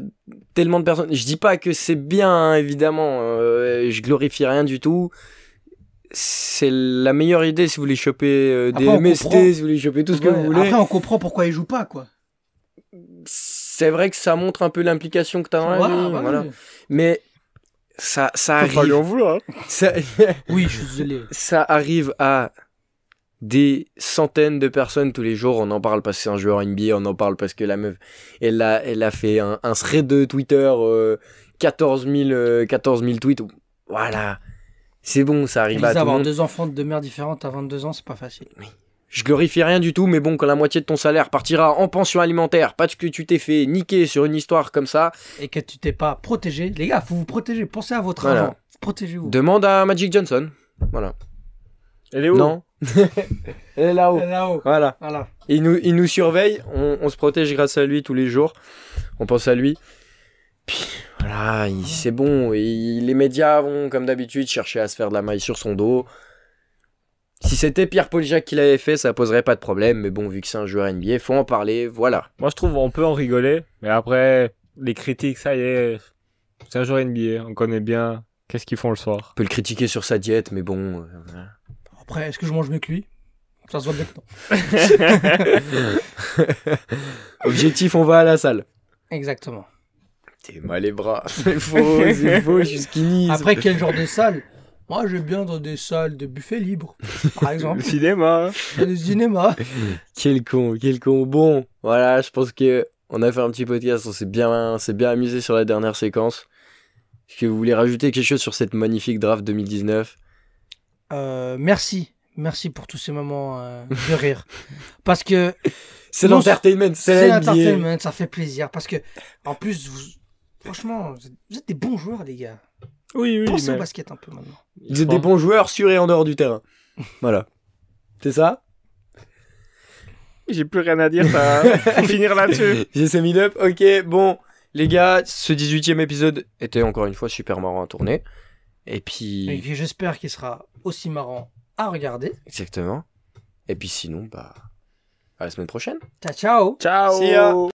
tellement 0.54 0.80
de 0.80 0.86
personnes. 0.86 1.14
Je 1.14 1.26
dis 1.26 1.38
pas 1.38 1.58
que 1.58 1.74
c'est 1.74 1.96
bien, 1.96 2.30
hein, 2.30 2.56
évidemment. 2.56 3.20
euh, 3.22 3.90
je 3.92 4.02
glorifie 4.02 4.46
rien 4.46 4.64
du 4.64 4.80
tout. 4.80 5.10
C'est 6.12 6.70
la 6.72 7.12
meilleure 7.14 7.44
idée 7.44 7.68
si 7.68 7.76
vous 7.78 7.82
voulez 7.84 7.96
choper 7.96 8.28
euh, 8.52 8.72
des 8.72 8.88
Après, 8.88 9.00
MST, 9.02 9.24
comprend. 9.24 9.40
si 9.44 9.52
vous 9.54 9.60
voulez 9.62 9.78
choper 9.80 10.04
tout 10.06 10.14
ce 10.16 10.22
que 10.22 10.30
Ouais, 10.30 10.34
vous 10.34 10.44
voulez. 10.46 10.62
Après, 10.62 10.74
on 10.76 10.86
comprend 10.86 11.20
pourquoi 11.20 11.46
il 11.48 11.52
joue 11.52 11.66
pas, 11.66 11.86
quoi. 11.86 12.08
C'est 13.26 13.90
vrai 13.90 14.10
que 14.10 14.16
ça 14.16 14.36
montre 14.38 14.62
un 14.62 14.70
peu 14.70 14.82
l'implication 14.82 15.44
que 15.44 15.50
t'as 15.50 15.60
dans 15.60 15.70
la 15.70 15.78
Voilà, 15.78 15.96
vie, 15.96 16.02
voilà. 16.12 16.22
voilà. 16.22 16.46
Mais 16.90 17.22
ça, 17.98 18.32
ça 18.36 18.66
Faut 18.68 18.76
pas 18.76 18.84
lui 18.86 18.94
en 18.94 18.98
arrive. 19.00 19.10
vouloir. 19.10 19.40
Ça, 19.68 19.92
Oui, 20.50 20.68
je 20.70 20.78
suis 20.78 20.86
désolé. 21.04 21.22
ça 21.32 21.62
arrive 21.68 22.14
à 22.20 22.54
des 23.42 23.88
centaines 23.98 24.60
de 24.60 24.68
personnes 24.68 25.14
tous 25.14 25.22
les 25.22 25.36
jours. 25.36 25.58
On 25.60 25.70
en 25.72 25.82
parle 25.82 26.02
parce 26.02 26.18
que 26.18 26.24
c'est 26.24 26.30
un 26.30 26.38
joueur 26.38 26.64
NBA, 26.66 26.96
on 26.96 27.06
en 27.06 27.14
parle 27.16 27.36
parce 27.36 27.54
que 27.54 27.64
la 27.64 27.78
meuf, 27.78 27.96
elle 28.42 28.62
a, 28.62 28.84
elle 28.84 29.04
a 29.04 29.12
fait 29.12 29.40
un, 29.40 29.60
un 29.64 29.74
thread 29.74 30.08
de 30.08 30.26
Twitter, 30.26 30.72
euh, 30.76 31.18
14, 31.60 32.06
000, 32.08 32.30
euh, 32.32 32.66
14 32.66 33.04
000 33.04 33.18
tweets. 33.18 33.42
Voilà. 33.88 34.40
C'est 35.02 35.24
bon, 35.24 35.46
ça 35.46 35.62
arrive 35.64 35.84
à 35.86 35.90
tout 35.90 35.96
le 35.96 36.02
avoir 36.02 36.16
monde. 36.16 36.24
deux 36.26 36.40
enfants 36.40 36.66
de 36.66 36.74
deux 36.74 36.84
mères 36.84 37.02
différentes 37.02 37.46
à 37.46 37.50
22 37.50 37.86
ans, 37.86 37.94
c'est 37.94 38.04
pas 38.06 38.16
facile. 38.16 38.48
Je 39.08 39.24
glorifie 39.24 39.64
rien 39.64 39.80
du 39.80 39.94
tout, 39.94 40.08
mais 40.08 40.20
bon, 40.20 40.36
quand 40.36 40.48
la 40.48 40.56
moitié 40.56 40.82
de 40.82 40.86
ton 40.86 40.96
salaire 40.96 41.30
partira 41.30 41.74
en 41.74 41.88
pension 41.88 42.20
alimentaire 42.22 42.74
parce 42.74 42.96
que 42.96 43.06
tu 43.08 43.26
t'es 43.26 43.38
fait 43.38 43.66
niquer 43.68 44.08
sur 44.08 44.26
une 44.26 44.34
histoire 44.36 44.72
comme 44.72 44.88
ça, 44.88 45.12
Et 45.40 45.48
que 45.48 45.60
tu 45.60 45.78
t'es 45.78 45.94
pas 45.94 46.16
protégé. 46.16 46.70
Les 46.76 46.88
gars, 46.88 47.02
faut 47.02 47.16
vous 47.16 47.24
protéger. 47.26 47.66
Pensez 47.68 47.94
à 47.94 48.02
votre 48.02 48.24
Voilà. 48.24 48.42
argent. 48.42 48.56
Protégez-vous. 48.82 49.30
demande 49.30 49.64
à 49.64 49.86
Magic 49.86 50.12
Johnson. 50.12 50.50
Voilà. 50.92 51.14
Elle 52.12 52.26
est 52.26 52.30
où? 52.30 52.36
Non. 52.38 52.64
Elle 53.78 53.84
est 53.90 53.94
là-haut. 53.94 54.20
Là-haut. 54.20 54.62
Voilà. 54.64 54.98
Voilà. 55.00 55.28
Il 55.48 55.64
nous, 55.64 55.78
il 55.82 55.96
nous 55.96 56.08
surveille, 56.08 56.62
on, 56.74 56.98
on 57.02 57.10
se 57.10 57.18
protège 57.18 57.54
grâce 57.54 57.78
à 57.78 57.86
lui 57.86 58.04
tous 58.04 58.14
les 58.14 58.28
jours. 58.28 58.54
On 59.20 59.26
pense 59.26 59.48
à 59.48 59.56
lui. 59.56 59.78
Puis 60.66 60.86
voilà, 61.20 61.68
il- 61.68 61.86
c'est 61.86 62.12
bon. 62.12 62.54
et 62.54 63.00
les 63.02 63.14
médias 63.14 63.62
vont, 63.62 63.90
comme 63.90 64.06
d'habitude, 64.06 64.48
chercher 64.48 64.80
à 64.80 64.88
se 64.88 64.96
faire 64.96 65.10
de 65.10 65.14
la 65.14 65.22
maille 65.22 65.40
sur 65.40 65.58
son 65.58 65.74
dos. 65.74 66.06
Si 67.42 67.56
c'était 67.56 67.86
Pierre 67.86 68.10
Paul 68.10 68.24
Jacques 68.24 68.46
qui 68.46 68.56
l'avait 68.56 68.78
fait, 68.78 68.98
ça 68.98 69.14
poserait 69.14 69.44
pas 69.44 69.56
de 69.56 69.60
problème. 69.60 70.00
Mais 70.00 70.10
bon, 70.10 70.28
vu 70.28 70.42
que 70.42 70.48
c'est 70.48 70.58
un 70.58 70.66
joueur 70.66 70.92
NBA, 70.92 71.20
faut 71.20 71.34
en 71.36 71.44
parler. 71.46 71.88
Voilà. 71.88 72.30
Moi, 72.40 72.50
je 72.50 72.56
trouve 72.56 72.76
on 72.76 72.90
peut 72.90 73.06
en 73.06 73.14
rigoler, 73.14 73.62
mais 73.82 73.90
après, 73.90 74.54
les 74.78 74.94
critiques, 74.94 75.38
ça 75.38 75.56
y 75.56 75.60
est, 75.62 75.98
c'est 76.70 76.80
un 76.80 76.84
joueur 76.84 77.04
NBA, 77.06 77.44
on 77.46 77.54
connaît 77.54 77.80
bien 77.82 78.24
qu'est-ce 78.48 78.66
qu'ils 78.66 78.78
font 78.78 78.90
le 78.90 78.96
soir? 78.96 79.32
On 79.34 79.36
peut 79.36 79.44
le 79.44 79.50
critiquer 79.50 79.88
sur 79.88 80.04
sa 80.06 80.18
diète, 80.18 80.52
mais 80.52 80.62
bon. 80.64 81.02
euh. 81.02 81.44
Après, 82.08 82.30
est-ce 82.30 82.38
que 82.40 82.46
je 82.46 82.54
mange 82.54 82.70
mieux 82.70 82.80
que 82.80 82.92
lui? 82.92 83.06
Ça 83.72 83.80
se 83.80 83.86
voit 83.90 83.94
bien 83.96 84.06
que 84.06 84.14
non. 84.16 85.98
Objectif, 87.46 87.96
on 87.96 88.04
va 88.04 88.20
à 88.20 88.24
la 88.24 88.38
salle. 88.38 88.66
Exactement. 89.12 89.66
T'es 90.44 90.60
mal 90.60 90.84
les 90.84 90.92
bras. 90.92 91.24
C'est 91.28 91.60
faux, 91.60 92.02
c'est 92.14 92.42
faux, 92.42 92.62
jusqu'ini. 92.62 93.32
Après, 93.32 93.56
quel 93.56 93.80
genre 93.80 93.94
de 93.94 94.06
salle? 94.06 94.44
Moi, 94.88 95.08
j'aime 95.08 95.24
bien 95.24 95.46
dans 95.46 95.58
des 95.58 95.78
salles 95.78 96.16
de 96.16 96.28
buffet 96.28 96.60
libre, 96.60 96.96
par 97.40 97.50
Le 97.50 97.56
exemple, 97.56 97.82
cinéma. 97.82 98.52
dans 98.78 98.86
des 98.86 98.96
cinémas. 98.96 99.56
Quel 100.16 100.44
con, 100.44 100.76
quel 100.80 101.00
con. 101.00 101.26
Bon, 101.26 101.66
voilà, 101.82 102.22
je 102.22 102.30
pense 102.30 102.52
que 102.52 102.88
on 103.10 103.24
a 103.24 103.32
fait 103.32 103.40
un 103.42 103.50
petit 103.50 103.66
podcast, 103.66 104.06
on 104.06 104.12
s'est 104.12 104.28
bien, 104.28 104.48
on 104.74 104.78
s'est 104.78 104.94
bien 104.94 105.10
amusé 105.10 105.42
sur 105.42 105.56
la 105.56 105.66
dernière 105.66 105.96
séquence. 105.96 106.46
Est-ce 107.28 107.40
que 107.40 107.46
vous 107.48 107.58
voulez 107.58 107.74
rajouter 107.74 108.12
quelque 108.12 108.24
chose 108.26 108.42
sur 108.42 108.54
cette 108.54 108.76
magnifique 108.76 109.18
draft 109.20 109.44
2019 109.44 110.16
Euh, 111.14 111.58
merci. 111.60 112.14
merci 112.36 112.70
pour 112.70 112.88
tous 112.88 112.98
ces 112.98 113.12
moments 113.12 113.62
euh, 113.62 113.86
de 114.10 114.14
rire. 114.14 114.46
Parce 115.04 115.24
que 115.24 115.54
C'est 116.12 116.28
l'entertainment, 116.28 116.94
c'est 116.96 117.28
l'entertainment, 117.30 118.00
ça 118.00 118.12
fait 118.12 118.28
plaisir. 118.28 118.70
Parce 118.72 118.88
que, 118.88 118.98
en 119.46 119.56
plus, 119.56 119.88
vous- 119.90 120.00
franchement, 120.64 121.12
vous 121.14 121.28
êtes- 121.28 121.34
vous 121.50 121.58
êtes 121.58 121.68
des 121.68 121.74
bons 121.74 121.98
joueurs, 121.98 122.24
les 122.24 122.36
gars. 122.36 122.60
Oui, 123.14 123.40
oui, 123.40 123.46
Pensez 123.46 123.70
mais- 123.72 123.78
au 123.78 123.80
basket 123.80 124.12
un 124.12 124.16
peu 124.16 124.32
maintenant. 124.32 124.58
Vous 124.90 125.02
êtes 125.02 125.08
des 125.08 125.20
bons 125.20 125.38
joueurs 125.38 125.70
sur 125.70 125.90
et 125.92 125.98
en 125.98 126.08
dehors 126.08 126.26
du 126.26 126.36
terrain. 126.36 126.62
Voilà. 127.22 127.48
C'est 128.22 128.32
ça? 128.34 128.64
J'ai 130.48 130.66
plus 130.66 130.82
rien 130.82 131.00
à 131.00 131.10
dire, 131.10 131.26
ça... 131.30 131.64
faut 131.80 132.04
finir 132.04 132.36
là-dessus. 132.36 132.86
J'ai 132.94 133.22
mis 133.22 133.38
up. 133.38 133.58
Ok, 133.60 133.84
bon, 134.06 134.38
les 134.74 134.88
gars, 134.88 135.24
ce 135.26 135.54
18 135.54 135.90
e 135.90 136.00
épisode 136.02 136.46
était 136.60 136.84
encore 136.84 137.06
une 137.08 137.14
fois 137.16 137.30
super 137.30 137.60
marrant 137.60 137.84
à 137.84 137.88
tourner. 137.88 138.24
Et 138.88 139.02
puis. 139.02 139.50
Et 139.50 139.60
puis, 139.60 139.76
j'espère 139.76 140.20
qu'il 140.20 140.30
sera 140.30 140.66
aussi 140.84 141.10
marrant 141.10 141.52
à 141.78 141.90
regarder. 141.90 142.34
Exactement. 142.46 143.04
Et 143.68 143.76
puis 143.76 143.88
sinon, 143.88 144.28
bah. 144.32 144.54
À 145.38 145.46
la 145.46 145.52
semaine 145.52 145.68
prochaine. 145.68 145.98
Ciao, 146.22 146.34
ciao 146.34 146.78
Ciao 146.80 147.20
See 147.20 147.32
ya. 147.32 147.68